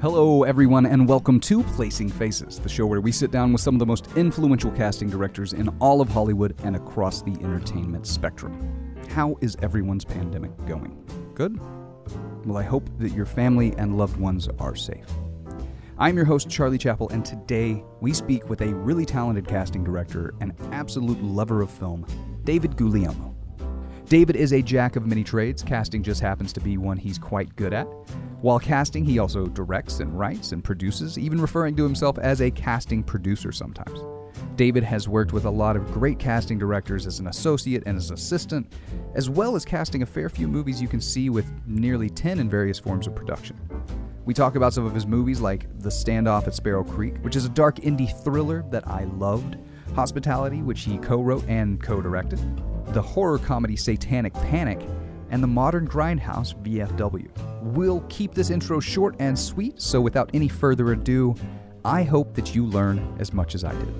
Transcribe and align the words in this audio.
Hello, 0.00 0.44
everyone, 0.44 0.86
and 0.86 1.08
welcome 1.08 1.40
to 1.40 1.64
Placing 1.64 2.08
Faces, 2.08 2.60
the 2.60 2.68
show 2.68 2.86
where 2.86 3.00
we 3.00 3.10
sit 3.10 3.32
down 3.32 3.52
with 3.52 3.60
some 3.60 3.74
of 3.74 3.80
the 3.80 3.86
most 3.86 4.06
influential 4.14 4.70
casting 4.70 5.10
directors 5.10 5.54
in 5.54 5.68
all 5.80 6.00
of 6.00 6.08
Hollywood 6.08 6.54
and 6.62 6.76
across 6.76 7.20
the 7.22 7.32
entertainment 7.32 8.06
spectrum. 8.06 8.94
How 9.08 9.36
is 9.40 9.56
everyone's 9.60 10.04
pandemic 10.04 10.52
going? 10.66 11.04
Good? 11.34 11.58
Well, 12.44 12.56
I 12.56 12.62
hope 12.62 12.88
that 13.00 13.10
your 13.10 13.26
family 13.26 13.74
and 13.76 13.98
loved 13.98 14.18
ones 14.18 14.48
are 14.60 14.76
safe. 14.76 15.08
I'm 15.98 16.14
your 16.14 16.26
host, 16.26 16.48
Charlie 16.48 16.78
Chappell, 16.78 17.08
and 17.08 17.24
today 17.24 17.82
we 18.00 18.12
speak 18.12 18.48
with 18.48 18.60
a 18.60 18.72
really 18.72 19.04
talented 19.04 19.48
casting 19.48 19.82
director 19.82 20.32
and 20.40 20.52
absolute 20.70 21.20
lover 21.24 21.60
of 21.60 21.72
film, 21.72 22.06
David 22.44 22.76
Guglielmo. 22.76 23.27
David 24.08 24.36
is 24.36 24.54
a 24.54 24.62
jack 24.62 24.96
of 24.96 25.06
many 25.06 25.22
trades. 25.22 25.62
Casting 25.62 26.02
just 26.02 26.22
happens 26.22 26.50
to 26.54 26.60
be 26.60 26.78
one 26.78 26.96
he's 26.96 27.18
quite 27.18 27.54
good 27.56 27.74
at. 27.74 27.86
While 28.40 28.58
casting, 28.58 29.04
he 29.04 29.18
also 29.18 29.48
directs 29.48 30.00
and 30.00 30.18
writes 30.18 30.52
and 30.52 30.64
produces, 30.64 31.18
even 31.18 31.38
referring 31.38 31.76
to 31.76 31.82
himself 31.82 32.16
as 32.18 32.40
a 32.40 32.50
casting 32.50 33.02
producer 33.02 33.52
sometimes. 33.52 34.00
David 34.56 34.82
has 34.82 35.08
worked 35.08 35.34
with 35.34 35.44
a 35.44 35.50
lot 35.50 35.76
of 35.76 35.92
great 35.92 36.18
casting 36.18 36.58
directors 36.58 37.06
as 37.06 37.20
an 37.20 37.26
associate 37.26 37.82
and 37.84 37.98
as 37.98 38.08
an 38.08 38.14
assistant, 38.14 38.72
as 39.14 39.28
well 39.28 39.54
as 39.54 39.66
casting 39.66 40.00
a 40.00 40.06
fair 40.06 40.30
few 40.30 40.48
movies 40.48 40.80
you 40.80 40.88
can 40.88 41.02
see 41.02 41.28
with 41.28 41.52
nearly 41.66 42.08
10 42.08 42.38
in 42.38 42.48
various 42.48 42.78
forms 42.78 43.06
of 43.06 43.14
production. 43.14 43.60
We 44.24 44.32
talk 44.32 44.54
about 44.54 44.72
some 44.72 44.86
of 44.86 44.94
his 44.94 45.06
movies 45.06 45.40
like 45.40 45.66
The 45.80 45.90
Standoff 45.90 46.46
at 46.46 46.54
Sparrow 46.54 46.84
Creek, 46.84 47.18
which 47.18 47.36
is 47.36 47.44
a 47.44 47.50
dark 47.50 47.76
indie 47.76 48.10
thriller 48.24 48.64
that 48.70 48.88
I 48.88 49.04
loved, 49.04 49.58
Hospitality, 49.94 50.62
which 50.62 50.82
he 50.82 50.96
co 50.98 51.20
wrote 51.20 51.44
and 51.48 51.82
co 51.82 52.00
directed, 52.00 52.38
the 52.92 53.02
horror 53.02 53.38
comedy 53.38 53.76
Satanic 53.76 54.34
Panic, 54.34 54.80
and 55.30 55.42
the 55.42 55.46
modern 55.46 55.86
grindhouse 55.86 56.54
VFW. 56.62 57.28
We'll 57.62 58.00
keep 58.08 58.34
this 58.34 58.50
intro 58.50 58.80
short 58.80 59.14
and 59.18 59.38
sweet, 59.38 59.80
so 59.80 60.00
without 60.00 60.30
any 60.32 60.48
further 60.48 60.92
ado, 60.92 61.34
I 61.84 62.02
hope 62.02 62.34
that 62.34 62.54
you 62.54 62.64
learn 62.64 63.16
as 63.18 63.32
much 63.32 63.54
as 63.54 63.64
I 63.64 63.72
did. 63.72 63.94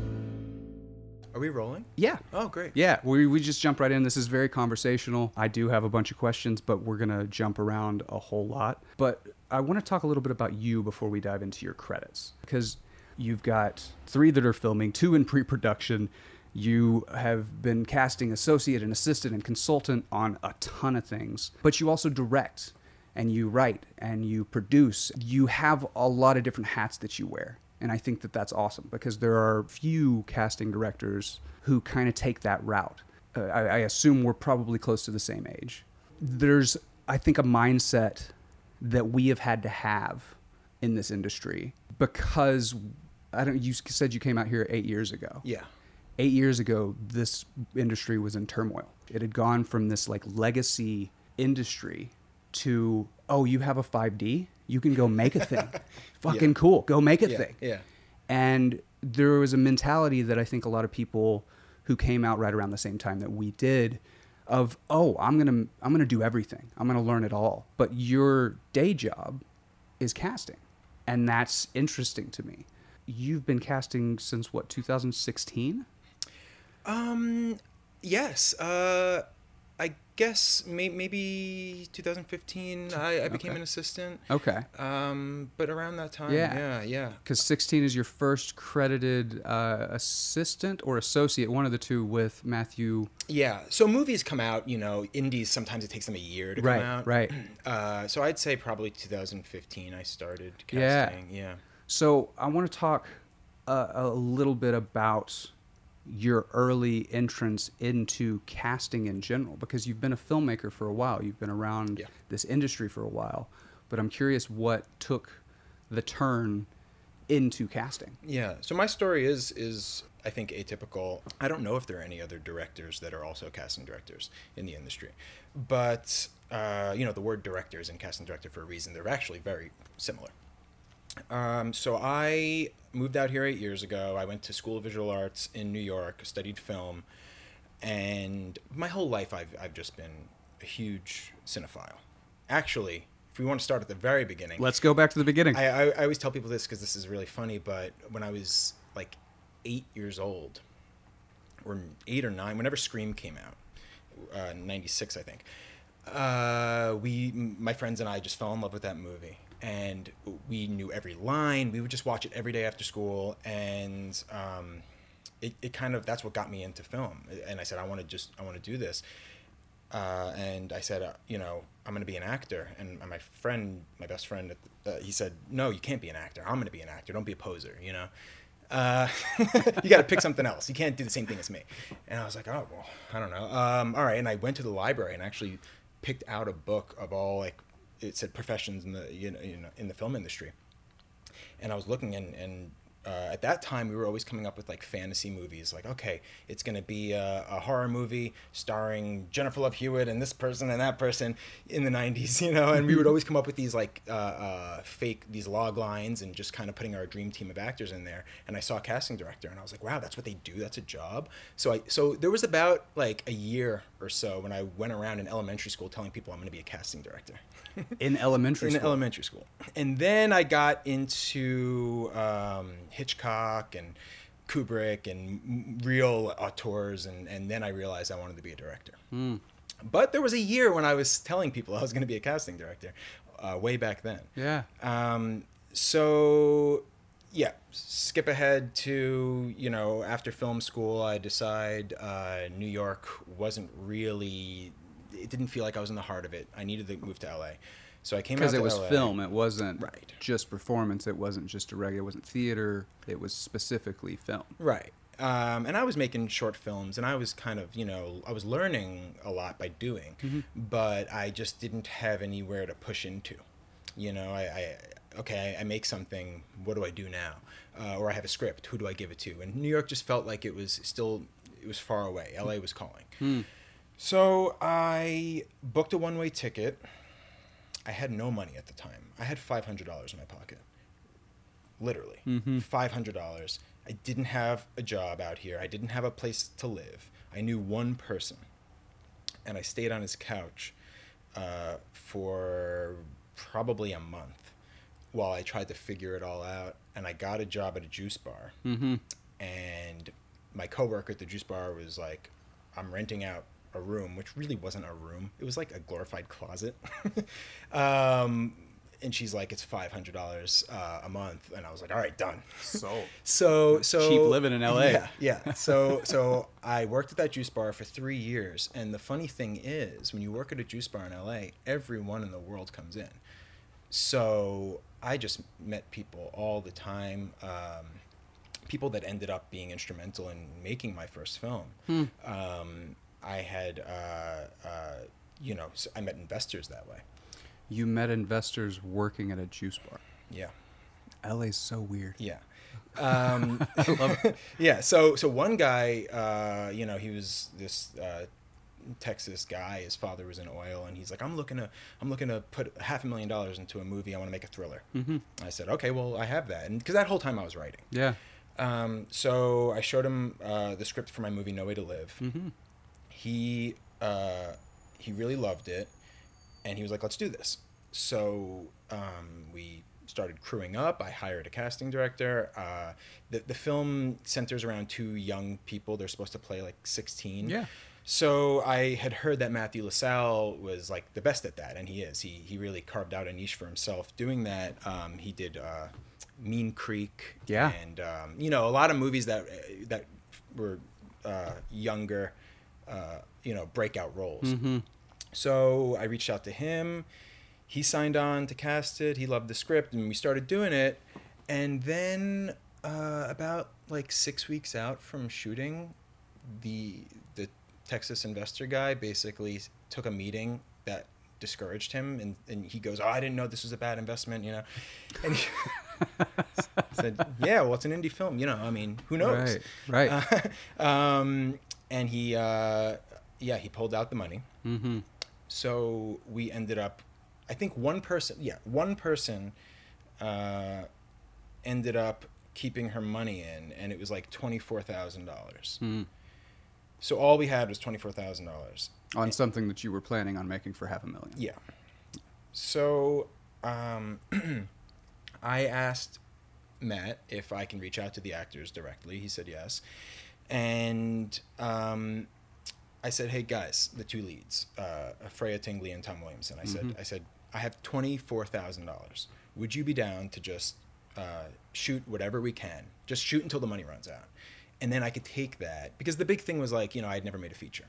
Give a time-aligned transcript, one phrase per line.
[1.34, 1.84] Are we rolling?
[1.96, 2.18] Yeah.
[2.32, 2.72] Oh, great.
[2.74, 4.02] Yeah, we, we just jump right in.
[4.02, 5.32] This is very conversational.
[5.36, 8.48] I do have a bunch of questions, but we're going to jump around a whole
[8.48, 8.82] lot.
[8.96, 11.74] But I want to talk a little bit about you before we dive into your
[11.74, 12.32] credits.
[12.41, 12.78] Because
[13.18, 16.08] you've got three that are filming, two in pre production.
[16.58, 21.78] You have been casting associate and assistant and consultant on a ton of things, but
[21.78, 22.72] you also direct
[23.14, 25.12] and you write and you produce.
[25.16, 27.58] You have a lot of different hats that you wear.
[27.80, 32.16] And I think that that's awesome because there are few casting directors who kind of
[32.16, 33.02] take that route.
[33.36, 35.84] Uh, I, I assume we're probably close to the same age.
[36.20, 38.30] There's, I think, a mindset
[38.82, 40.34] that we have had to have
[40.82, 42.74] in this industry because
[43.32, 43.62] I don't.
[43.62, 45.40] You said you came out here eight years ago.
[45.44, 45.62] Yeah.
[46.19, 47.44] Eight years ago, this
[47.77, 48.88] industry was in turmoil.
[49.11, 52.10] It had gone from this like legacy industry
[52.52, 55.69] to oh, you have a 5D, you can go make a thing.
[56.20, 56.55] Fucking Yeah.
[56.55, 57.36] cool, go make a Yeah.
[57.36, 57.55] thing.
[57.60, 57.78] Yeah.
[58.28, 61.44] And there was a mentality that I think a lot of people
[61.84, 63.98] who came out right around the same time that we did
[64.47, 66.71] of, oh, I'm to I'm going to do everything.
[66.76, 67.66] I'm going to learn it all.
[67.76, 69.42] But your day job
[70.00, 70.56] is casting.
[71.06, 72.66] And that's interesting to me.
[73.06, 75.87] You've been casting since what, 2016?
[76.87, 77.59] Um.
[78.03, 78.55] Yes.
[78.59, 79.22] Uh.
[79.81, 82.93] I guess may- maybe 2015.
[82.94, 83.56] I, I became Okay.
[83.59, 84.19] an assistant.
[84.28, 84.59] Okay.
[84.77, 85.53] Um.
[85.56, 86.33] But around that time.
[86.33, 86.53] Yeah.
[86.55, 86.83] Yeah.
[86.83, 87.12] Yeah.
[87.22, 92.44] Because 16 is your first credited uh, assistant or associate, one of the two with
[92.44, 93.06] Matthew.
[93.28, 93.60] Yeah.
[93.69, 94.69] So movies come out.
[94.69, 97.06] You know, indies sometimes it takes them a year to come Right, out.
[97.06, 97.31] right.
[97.66, 98.09] Uh.
[98.09, 99.95] So I'd say probably 2015.
[99.95, 101.28] I started casting.
[101.31, 101.43] Yeah.
[101.43, 101.55] yeah.
[101.87, 103.06] So I want to talk
[103.69, 105.50] uh, a little bit about
[106.16, 111.22] your early entrance into casting in general because you've been a filmmaker for a while.
[111.22, 112.06] You've been around Yeah.
[112.28, 113.48] this industry for a while.
[113.88, 115.42] But I'm curious what took
[115.91, 116.66] the turn
[117.28, 118.16] into casting.
[118.22, 118.54] Yeah.
[118.60, 121.20] So my story is is I think atypical.
[121.41, 124.66] I don't know if there are any other directors that are also casting directors in
[124.66, 125.10] the industry,
[125.68, 128.92] but uh, you know the word director is in casting director for a reason.
[128.94, 130.28] They're actually very similar.
[131.30, 134.16] Um, so I moved out here eight years ago.
[134.16, 137.04] I went to School of Visual Arts in New York, studied film,
[137.82, 140.28] and my whole life I've I've just been
[140.62, 141.96] a huge cinephile.
[142.48, 145.24] Actually, if we want to start at the very beginning, Let's go back to the
[145.24, 145.56] beginning.
[145.56, 148.30] I, I, I always tell people this because this is really funny, but when I
[148.30, 149.16] was like
[149.64, 150.60] eight years old,
[151.64, 153.54] or eight or nine, whenever Scream came out,
[154.34, 155.44] uh, '96, I think,
[156.12, 160.10] uh, we, my friends and I, just fell in love with that movie, and
[160.48, 161.72] we knew every line.
[161.72, 164.82] We would just watch it every day after school, and um,
[165.41, 167.24] it, it kind of that's what got me into film.
[167.46, 169.02] And I said, I want to just I want to do this
[169.91, 172.68] uh, and I said, uh, you know, I'm going to be an actor.
[172.78, 174.54] And my friend, my best friend,
[174.86, 176.42] uh, he said, no, you can't be an actor.
[176.47, 177.12] I'm going to be an actor.
[177.12, 178.06] Don't be a poser, you know.
[178.70, 179.08] Uh,
[179.82, 180.68] you got to pick something else.
[180.68, 181.62] You can't do the same thing as me.
[182.06, 183.44] And I was like, oh, well, I don't know.
[183.44, 184.18] Um, all right.
[184.18, 185.58] And I went to the library and actually
[186.02, 187.56] picked out a book of all like
[188.00, 190.53] it said professions in the you know, you know in the film industry.
[191.60, 192.71] And I was looking and and
[193.09, 196.21] uh, at that time we were always coming up with like fantasy movies like okay
[196.48, 200.68] it's going to be a, a horror movie starring jennifer love hewitt and this person
[200.68, 201.34] and that person
[201.68, 204.12] in the 90s you know and we would always come up with these like uh,
[204.12, 207.92] uh, fake these log lines and just kind of putting our dream team of actors
[207.92, 208.24] in there.
[208.47, 210.54] And i saw a casting director and i was like wow that's what they do?
[210.56, 211.28] That's a job?
[211.56, 215.18] So i so there was about like a year or so when i went around
[215.21, 217.34] in elementary school telling people i'm going to be a casting director
[218.00, 218.86] in elementary in school.
[218.86, 219.47] elementary school.
[219.77, 223.95] And then I got into um, Hitchcock and
[224.48, 228.92] Kubrick and real auteurs, and, and then I realized I wanted to be a director.
[229.92, 232.16] But there was a year when I was telling people I was going to be
[232.16, 232.95] a casting director,
[233.39, 234.21] uh, way back then.
[234.34, 234.62] Yeah.
[234.83, 236.83] Um, so
[237.33, 243.09] yeah, skip ahead to you know after film school, I decide uh, New York
[243.39, 244.72] wasn't really.
[245.13, 246.48] It didn't feel like I was in the heart of it.
[246.57, 247.53] I needed to move to LA,
[248.03, 248.89] so I came out Because it was LA.
[248.89, 250.13] film, it wasn't Right.
[250.21, 251.07] just performance.
[251.07, 252.03] It wasn't just a regular.
[252.03, 252.86] It wasn't theater.
[253.07, 254.45] It was specifically film.
[254.59, 254.92] Right.
[255.19, 258.31] Um, and I was making short films, and I was kind of, you know, I
[258.31, 260.14] was learning a lot by doing,
[260.54, 263.35] but I just didn't have anywhere to push into.
[263.97, 264.76] You know, I, I
[265.18, 266.42] okay, I, make something.
[266.64, 267.35] What do I do now?
[267.78, 268.66] Uh, or I have a script.
[268.66, 269.40] Who do I give it to?
[269.40, 271.23] And New York just felt like it was still,
[271.62, 272.35] it was far away.
[272.38, 273.44] LA was calling.
[273.97, 276.78] So I booked a one-way ticket.
[277.87, 279.06] I had no money at the time.
[279.18, 280.59] I had five hundred dollars in my pocket
[281.80, 282.18] literally
[282.61, 283.59] five hundred dollars.
[283.87, 285.59] I didn't have a job out here.
[285.61, 287.11] I didn't have a place to live.
[287.35, 288.37] I knew one person,
[289.47, 290.75] and I stayed on his couch
[291.37, 292.97] uh, for
[293.37, 294.38] probably a month
[295.12, 296.76] while I tried to figure it all out.
[296.97, 298.97] And I got a job at a juice bar, Mm-hmm.
[299.40, 300.11] and
[300.55, 302.31] my coworker at the juice bar was like,
[302.76, 306.26] "I'm renting out." A room, which really wasn't a room, it was like a glorified
[306.31, 306.75] closet.
[307.73, 308.55] um,
[309.02, 311.99] and she's like, "It's five hundred dollars uh, a month," and I was like, "All
[311.99, 312.90] right, done." So
[313.25, 314.85] So so Cheap living in LA.
[314.87, 315.52] Yeah, yeah.
[315.52, 319.61] So so I worked at that juice bar for three years, and the funny thing
[319.62, 322.97] is, when you work at a juice bar in LA, everyone in the world comes
[322.97, 323.11] in.
[323.90, 327.33] So I just met people all the time.
[327.42, 327.87] Um,
[328.68, 331.64] people that ended up being instrumental in making my first film.
[332.25, 334.92] Um, I had, uh, uh,
[335.40, 335.66] you know,
[335.97, 336.99] I met investors that way.
[337.71, 340.00] you met investors working at a juice bar.
[340.30, 340.49] Yeah.
[341.28, 342.14] LA's so weird.
[342.18, 342.38] Yeah.
[342.99, 344.37] Um, I love it.
[344.59, 344.80] yeah.
[344.80, 348.26] So so one guy, uh, you know, he was this uh,
[349.00, 349.83] Texas guy.
[349.83, 352.73] His father was in oil, and he's like, I'm looking to I'm looking to put
[352.80, 354.14] half a million dollars into a movie.
[354.14, 354.83] I want to make a thriller.
[354.95, 355.19] Mm-hmm.
[355.42, 357.80] I said, okay, well, I have that, and because that whole time I was writing.
[357.90, 358.14] Yeah.
[358.59, 362.16] Um, so I showed him uh, the script for my movie No Way to Live.
[362.21, 362.49] Mm-hmm.
[363.09, 364.52] He uh,
[364.99, 365.88] he really loved it,
[366.64, 367.59] and he was like, "Let's do this."
[367.92, 371.02] So um, we started crewing up.
[371.04, 372.50] I hired a casting director.
[372.57, 372.92] Uh,
[373.31, 375.97] the the film centers around two young people.
[375.97, 377.49] They're supposed to play like sixteen.
[377.49, 377.66] Yeah.
[378.11, 382.00] So I had heard that Matthew Lessall was like the best at that, and he
[382.00, 382.23] is.
[382.23, 384.75] He he really carved out a niche for himself doing that.
[384.87, 385.88] Um, he did uh,
[386.43, 387.71] Mean Creek, Yeah.
[387.83, 389.45] and um, you know a lot of movies that
[389.90, 390.07] that
[390.57, 390.78] were
[391.26, 392.33] uh, younger,
[392.88, 394.55] uh, you know, breakout roles.
[394.55, 394.78] Mm-hmm.
[395.33, 397.05] So I reached out to him.
[397.66, 399.19] He signed on to cast it.
[399.19, 400.99] He loved the script, and we started doing it.
[401.47, 405.93] And then uh, about like six weeks out from shooting,
[406.62, 407.00] the
[407.88, 411.06] Texas investor guy basically took a meeting that
[411.40, 414.44] discouraged him, and, and he goes, "Oh, I didn't know this was a bad investment,"
[414.44, 414.62] you know.
[415.25, 415.46] And he
[416.92, 418.56] said, "Yeah, well, it's an indie film, you know.
[418.56, 419.58] I mean, who knows?"
[419.88, 420.11] Right.
[420.11, 420.52] Right.
[420.78, 421.58] Uh, um,
[421.90, 422.96] and he, uh,
[423.40, 424.42] yeah, he pulled out the money.
[424.64, 424.99] mm-hmm.
[425.50, 427.00] So we ended up,
[427.49, 429.52] I think one person, yeah, one person
[430.20, 430.82] uh,
[431.64, 435.78] ended up keeping her money in, and it was like twenty-four thousand dollars.
[437.00, 438.90] So all we had was twenty-four thousand dollars.
[439.16, 441.33] On something that you were planning on making for half a million.
[441.37, 441.52] Yeah.
[442.52, 443.28] So
[443.64, 444.21] um,
[445.42, 446.18] I asked
[446.80, 449.19] Matt if I can reach out to the actors directly.
[449.19, 449.81] He said yes.
[450.50, 452.26] And um,
[453.05, 456.59] I said, hey guys, the two leads, uh, Freya Tingley and Tom Williamson.
[456.61, 456.99] I said, Mhm.
[456.99, 457.23] I said,
[457.55, 459.28] I have twenty-four thousand dollars.
[459.57, 460.76] Would you be down to just
[461.17, 462.85] uh, shoot whatever we can?
[463.07, 464.28] Just shoot until the money runs out,
[464.80, 467.25] and then I could take that because the big thing was like, you know, I'd
[467.25, 467.87] never made a feature,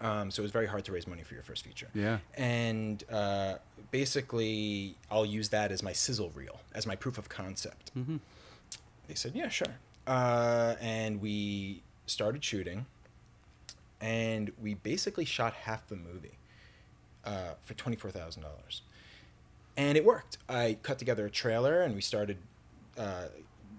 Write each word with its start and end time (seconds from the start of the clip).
um, 0.00 0.30
so 0.30 0.40
it 0.40 0.44
was 0.44 0.50
very 0.52 0.66
hard 0.66 0.84
to 0.86 0.92
raise 0.92 1.06
money 1.06 1.22
for 1.22 1.34
your 1.34 1.42
first 1.42 1.64
feature 1.64 1.88
Yeah. 1.94 2.18
and 2.36 3.02
uh, 3.10 3.56
basically 3.90 4.96
I'll 5.10 5.26
use 5.26 5.48
that 5.50 5.70
as 5.72 5.82
my 5.82 5.92
sizzle 5.92 6.30
reel, 6.34 6.60
as 6.74 6.86
my 6.86 6.96
proof 6.96 7.18
of 7.18 7.28
concept. 7.28 7.92
Mm-hmm. 7.96 8.16
They 9.08 9.14
said, 9.14 9.32
yeah, 9.34 9.48
sure. 9.48 9.74
Uh, 10.06 10.74
and 10.80 11.20
we 11.20 11.82
started 12.06 12.42
shooting, 12.44 12.86
and 14.00 14.52
we 14.62 14.74
basically 14.74 15.24
shot 15.24 15.52
half 15.54 15.86
the 15.88 15.96
movie 15.96 16.38
uh, 17.24 17.54
for 17.62 17.72
twenty 17.74 17.96
four 17.96 18.10
thousand 18.10 18.42
dollars, 18.42 18.82
and 19.76 19.96
it 19.96 20.04
worked. 20.04 20.36
I 20.48 20.76
cut 20.82 20.98
together 20.98 21.24
a 21.26 21.30
trailer, 21.30 21.80
and 21.80 21.94
we 21.94 22.00
started, 22.02 22.36
uh, 22.98 23.26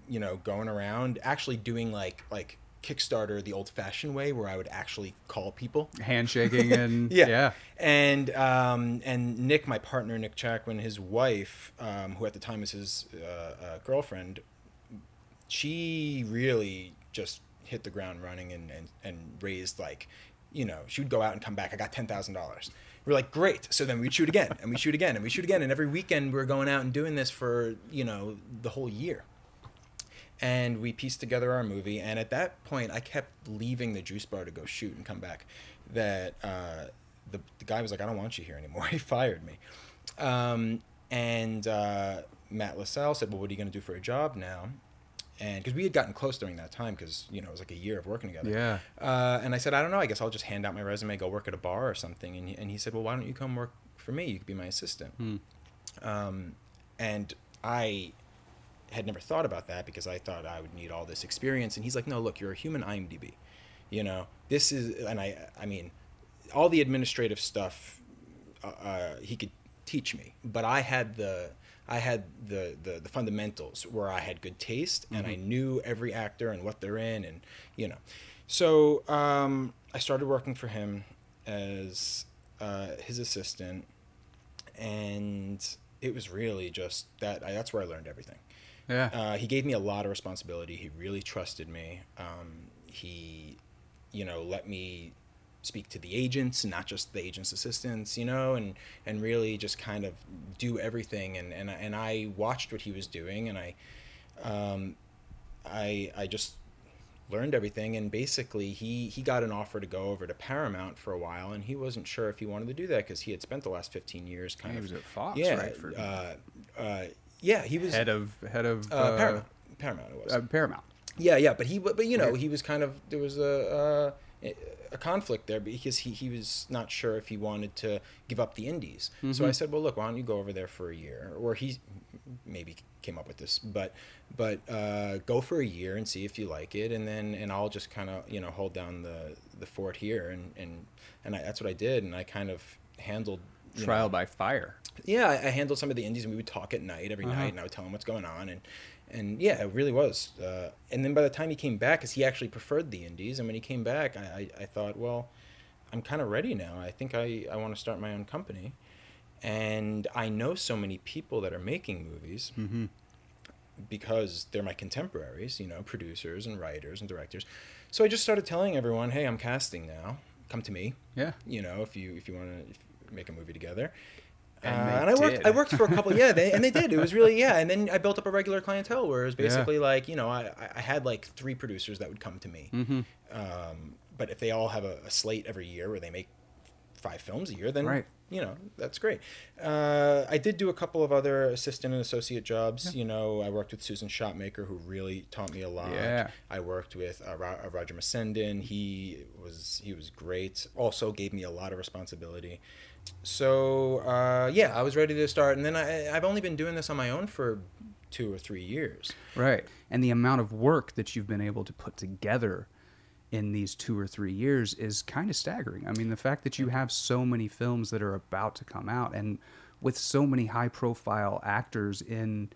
you 0.08 0.20
know, 0.20 0.36
going 0.44 0.68
around, 0.68 1.18
actually 1.22 1.56
doing 1.56 1.92
like 1.92 2.24
like 2.30 2.58
Kickstarter 2.86 3.42
the 3.42 3.52
old 3.52 3.68
fashioned 3.68 4.14
way, 4.14 4.32
where 4.32 4.48
I 4.48 4.56
would 4.56 4.68
actually 4.70 5.14
call 5.26 5.50
people 5.50 5.90
Handshaking 6.00 6.72
and 6.78 7.10
yeah. 7.10 7.26
yeah. 7.26 7.52
And 7.78 8.30
um, 8.30 9.02
and 9.04 9.38
Nick, 9.38 9.66
my 9.66 9.78
partner, 9.78 10.18
Nick 10.18 10.36
Chakwin, 10.36 10.80
his 10.80 11.00
wife, 11.00 11.72
um, 11.80 12.14
who 12.14 12.26
at 12.26 12.32
the 12.32 12.38
time 12.38 12.60
was 12.60 12.70
his 12.70 13.06
uh, 13.14 13.26
uh, 13.26 13.78
girlfriend, 13.84 14.40
she 15.48 16.24
really 16.28 16.94
just 17.12 17.40
hit 17.64 17.82
the 17.82 17.90
ground 17.90 18.22
running 18.22 18.52
and, 18.52 18.70
and, 18.70 18.88
and 19.02 19.18
raised 19.40 19.80
like, 19.80 20.06
you 20.52 20.64
know, 20.64 20.80
she 20.86 21.00
would 21.00 21.10
go 21.10 21.20
out 21.22 21.32
and 21.32 21.42
come 21.42 21.56
back. 21.56 21.72
I 21.72 21.76
got 21.76 21.92
ten 21.92 22.06
thousand 22.06 22.34
dollars. 22.34 22.70
We're 23.04 23.14
like, 23.14 23.30
great. 23.30 23.68
So 23.70 23.84
then 23.84 24.00
we'd 24.00 24.14
shoot 24.14 24.28
again, 24.28 24.56
and 24.60 24.70
we 24.70 24.76
shoot 24.76 24.94
again, 24.94 25.16
and 25.16 25.22
we 25.22 25.30
shoot 25.30 25.44
again, 25.44 25.62
and 25.62 25.72
every 25.72 25.86
weekend 25.86 26.32
we're 26.32 26.44
going 26.44 26.68
out 26.68 26.82
and 26.82 26.92
doing 26.92 27.16
this 27.16 27.30
for 27.30 27.74
you 27.90 28.04
know 28.04 28.36
the 28.62 28.70
whole 28.70 28.88
year 28.88 29.24
and 30.40 30.80
we 30.80 30.92
pieced 30.92 31.20
together 31.20 31.52
our 31.52 31.62
movie. 31.62 32.00
And 32.00 32.18
at 32.18 32.30
that 32.30 32.62
point, 32.64 32.90
I 32.90 33.00
kept 33.00 33.30
leaving 33.48 33.94
the 33.94 34.02
juice 34.02 34.26
bar 34.26 34.44
to 34.44 34.50
go 34.50 34.64
shoot 34.64 34.94
and 34.96 35.04
come 35.04 35.18
back. 35.18 35.46
That 35.94 36.34
uh, 36.42 36.86
the 37.30 37.40
the 37.58 37.64
guy 37.64 37.82
was 37.82 37.90
like, 37.90 38.00
"I 38.00 38.06
don't 38.06 38.16
want 38.16 38.38
you 38.38 38.44
here 38.44 38.56
anymore." 38.56 38.86
he 38.90 38.98
fired 38.98 39.42
me. 39.44 39.58
Um, 40.18 40.82
and 41.10 41.66
uh, 41.66 42.22
Matt 42.50 42.76
Lessall 42.76 43.14
said, 43.16 43.30
"Well, 43.30 43.40
what 43.40 43.50
are 43.50 43.52
you 43.52 43.56
going 43.56 43.68
to 43.68 43.72
do 43.72 43.80
for 43.80 43.94
a 43.94 44.00
job 44.00 44.36
now?" 44.36 44.68
And 45.38 45.62
because 45.62 45.74
we 45.74 45.82
had 45.82 45.92
gotten 45.92 46.14
close 46.14 46.38
during 46.38 46.56
that 46.56 46.72
time, 46.72 46.94
because 46.94 47.26
you 47.30 47.42
know 47.42 47.48
it 47.48 47.52
was 47.52 47.60
like 47.60 47.70
a 47.70 47.76
year 47.76 47.98
of 47.98 48.06
working 48.06 48.30
together. 48.30 48.50
Yeah. 48.50 48.78
Uh, 49.00 49.40
and 49.42 49.54
I 49.54 49.58
said, 49.58 49.74
I 49.74 49.82
don't 49.82 49.90
know. 49.90 49.98
I 49.98 50.06
guess 50.06 50.20
I'll 50.20 50.30
just 50.30 50.46
hand 50.46 50.64
out 50.64 50.74
my 50.74 50.82
resume, 50.82 51.16
go 51.18 51.28
work 51.28 51.46
at 51.46 51.52
a 51.52 51.58
bar 51.58 51.88
or 51.88 51.94
something. 51.94 52.36
And 52.36 52.48
he, 52.48 52.54
and 52.56 52.70
he 52.70 52.78
said, 52.78 52.94
Well, 52.94 53.02
why 53.02 53.14
don't 53.14 53.26
you 53.26 53.34
come 53.34 53.54
work 53.54 53.72
for 53.96 54.12
me? 54.12 54.26
You 54.26 54.38
could 54.38 54.46
be 54.46 54.54
my 54.54 54.64
assistant. 54.64 55.12
Hmm. 55.18 55.36
Um, 56.02 56.52
and 56.98 57.34
I 57.62 58.12
had 58.90 59.06
never 59.06 59.20
thought 59.20 59.44
about 59.44 59.66
that 59.68 59.86
because 59.86 60.06
I 60.06 60.18
thought 60.18 60.46
I 60.46 60.60
would 60.60 60.74
need 60.74 60.90
all 60.90 61.04
this 61.04 61.24
experience. 61.24 61.76
And 61.76 61.84
he's 61.84 61.96
like, 61.96 62.06
No, 62.06 62.20
look, 62.20 62.40
you're 62.40 62.52
a 62.52 62.56
human 62.56 62.82
IMDb. 62.82 63.32
You 63.90 64.02
know, 64.02 64.26
this 64.48 64.72
is, 64.72 65.04
and 65.04 65.20
I, 65.20 65.48
I 65.60 65.66
mean, 65.66 65.90
all 66.54 66.68
the 66.68 66.80
administrative 66.80 67.40
stuff 67.40 68.00
uh, 68.64 68.68
uh, 68.82 69.16
he 69.20 69.36
could 69.36 69.50
teach 69.84 70.14
me, 70.14 70.34
but 70.44 70.64
I 70.64 70.80
had 70.80 71.16
the 71.16 71.50
I 71.88 71.98
had 71.98 72.24
the, 72.44 72.76
the 72.82 73.00
the 73.00 73.08
fundamentals 73.08 73.84
where 73.84 74.10
I 74.10 74.18
had 74.18 74.40
good 74.40 74.58
taste 74.58 75.06
and 75.12 75.24
I 75.24 75.36
knew 75.36 75.80
every 75.84 76.12
actor 76.12 76.50
and 76.50 76.64
what 76.64 76.80
they're 76.80 76.96
in 76.96 77.24
and 77.24 77.40
you 77.76 77.86
know, 77.86 77.96
so 78.46 79.02
um, 79.08 79.72
I 79.94 79.98
started 79.98 80.26
working 80.26 80.54
for 80.54 80.68
him 80.68 81.04
as 81.46 82.26
uh, 82.60 82.88
his 83.02 83.18
assistant, 83.18 83.86
and 84.78 85.64
it 86.00 86.14
was 86.14 86.30
really 86.30 86.70
just 86.70 87.06
that. 87.20 87.44
I, 87.44 87.52
that's 87.52 87.72
where 87.72 87.82
I 87.82 87.86
learned 87.86 88.06
everything. 88.06 88.38
Yeah. 88.88 89.10
Uh, 89.12 89.36
he 89.36 89.46
gave 89.46 89.64
me 89.64 89.72
a 89.72 89.78
lot 89.78 90.04
of 90.04 90.10
responsibility. 90.10 90.76
He 90.76 90.90
really 90.98 91.22
trusted 91.22 91.68
me. 91.68 92.00
Um, 92.18 92.68
he, 92.86 93.56
you 94.12 94.24
know, 94.24 94.42
let 94.42 94.68
me 94.68 95.12
speak 95.62 95.88
to 95.88 95.98
the 95.98 96.14
agents, 96.14 96.64
not 96.64 96.86
just 96.86 97.12
the 97.12 97.20
agents' 97.20 97.50
assistants, 97.52 98.16
you 98.16 98.24
know, 98.24 98.54
and 98.54 98.74
and 99.04 99.20
really 99.20 99.56
just 99.58 99.78
kind 99.78 100.04
of 100.04 100.14
do 100.58 100.78
everything. 100.78 101.36
And 101.38 101.52
and 101.52 101.70
I- 101.70 101.74
and 101.74 101.96
I 101.96 102.28
watched 102.36 102.70
what 102.70 102.82
he 102.82 102.92
was 102.92 103.06
doing, 103.08 103.48
and 103.48 103.58
I, 103.58 103.74
um, 104.44 104.94
I 105.64 106.12
I 106.16 106.26
just 106.28 106.54
learned 107.28 107.56
everything. 107.56 107.96
And 107.96 108.08
basically, 108.10 108.70
he 108.70 109.08
he 109.08 109.22
got 109.22 109.42
an 109.42 109.50
offer 109.50 109.80
to 109.80 109.86
go 109.86 110.04
over 110.10 110.28
to 110.28 110.34
Paramount 110.34 110.96
for 110.96 111.12
a 111.12 111.18
while, 111.18 111.52
and 111.52 111.64
he 111.64 111.74
wasn't 111.74 112.06
sure 112.06 112.28
if 112.28 112.38
he 112.38 112.46
wanted 112.46 112.68
to 112.68 112.74
do 112.74 112.86
that 112.86 112.98
because 112.98 113.22
he 113.22 113.32
had 113.32 113.42
spent 113.42 113.64
the 113.64 113.70
last 113.70 113.92
fifteen 113.92 114.28
years 114.28 114.54
kind 114.54 114.72
he 114.74 114.78
of 114.78 114.84
was 114.84 114.92
at 114.92 115.02
Fox, 115.02 115.36
yeah, 115.38 115.56
right? 115.56 115.76
For 115.76 115.92
uh, 115.98 116.34
uh, 116.78 117.04
yeah, 117.50 117.62
he 117.62 117.78
was 117.78 117.94
head 117.94 118.08
of 118.08 118.22
head 118.50 118.66
of 118.66 118.92
uh, 118.92 119.16
Paramount. 119.16 119.46
Paramount 119.78 120.10
it 120.12 120.24
was. 120.24 120.32
uh, 120.34 120.40
Paramount. 120.40 120.82
yeah, 121.18 121.36
yeah, 121.36 121.54
but 121.54 121.66
he, 121.66 121.78
but, 121.78 121.96
but 121.96 122.06
you 122.06 122.18
know, 122.18 122.30
Okay. 122.30 122.40
he 122.42 122.48
was 122.48 122.60
kind 122.62 122.82
of 122.82 122.90
there 123.10 123.18
was 123.20 123.38
a 123.38 123.54
uh, 124.44 124.50
a 124.92 124.98
conflict 124.98 125.46
there 125.46 125.60
because 125.60 125.98
he 126.04 126.10
he 126.10 126.28
was 126.28 126.66
not 126.68 126.90
sure 126.90 127.16
if 127.16 127.28
he 127.28 127.36
wanted 127.36 127.72
to 127.76 128.00
give 128.28 128.38
up 128.40 128.54
the 128.54 128.66
indies. 128.68 129.10
So 129.32 129.44
I 129.44 129.50
Mhm. 129.50 129.54
said, 129.54 129.72
well, 129.72 129.82
look, 129.82 129.96
why 129.96 130.06
don't 130.06 130.16
you 130.16 130.22
go 130.34 130.38
over 130.38 130.52
there 130.52 130.68
for 130.68 130.90
a 130.90 130.96
year? 130.96 131.32
Or 131.38 131.54
he 131.54 131.78
maybe 132.44 132.76
came 133.02 133.16
up 133.18 133.26
with 133.28 133.36
this, 133.38 133.58
but 133.58 133.94
but 134.36 134.58
uh, 134.68 135.18
go 135.32 135.40
for 135.40 135.60
a 135.60 135.66
year 135.66 135.96
and 135.96 136.06
see 136.08 136.24
if 136.24 136.38
you 136.38 136.46
like 136.58 136.74
it, 136.74 136.90
and 136.96 137.06
then 137.06 137.34
and 137.34 137.52
I'll 137.52 137.68
just 137.78 137.88
kind 137.90 138.10
of 138.10 138.28
you 138.34 138.40
know 138.40 138.50
hold 138.50 138.72
down 138.72 139.02
the 139.02 139.36
the 139.62 139.66
fort 139.66 139.96
here, 139.96 140.30
and 140.30 140.52
and 140.56 140.86
and 141.24 141.36
I, 141.36 141.42
that's 141.42 141.60
what 141.60 141.68
I 141.70 141.74
did, 141.74 142.02
and 142.04 142.14
I 142.14 142.24
kind 142.24 142.50
of 142.50 142.60
handled 142.98 143.40
know, 143.80 143.84
Trial 143.84 144.08
by 144.08 144.24
fire. 144.26 144.76
yeah, 145.04 145.28
I, 145.28 145.34
I 145.34 145.50
handled 145.50 145.78
some 145.78 145.90
of 145.90 145.96
the 145.96 146.04
indies, 146.04 146.24
and 146.24 146.30
we 146.32 146.36
would 146.36 146.46
talk 146.46 146.72
at 146.74 146.82
night 146.82 147.10
every 147.12 147.24
Uh-huh. 147.24 147.34
night, 147.34 147.50
and 147.50 147.60
I 147.60 147.62
would 147.62 147.72
tell 147.72 147.84
him 147.84 147.92
what's 147.92 148.04
going 148.04 148.24
on, 148.24 148.48
and 148.48 148.60
and 149.08 149.40
yeah, 149.40 149.62
it 149.62 149.70
really 149.72 149.92
was. 149.92 150.30
Uh, 150.40 150.70
and 150.90 151.04
then 151.04 151.14
by 151.14 151.22
the 151.22 151.30
time 151.30 151.48
he 151.50 151.54
came 151.56 151.76
back, 151.76 152.00
because 152.00 152.12
he 152.12 152.24
actually 152.24 152.48
preferred 152.48 152.90
the 152.90 153.04
indies, 153.04 153.38
and 153.38 153.46
when 153.46 153.54
he 153.54 153.60
came 153.60 153.84
back, 153.84 154.16
I, 154.16 154.48
I, 154.58 154.62
I 154.62 154.66
thought, 154.66 154.96
well, 154.96 155.28
I'm 155.92 156.02
kind 156.02 156.20
of 156.20 156.28
ready 156.28 156.54
now. 156.56 156.78
I 156.80 156.90
think 156.90 157.14
I, 157.14 157.46
I 157.50 157.54
want 157.56 157.72
to 157.74 157.80
start 157.80 158.00
my 158.00 158.12
own 158.12 158.24
company, 158.24 158.72
and 159.44 160.08
I 160.14 160.28
know 160.28 160.54
so 160.56 160.76
many 160.76 160.98
people 160.98 161.40
that 161.42 161.52
are 161.52 161.60
making 161.60 162.08
movies 162.10 162.50
Mm-hmm. 162.58 162.86
because 163.88 164.46
they're 164.50 164.62
my 164.62 164.72
contemporaries, 164.72 165.60
you 165.60 165.66
know, 165.66 165.82
producers 165.82 166.46
and 166.46 166.58
writers 166.58 167.00
and 167.00 167.08
directors. 167.08 167.44
So 167.90 168.04
I 168.04 168.08
just 168.08 168.22
started 168.22 168.46
telling 168.46 168.76
everyone, 168.76 169.10
hey, 169.10 169.24
I'm 169.26 169.38
casting 169.38 169.86
now. 169.86 170.18
Come 170.48 170.62
to 170.62 170.70
me 170.72 170.94
Yeah. 171.16 171.32
you 171.46 171.60
know, 171.60 171.82
if 171.82 171.96
you 171.96 172.14
if 172.16 172.28
you 172.28 172.34
want 172.36 172.50
to 172.72 172.78
make 173.12 173.28
a 173.28 173.32
movie 173.32 173.52
together. 173.52 173.92
And 174.62 174.74
uh, 174.74 174.98
and 175.02 175.10
I 175.10 175.14
worked. 175.14 175.46
I 175.46 175.50
worked 175.50 175.74
for 175.76 175.84
a 175.84 175.88
couple. 175.94 176.14
Yeah, 176.16 176.32
they, 176.32 176.50
and 176.52 176.64
they 176.64 176.70
did. 176.70 176.92
It 176.92 176.98
was 176.98 177.12
really 177.12 177.38
yeah. 177.44 177.58
And 177.58 177.68
then 177.68 177.90
I 177.92 177.98
built 177.98 178.18
up 178.18 178.26
a 178.26 178.30
regular 178.30 178.60
clientele 178.60 179.06
where 179.06 179.22
it 179.22 179.26
was 179.26 179.34
Yeah. 179.38 179.44
basically 179.44 179.78
like 179.78 180.08
you 180.08 180.16
know 180.16 180.28
I 180.28 180.50
I 180.74 180.80
had 180.80 181.04
like 181.04 181.26
three 181.26 181.54
producers 181.54 181.98
that 181.98 182.08
would 182.08 182.20
come 182.20 182.38
to 182.40 182.48
me. 182.48 182.70
Mm-hmm. 182.72 183.00
Um, 183.32 183.94
but 184.16 184.30
if 184.30 184.38
they 184.38 184.50
all 184.52 184.68
have 184.68 184.84
a, 184.84 184.98
a 185.06 185.10
slate 185.10 185.44
every 185.46 185.66
year 185.66 185.90
where 185.90 186.00
they 186.00 186.08
make 186.10 186.28
five 186.94 187.20
films 187.20 187.50
a 187.50 187.54
year, 187.54 187.70
then 187.70 187.84
Right. 187.84 188.06
you 188.30 188.40
know 188.40 188.56
that's 188.78 188.98
great. 188.98 189.20
Uh, 189.62 190.24
I 190.28 190.38
did 190.38 190.56
do 190.56 190.70
a 190.70 190.74
couple 190.74 191.04
of 191.04 191.12
other 191.12 191.44
assistant 191.50 191.92
and 191.92 192.00
associate 192.00 192.42
jobs. 192.44 192.94
You 192.94 193.04
know, 193.04 193.42
I 193.42 193.50
worked 193.50 193.72
with 193.72 193.82
Susan 193.82 194.08
Shopmaker, 194.08 194.66
who 194.66 194.76
really 194.86 195.26
taught 195.30 195.52
me 195.52 195.60
a 195.60 195.68
lot. 195.68 195.92
Yeah. 195.92 196.30
I 196.50 196.60
worked 196.60 196.96
with 196.96 197.20
uh, 197.26 197.32
uh, 197.32 197.68
Roger 197.70 197.92
Mussenden. 197.92 198.62
He 198.62 199.18
was 199.40 199.82
he 199.84 199.92
was 199.92 200.08
great. 200.08 200.66
Also 200.74 201.12
gave 201.12 201.34
me 201.34 201.42
a 201.42 201.50
lot 201.50 201.72
of 201.72 201.78
responsibility. 201.78 202.58
So 203.22 203.98
uh, 203.98 204.50
yeah, 204.52 204.76
I 204.76 204.82
was 204.82 204.96
ready 204.96 205.14
to 205.14 205.28
start, 205.28 205.56
and 205.56 205.66
then 205.66 205.76
I, 205.76 206.14
I've 206.14 206.24
only 206.24 206.40
been 206.40 206.56
doing 206.56 206.74
this 206.74 206.90
on 206.90 206.96
my 206.96 207.10
own 207.10 207.26
for 207.26 207.58
two 208.10 208.32
or 208.32 208.38
three 208.38 208.62
years. 208.62 209.12
Right. 209.34 209.64
And 209.90 210.02
the 210.02 210.10
amount 210.10 210.40
of 210.40 210.52
work 210.52 210.94
that 210.94 211.14
you've 211.14 211.26
been 211.26 211.40
able 211.40 211.64
to 211.64 211.72
put 211.72 211.96
together 211.96 212.68
in 213.32 213.52
these 213.52 213.74
two 213.74 213.98
or 213.98 214.06
three 214.06 214.32
years 214.32 214.74
is 214.74 215.02
kind 215.02 215.28
of 215.28 215.36
staggering. 215.36 215.86
I 215.86 215.92
mean, 215.92 216.08
the 216.08 216.16
fact 216.16 216.44
that 216.44 216.58
you 216.58 216.68
have 216.68 216.92
so 216.92 217.24
many 217.24 217.48
films 217.48 217.90
that 217.90 218.02
are 218.02 218.14
about 218.14 218.54
to 218.56 218.64
come 218.64 218.88
out 218.88 219.14
and 219.14 219.38
with 219.80 219.98
so 219.98 220.26
many 220.26 220.46
high 220.46 220.68
profile 220.68 221.40
actors 221.44 222.00
in 222.02 222.50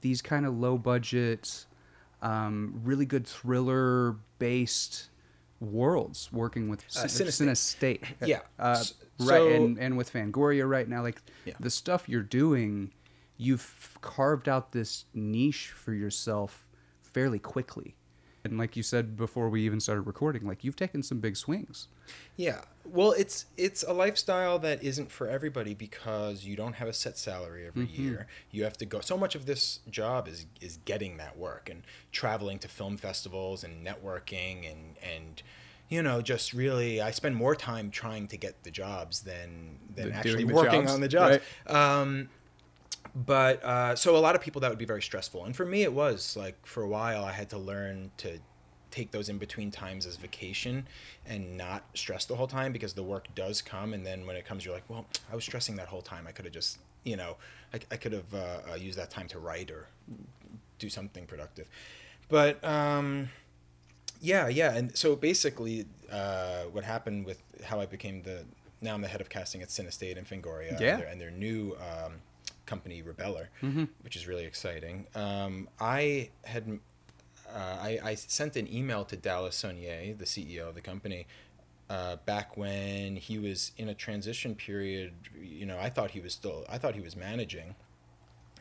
these 0.00 0.20
kind 0.20 0.46
of 0.46 0.58
low 0.58 0.76
budget, 0.76 1.66
um, 2.22 2.80
really 2.84 3.06
good 3.06 3.26
thriller 3.26 4.16
based 4.38 5.08
worlds 5.64 6.30
working 6.32 6.68
with 6.68 6.84
Uh, 6.96 7.06
Cin- 7.08 7.26
Cinestate. 7.28 8.00
Cinestate. 8.00 8.28
Yeah. 8.28 8.40
Uh, 8.58 8.76
S- 8.78 8.94
right. 9.20 9.52
and, 9.52 9.78
and 9.78 9.96
with 9.96 10.12
Fangoria 10.12 10.68
right 10.68 10.88
now, 10.88 11.02
like 11.02 11.20
Yeah. 11.44 11.54
the 11.60 11.70
stuff 11.70 12.08
you're 12.08 12.22
doing, 12.22 12.92
you've 13.36 13.98
carved 14.00 14.48
out 14.48 14.72
this 14.72 15.04
niche 15.14 15.68
for 15.70 15.92
yourself 15.92 16.66
fairly 17.02 17.38
quickly. 17.38 17.96
And 18.44 18.58
like 18.58 18.76
you 18.76 18.82
said 18.82 19.16
before 19.16 19.48
we 19.48 19.62
even 19.62 19.80
started 19.80 20.02
recording, 20.02 20.46
like 20.46 20.64
you've 20.64 20.76
taken 20.76 21.02
some 21.02 21.18
big 21.20 21.36
swings. 21.36 21.88
Yeah. 22.36 22.60
Well, 22.86 23.12
it's 23.12 23.46
it's 23.56 23.82
a 23.82 23.92
lifestyle 23.92 24.58
that 24.58 24.82
isn't 24.82 25.10
for 25.10 25.28
everybody 25.28 25.74
because 25.74 26.44
you 26.44 26.54
don't 26.56 26.74
have 26.74 26.88
a 26.88 26.92
set 26.92 27.16
salary 27.18 27.66
every 27.66 27.86
Mm-hmm. 27.86 28.02
year. 28.02 28.26
You 28.50 28.64
have 28.64 28.76
to 28.78 28.86
go. 28.86 29.00
So 29.00 29.16
much 29.16 29.34
of 29.34 29.46
this 29.46 29.80
job 29.90 30.28
is 30.28 30.46
is 30.60 30.78
getting 30.84 31.16
that 31.16 31.38
work 31.38 31.68
and 31.70 31.82
traveling 32.12 32.58
to 32.60 32.68
film 32.68 32.96
festivals 32.96 33.64
and 33.64 33.86
networking 33.86 34.70
and 34.70 34.96
and 35.02 35.42
you 35.88 36.02
know 36.02 36.20
just 36.20 36.52
really 36.52 37.00
I 37.00 37.10
spend 37.10 37.36
more 37.36 37.56
time 37.56 37.90
trying 37.90 38.28
to 38.28 38.36
get 38.36 38.62
the 38.64 38.70
jobs 38.70 39.22
than 39.22 39.78
than 39.94 40.08
Than 40.08 40.14
actually 40.14 40.44
working 40.44 40.82
jobs, 40.82 40.92
on 40.92 41.00
the 41.00 41.08
jobs. 41.08 41.38
right. 41.66 41.74
Um, 41.74 42.28
but 43.14 43.62
uh, 43.64 43.94
so 43.96 44.16
a 44.16 44.18
lot 44.18 44.34
of 44.34 44.40
people 44.40 44.60
that 44.62 44.70
would 44.70 44.78
be 44.78 44.84
very 44.84 45.02
stressful 45.02 45.44
and 45.44 45.54
for 45.54 45.64
me 45.64 45.82
it 45.82 45.92
was 45.92 46.36
like 46.36 46.56
for 46.66 46.82
a 46.82 46.88
while 46.88 47.24
i 47.24 47.30
had 47.32 47.48
to 47.50 47.58
learn 47.58 48.10
to 48.16 48.40
take 48.98 49.10
those 49.10 49.28
in 49.28 49.38
between 49.38 49.70
times 49.70 50.06
as 50.06 50.16
vacation 50.16 50.86
and 51.26 51.40
not 51.64 51.80
stress 51.94 52.24
the 52.26 52.36
whole 52.36 52.46
time 52.58 52.70
because 52.72 52.92
the 52.94 53.02
work 53.14 53.26
does 53.34 53.56
come. 53.60 53.92
And 53.94 54.02
then 54.08 54.18
when 54.26 54.36
it 54.36 54.44
comes 54.48 54.64
you're 54.64 54.74
like 54.78 54.88
well 54.88 55.04
i 55.30 55.34
was 55.34 55.44
stressing 55.44 55.76
that 55.76 55.88
whole 55.88 56.02
time. 56.02 56.24
I 56.28 56.32
could 56.32 56.44
have 56.48 56.54
just 56.54 56.78
you 57.10 57.16
know 57.16 57.32
i, 57.74 57.76
I 57.94 57.96
could 58.02 58.12
have 58.12 58.30
uh, 58.32 58.72
uh, 58.72 58.74
used 58.88 58.98
that 59.02 59.10
time 59.10 59.28
to 59.34 59.38
write 59.46 59.70
or 59.76 59.82
do 60.78 60.88
something 60.88 61.24
productive. 61.26 61.66
But 62.28 62.62
um 62.64 63.28
yeah 64.20 64.48
yeah. 64.60 64.74
And 64.78 64.96
so 64.96 65.16
basically 65.16 65.86
uh, 66.20 66.62
what 66.74 66.84
happened 66.84 67.20
with 67.26 67.40
how 67.70 67.80
i 67.80 67.86
became 67.86 68.22
the 68.22 68.44
now 68.80 68.94
i'm 68.94 69.00
the 69.02 69.08
head 69.08 69.20
of 69.20 69.28
casting 69.28 69.60
at 69.62 69.68
cinestate 69.68 70.16
and 70.18 70.26
fangoria 70.32 70.78
Yeah. 70.80 70.92
and, 70.92 71.00
their, 71.02 71.08
and 71.12 71.20
their 71.20 71.30
new 71.46 71.76
um, 71.88 72.12
company 72.66 73.02
rebeller 73.02 73.46
Mm-hmm. 73.62 73.84
which 74.04 74.16
is 74.16 74.26
really 74.30 74.44
exciting. 74.52 74.96
Um, 75.14 75.68
i 75.80 76.30
had 76.44 76.64
uh, 77.54 77.78
I, 77.80 77.98
I 78.02 78.14
sent 78.16 78.56
an 78.56 78.72
email 78.72 79.04
to 79.06 79.16
Dallas 79.16 79.56
Sonnier, 79.62 80.14
the 80.18 80.24
CEO 80.24 80.68
of 80.68 80.74
the 80.74 80.80
company, 80.80 81.26
uh, 81.88 82.16
back 82.26 82.56
when 82.56 83.16
he 83.16 83.38
was 83.38 83.72
in 83.76 83.88
a 83.88 83.94
transition 83.94 84.54
period. 84.54 85.12
You 85.40 85.66
know, 85.66 85.78
I 85.78 85.88
thought 85.90 86.10
he 86.10 86.20
was 86.20 86.32
still, 86.32 86.64
I 86.68 86.78
thought 86.78 86.94
he 86.94 87.00
was 87.00 87.14
managing, 87.16 87.74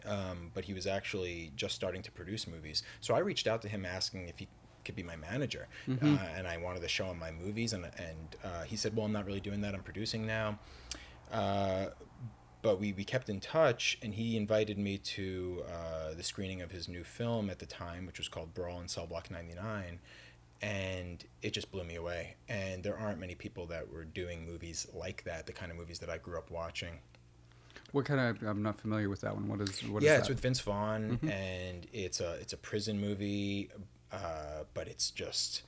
um, 0.05 0.51
but 0.53 0.65
he 0.65 0.73
was 0.73 0.85
actually 0.85 1.51
just 1.55 1.73
starting 1.75 2.01
to 2.03 2.11
produce 2.11 2.47
movies. 2.47 2.83
So 3.01 3.15
I 3.15 3.19
reached 3.19 3.47
out 3.47 3.61
to 3.63 3.69
him 3.69 3.85
asking 3.85 4.27
if 4.27 4.37
he 4.37 4.47
could 4.85 4.95
be 4.97 5.03
my 5.03 5.15
manager, 5.15 5.67
Mhm. 5.87 6.03
uh, 6.03 6.21
and 6.37 6.45
I 6.45 6.57
wanted 6.57 6.81
to 6.81 6.89
show 6.89 7.05
him 7.09 7.17
my 7.17 7.31
movies, 7.31 7.71
and 7.73 7.85
and 7.85 8.35
uh, 8.43 8.63
he 8.63 8.75
said, 8.75 8.93
"Well, 8.95 9.05
I'm 9.05 9.13
not 9.13 9.25
really 9.25 9.39
doing 9.39 9.61
that. 9.61 9.73
I'm 9.73 9.81
producing 9.83 10.27
now." 10.27 10.59
But 12.63 12.79
we, 12.79 12.93
we 12.93 13.03
kept 13.03 13.29
in 13.29 13.39
touch, 13.41 13.97
and 14.01 14.13
he 14.13 14.35
invited 14.37 14.77
me 14.79 14.97
to 14.97 15.63
uh, 15.69 16.13
the 16.15 16.23
screening 16.23 16.61
of 16.61 16.71
his 16.71 16.87
new 16.87 17.03
film 17.03 17.49
at 17.51 17.59
the 17.59 17.65
time, 17.67 18.05
which 18.07 18.17
was 18.17 18.27
called 18.29 18.53
Brawl 18.55 18.79
in 18.81 18.87
Cell 18.87 19.05
Block 19.05 19.29
99. 19.29 19.99
And 20.61 21.23
it 21.41 21.51
just 21.51 21.71
blew 21.73 21.83
me 21.83 21.95
away. 21.95 22.35
And 22.47 22.81
there 22.81 22.97
aren't 22.97 23.19
many 23.19 23.35
people 23.35 23.65
that 23.67 23.91
were 23.91 24.05
doing 24.05 24.45
movies 24.45 24.87
like 24.93 25.25
that, 25.25 25.45
the 25.45 25.51
kind 25.51 25.71
of 25.71 25.77
movies 25.77 25.99
that 25.99 26.09
I 26.09 26.17
grew 26.17 26.37
up 26.37 26.49
watching. 26.49 26.99
What 27.91 28.05
kind 28.05 28.19
of? 28.21 28.41
I'm 28.47 28.63
not 28.63 28.79
familiar 28.79 29.09
with 29.09 29.21
that 29.21 29.35
one. 29.35 29.47
What 29.49 29.59
is? 29.61 29.83
What 29.83 30.01
yeah, 30.01 30.13
is 30.13 30.19
it's 30.21 30.29
with 30.29 30.39
Vince 30.39 30.61
Vaughn, 30.61 31.19
Mhm. 31.21 31.29
and 31.29 31.85
it's 31.93 32.21
a 32.21 32.33
it's 32.35 32.53
a 32.53 32.57
prison 32.57 32.99
movie, 32.99 33.69
uh, 34.11 34.63
but 34.73 34.87
it's 34.87 35.11
just 35.11 35.61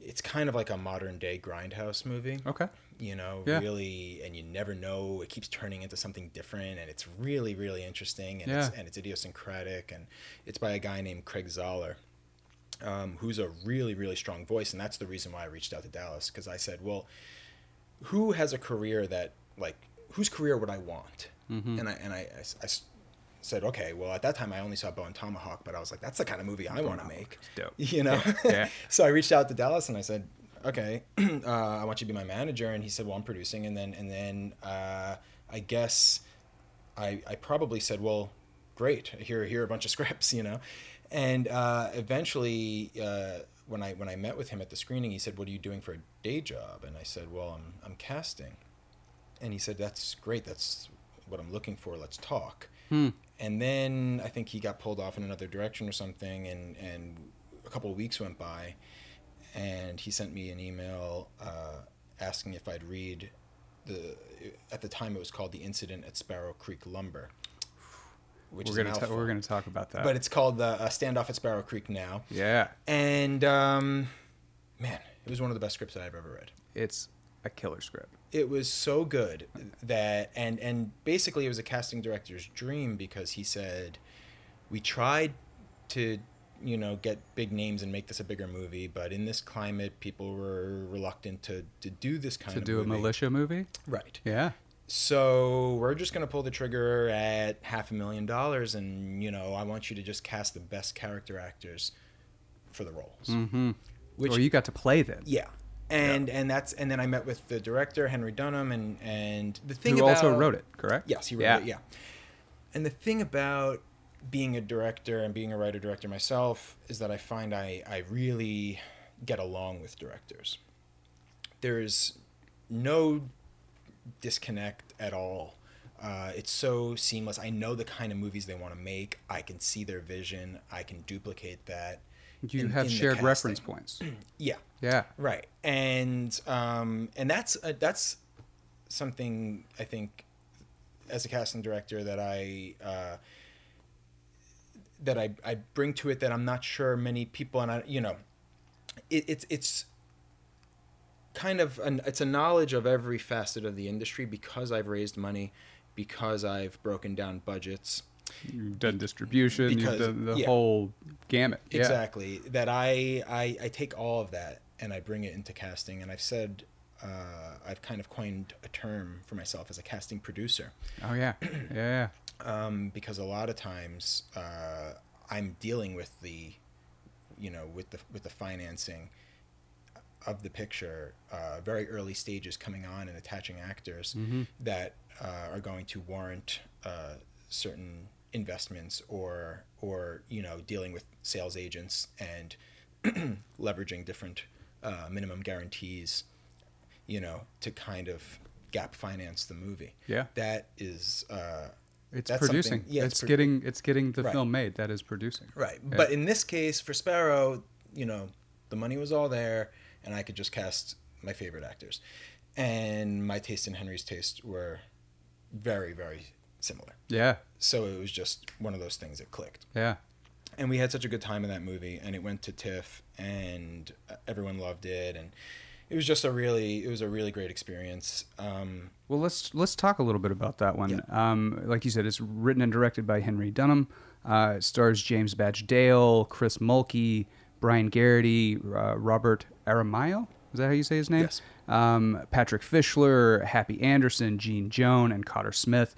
it's 0.00 0.20
kind 0.20 0.48
of 0.48 0.54
like 0.54 0.70
a 0.70 0.76
modern 0.76 1.18
day 1.18 1.38
grindhouse 1.42 2.04
movie. 2.06 2.38
okay. 2.46 2.68
You 3.00 3.14
know, 3.14 3.44
Yeah. 3.46 3.60
really, 3.60 4.20
and 4.24 4.34
you 4.34 4.42
never 4.42 4.74
know. 4.74 5.22
It 5.22 5.28
keeps 5.28 5.46
turning 5.48 5.82
into 5.82 5.96
something 5.96 6.30
different, 6.34 6.78
and 6.80 6.90
it's 6.90 7.06
really 7.18 7.54
really 7.54 7.84
interesting, 7.84 8.42
and 8.42 8.50
it's 8.50 8.68
Yeah. 8.70 8.78
and 8.78 8.88
it's 8.88 8.96
idiosyncratic, 8.96 9.92
and 9.92 10.06
it's 10.46 10.58
by 10.58 10.72
a 10.72 10.78
guy 10.78 11.00
named 11.00 11.24
Craig 11.24 11.46
Zahler. 11.46 11.94
Um, 12.80 13.16
who's 13.18 13.38
a 13.40 13.48
really 13.64 13.94
really 13.94 14.14
strong 14.14 14.46
voice 14.46 14.70
and 14.72 14.80
that's 14.80 14.98
the 14.98 15.06
reason 15.06 15.32
why 15.32 15.42
i 15.42 15.46
reached 15.46 15.72
out 15.72 15.82
to 15.82 15.88
dallas 15.88 16.30
because 16.30 16.46
i 16.46 16.56
said 16.56 16.78
well 16.80 17.06
who 18.04 18.30
has 18.30 18.52
a 18.52 18.58
career 18.58 19.04
that 19.08 19.32
like 19.56 19.74
whose 20.12 20.28
career 20.28 20.56
would 20.56 20.70
i 20.70 20.78
want 20.78 21.26
Mhm. 21.50 21.80
and 21.80 21.88
I 21.88 21.92
and 21.94 22.12
I, 22.12 22.18
I 22.18 22.42
I 22.62 22.66
said, 23.48 23.64
okay, 23.64 23.92
well 23.92 24.12
at 24.12 24.22
that 24.22 24.36
time 24.36 24.52
I 24.52 24.60
only 24.60 24.76
saw 24.76 24.90
Bone 24.90 25.12
Tomahawk, 25.12 25.64
but 25.64 25.74
I 25.74 25.80
was 25.80 25.90
like, 25.90 26.00
that's 26.00 26.18
the 26.18 26.24
kind 26.24 26.40
of 26.40 26.46
movie 26.46 26.68
I 26.68 26.80
want 26.80 27.00
to 27.00 27.06
make, 27.06 27.38
Dope. 27.54 27.72
you 27.76 28.02
know. 28.02 28.20
Yeah. 28.44 28.68
so 28.88 29.04
I 29.04 29.08
reached 29.08 29.32
out 29.32 29.48
to 29.48 29.54
Dallas 29.54 29.88
and 29.88 29.98
I 29.98 30.02
said, 30.02 30.28
okay, 30.64 31.02
uh, 31.18 31.46
I 31.46 31.84
want 31.84 32.00
you 32.00 32.06
to 32.06 32.12
be 32.12 32.18
my 32.18 32.24
manager, 32.24 32.70
and 32.70 32.82
he 32.82 32.90
said, 32.90 33.06
well, 33.06 33.16
I'm 33.16 33.22
producing, 33.22 33.66
and 33.66 33.76
then 33.76 33.94
and 33.94 34.10
then 34.10 34.54
uh, 34.62 35.16
I 35.50 35.60
guess 35.60 36.20
I 36.96 37.22
I 37.26 37.34
probably 37.36 37.80
said, 37.80 38.00
well, 38.00 38.30
great, 38.74 39.08
here 39.18 39.44
here 39.44 39.62
are 39.62 39.64
a 39.64 39.68
bunch 39.68 39.84
of 39.84 39.90
scripts, 39.96 40.32
you 40.32 40.42
know, 40.42 40.60
and 41.10 41.48
uh, 41.48 41.90
eventually. 41.94 42.90
Uh, 43.00 43.40
when 43.66 43.82
I 43.82 43.92
when 43.92 44.08
I 44.08 44.16
met 44.16 44.34
with 44.34 44.48
him 44.48 44.62
at 44.62 44.70
the 44.70 44.76
screening, 44.76 45.10
he 45.10 45.18
said, 45.18 45.36
"What 45.36 45.46
are 45.46 45.50
you 45.50 45.58
doing 45.58 45.82
for 45.82 45.92
a 45.92 45.98
day 46.22 46.40
job?" 46.40 46.84
And 46.86 46.96
I 46.96 47.02
said, 47.02 47.30
"Well, 47.30 47.50
I'm 47.50 47.74
I'm 47.84 47.96
casting." 47.96 48.56
And 49.42 49.52
he 49.52 49.58
said, 49.58 49.76
"That's 49.76 50.14
great. 50.14 50.44
That's 50.44 50.88
what 51.28 51.38
I'm 51.38 51.52
looking 51.52 51.76
for. 51.76 51.94
Let's 51.98 52.16
talk." 52.16 52.68
Hmm. 52.88 53.10
And 53.40 53.60
then 53.62 54.20
I 54.24 54.28
think 54.28 54.48
he 54.48 54.58
got 54.60 54.78
pulled 54.80 54.98
off 55.00 55.16
in 55.16 55.24
another 55.24 55.46
direction 55.46 55.88
or 55.88 55.92
something, 55.92 56.48
and 56.48 56.76
and 56.76 57.16
a 57.64 57.70
couple 57.70 57.90
of 57.90 57.96
weeks 57.96 58.20
went 58.20 58.38
by, 58.38 58.74
and 59.54 60.00
he 60.00 60.10
sent 60.10 60.32
me 60.32 60.50
an 60.50 60.58
email 60.58 61.28
uh, 61.40 61.82
asking 62.20 62.54
if 62.54 62.68
I'd 62.68 62.84
read 62.84 63.30
the. 63.86 64.16
At 64.72 64.80
the 64.80 64.88
time, 64.88 65.16
it 65.16 65.18
was 65.18 65.30
called 65.30 65.52
the 65.52 65.58
incident 65.58 66.04
at 66.04 66.16
Sparrow 66.16 66.52
Creek 66.52 66.80
Lumber, 66.86 67.28
which 68.50 68.68
we're 68.68 68.76
gonna 68.76 68.92
ta- 68.94 69.08
we're 69.08 69.26
gonna 69.26 69.40
talk 69.40 69.66
about 69.66 69.90
that. 69.90 70.04
But 70.04 70.16
it's 70.16 70.28
called 70.28 70.58
the 70.58 70.64
uh, 70.64 70.88
Standoff 70.88 71.28
at 71.28 71.36
Sparrow 71.36 71.62
Creek 71.62 71.88
now, 71.88 72.22
yeah, 72.30 72.68
and 72.86 73.44
um, 73.44 74.08
man, 74.80 74.98
it 75.26 75.30
was 75.30 75.40
one 75.40 75.50
of 75.50 75.54
the 75.54 75.60
best 75.60 75.74
scripts 75.74 75.94
that 75.94 76.02
I've 76.02 76.14
ever 76.14 76.30
read 76.30 76.50
it's 76.78 77.08
a 77.44 77.50
killer 77.50 77.80
script. 77.80 78.14
it 78.32 78.48
was 78.48 78.68
so 78.70 79.04
good 79.04 79.46
that 79.82 80.30
and 80.36 80.58
and 80.60 80.90
basically 81.04 81.44
it 81.44 81.48
was 81.48 81.58
a 81.58 81.62
casting 81.62 82.02
director's 82.02 82.46
dream 82.54 82.96
because 82.96 83.32
he 83.32 83.42
said 83.44 83.98
we 84.70 84.80
tried 84.80 85.32
to 85.88 86.18
you 86.62 86.76
know 86.76 86.96
get 87.00 87.18
big 87.36 87.52
names 87.52 87.82
and 87.84 87.92
make 87.92 88.08
this 88.08 88.18
a 88.20 88.24
bigger 88.24 88.48
movie 88.48 88.88
but 88.88 89.12
in 89.12 89.24
this 89.24 89.40
climate 89.40 89.98
people 90.00 90.34
were 90.34 90.84
reluctant 90.88 91.40
to 91.42 91.64
to 91.80 91.88
do 91.90 92.18
this 92.18 92.36
kind 92.36 92.52
To 92.54 92.58
of 92.58 92.64
to 92.64 92.72
do 92.72 92.80
a 92.80 92.84
militia 92.84 93.30
movie. 93.30 93.66
right 93.86 94.18
Yeah. 94.24 94.50
so 94.88 95.74
we're 95.74 95.94
just 95.94 96.12
going 96.12 96.22
to 96.26 96.30
pull 96.30 96.42
the 96.42 96.50
trigger 96.50 97.08
at 97.10 97.58
half 97.62 97.92
a 97.92 97.94
million 97.94 98.26
dollars 98.26 98.74
and 98.74 99.22
you 99.22 99.30
know 99.30 99.54
i 99.54 99.62
want 99.62 99.88
you 99.90 99.94
to 99.96 100.02
just 100.02 100.24
cast 100.24 100.54
the 100.54 100.60
best 100.60 100.94
character 100.96 101.38
actors 101.38 101.92
for 102.72 102.82
the 102.84 102.90
roles 102.90 103.28
Mm-hmm. 103.28 103.70
which 104.16 104.32
or 104.36 104.40
you 104.40 104.50
got 104.50 104.64
to 104.64 104.72
play 104.72 105.02
then. 105.02 105.22
yeah 105.24 105.46
and 105.90 106.28
and 106.28 106.50
that's 106.50 106.72
and 106.74 106.90
then 106.90 107.00
i 107.00 107.06
met 107.06 107.24
with 107.24 107.46
the 107.48 107.58
director 107.58 108.08
henry 108.08 108.32
dunham 108.32 108.72
and 108.72 108.98
and 109.02 109.60
the 109.66 109.74
thing 109.74 109.96
Who 109.96 110.04
about 110.04 110.16
also 110.16 110.36
wrote 110.36 110.54
it, 110.54 110.64
correct? 110.76 111.08
Yes, 111.08 111.28
he 111.28 111.36
wrote 111.36 111.42
yeah. 111.42 111.58
it. 111.58 111.64
Yeah. 111.64 111.76
And 112.74 112.84
the 112.84 112.90
thing 112.90 113.22
about 113.22 113.82
being 114.30 114.56
a 114.56 114.60
director 114.60 115.20
and 115.20 115.32
being 115.32 115.52
a 115.52 115.56
writer 115.56 115.78
director 115.78 116.08
myself 116.08 116.76
is 116.88 116.98
that 116.98 117.10
I 117.10 117.16
find 117.16 117.54
I 117.54 117.82
I 117.88 118.04
really 118.10 118.80
get 119.24 119.38
along 119.38 119.80
with 119.80 119.98
directors. 119.98 120.58
There's 121.60 122.18
no 122.70 123.22
disconnect 124.20 124.94
at 125.00 125.12
all. 125.12 125.54
Uh, 126.00 126.30
it's 126.36 126.52
so 126.52 126.94
seamless. 126.94 127.38
I 127.38 127.50
know 127.50 127.74
the 127.74 127.84
kind 127.84 128.12
of 128.12 128.18
movies 128.18 128.46
they 128.46 128.54
want 128.54 128.72
to 128.72 128.78
make. 128.78 129.18
I 129.28 129.42
can 129.42 129.58
see 129.58 129.82
their 129.82 129.98
vision. 129.98 130.60
I 130.70 130.84
can 130.84 131.02
duplicate 131.02 131.66
that. 131.66 132.00
You 132.42 132.60
in- 132.60 132.70
have 132.70 132.86
in 132.86 132.90
shared 132.90 133.22
reference 133.22 133.60
points. 133.60 134.00
Yeah. 134.38 134.54
Yeah. 134.80 135.04
Right, 135.16 135.46
and 135.64 136.40
um, 136.46 137.08
and 137.16 137.28
that's 137.28 137.56
uh, 137.64 137.72
that's 137.78 138.18
something 138.88 139.64
I 139.78 139.84
think 139.84 140.24
as 141.10 141.24
a 141.24 141.28
casting 141.28 141.62
director 141.62 142.04
that 142.04 142.20
I 142.20 142.74
uh, 142.84 143.16
that 145.04 145.18
I, 145.18 145.30
I 145.44 145.56
bring 145.74 145.94
to 145.94 146.10
it 146.10 146.20
that 146.20 146.32
I'm 146.32 146.44
not 146.44 146.62
sure 146.64 146.96
many 146.96 147.24
people 147.24 147.60
and 147.60 147.70
I 147.70 147.82
you 147.86 148.00
know 148.00 148.16
it, 149.10 149.24
it's 149.28 149.46
it's 149.50 149.86
kind 151.34 151.60
of 151.60 151.78
an, 151.80 152.00
it's 152.06 152.20
a 152.20 152.24
knowledge 152.26 152.72
of 152.72 152.86
every 152.86 153.18
facet 153.18 153.64
of 153.64 153.76
the 153.76 153.88
industry 153.88 154.24
because 154.24 154.72
I've 154.72 154.88
raised 154.88 155.16
money 155.16 155.52
because 155.94 156.44
I've 156.44 156.82
broken 156.82 157.14
down 157.14 157.42
budgets 157.44 158.02
You've 158.52 158.78
done 158.78 158.98
distribution. 158.98 159.68
Because- 159.68 159.98
you've 160.00 160.08
done 160.16 160.24
the 160.26 160.36
yeah. 160.38 160.46
whole 160.46 160.92
gamut. 161.28 161.60
Yeah. 161.70 161.80
exactly 161.80 162.38
that 162.52 162.68
I, 162.68 163.22
I 163.28 163.56
i 163.64 163.68
take 163.68 163.98
all 163.98 164.20
of 164.22 164.30
that 164.30 164.60
and 164.80 164.92
i 164.94 165.00
bring 165.00 165.24
it 165.24 165.34
into 165.34 165.52
casting 165.52 166.00
and 166.02 166.10
i've 166.10 166.20
said 166.22 166.64
uh, 167.02 167.56
i've 167.66 167.82
kind 167.82 168.00
of 168.00 168.08
coined 168.08 168.54
a 168.64 168.68
term 168.68 169.20
for 169.26 169.34
myself 169.34 169.68
as 169.70 169.76
a 169.78 169.82
casting 169.82 170.20
producer 170.20 170.72
Oh 171.02 171.12
yeah. 171.14 171.34
Yeah. 171.74 172.08
um, 172.44 172.90
because 172.94 173.18
a 173.18 173.24
lot 173.24 173.50
of 173.50 173.56
times 173.56 174.22
uh, 174.36 174.92
i'm 175.30 175.56
dealing 175.60 175.94
with 175.94 176.18
the 176.22 176.52
you 177.38 177.50
know 177.50 177.66
with 177.74 177.90
the 177.90 177.98
with 178.12 178.22
the 178.22 178.30
financing 178.30 179.10
of 180.26 180.42
the 180.42 180.50
picture 180.50 181.12
uh, 181.30 181.60
very 181.64 181.88
early 181.90 182.14
stages 182.14 182.56
coming 182.56 182.84
on 182.86 183.08
and 183.08 183.16
attaching 183.18 183.56
actors 183.60 184.14
Mhm. 184.18 184.46
that 184.60 184.94
uh, 185.20 185.48
are 185.52 185.60
going 185.60 185.84
to 185.86 186.00
warrant 186.00 186.60
uh, 186.84 187.14
certain 187.50 188.08
investments 188.32 189.02
or 189.08 189.64
or 189.80 190.22
you 190.28 190.42
know 190.42 190.60
dealing 190.66 190.92
with 190.92 191.04
sales 191.22 191.56
agents 191.56 192.08
and 192.18 192.56
leveraging 193.60 194.04
different 194.04 194.42
uh, 194.82 195.06
minimum 195.10 195.40
guarantees 195.40 196.24
you 197.06 197.20
know 197.20 197.40
to 197.60 197.70
kind 197.70 198.08
of 198.08 198.22
gap 198.70 198.94
finance 198.94 199.44
the 199.46 199.54
movie 199.54 199.94
Yeah. 200.06 200.26
that 200.34 200.68
is 200.76 201.24
uh, 201.30 201.68
It's 202.12 202.30
producing. 202.30 202.84
yeah, 202.88 203.04
it's, 203.04 203.14
it's 203.14 203.22
getting 203.24 203.62
it's 203.64 203.80
getting 203.80 204.12
the 204.12 204.22
Right. 204.24 204.32
film 204.32 204.50
made. 204.50 204.74
That 204.76 204.90
is 204.90 205.02
producing. 205.02 205.48
Right. 205.54 205.78
Yeah. 205.82 205.96
But 205.96 206.10
in 206.12 206.24
this 206.26 206.44
case, 206.44 206.80
for 206.80 206.92
Sparrow, 206.94 207.62
you 207.94 208.04
know, 208.06 208.28
the 208.68 208.76
money 208.76 208.96
was 208.98 209.10
all 209.12 209.28
there, 209.30 209.70
and 210.04 210.14
I 210.14 210.22
could 210.22 210.34
just 210.36 210.52
cast 210.52 210.96
my 211.22 211.32
favorite 211.32 211.64
actors. 211.64 212.00
And 212.56 213.26
my 213.26 213.38
taste 213.38 213.66
and 213.66 213.76
Henry's 213.76 214.04
taste 214.04 214.44
were 214.44 214.80
very, 215.52 215.92
very 215.92 216.34
similar. 216.60 216.94
Yeah. 217.08 217.36
So 217.58 217.84
it 217.86 217.98
was 217.98 218.10
just 218.12 218.50
one 218.58 218.74
of 218.74 218.80
those 218.80 218.96
things 218.96 219.18
that 219.18 219.30
clicked. 219.30 219.66
Yeah. 219.74 219.96
And 220.56 220.68
we 220.68 220.78
had 220.78 220.90
such 220.90 221.04
a 221.04 221.08
good 221.08 221.20
time 221.20 221.44
in 221.44 221.50
that 221.50 221.62
movie, 221.62 222.00
and 222.02 222.14
it 222.16 222.22
went 222.22 222.42
to 222.42 222.52
TIFF, 222.52 223.02
and 223.16 223.92
uh, 224.10 224.14
everyone 224.26 224.58
loved 224.58 224.86
it, 224.86 225.16
and 225.16 225.30
it 225.88 225.94
was 225.94 226.04
just 226.06 226.24
a 226.24 226.30
really, 226.32 226.84
it 226.84 226.88
was 226.88 227.00
a 227.00 227.08
really 227.08 227.30
great 227.30 227.50
experience. 227.50 228.24
Um, 228.38 228.90
Well, 229.06 229.20
let's 229.20 229.54
let's 229.54 229.76
talk 229.76 230.00
a 230.00 230.02
little 230.02 230.20
bit 230.20 230.32
about 230.32 230.58
that 230.58 230.76
one. 230.76 231.02
Um, 231.08 231.62
like 231.64 231.84
you 231.84 231.90
said, 231.92 232.06
it's 232.06 232.20
written 232.20 232.60
and 232.62 232.72
directed 232.72 233.06
by 233.06 233.20
Henry 233.20 233.50
Dunham. 233.50 233.88
Uh, 234.24 234.54
it 234.56 234.64
stars 234.64 235.00
James 235.00 235.34
Badge 235.34 235.66
Dale, 235.66 236.24
Chris 236.24 236.58
Mulkey, 236.58 237.26
Brian 237.60 237.88
Geraghty, 237.88 238.56
uh, 238.74 238.96
Robert 238.98 239.46
Aramayo. 239.66 240.26
Is 240.52 240.58
that 240.58 240.66
how 240.66 240.72
you 240.72 240.82
say 240.82 240.96
his 240.96 241.08
name? 241.08 241.22
Yes. 241.22 241.40
Um, 241.68 242.26
Patrick 242.30 242.62
Fischler, 242.62 243.44
Happy 243.44 243.80
Anderson, 243.80 244.38
Gene 244.38 244.70
Jones, 244.70 245.12
and 245.14 245.24
Cotter 245.24 245.52
Smith. 245.52 245.94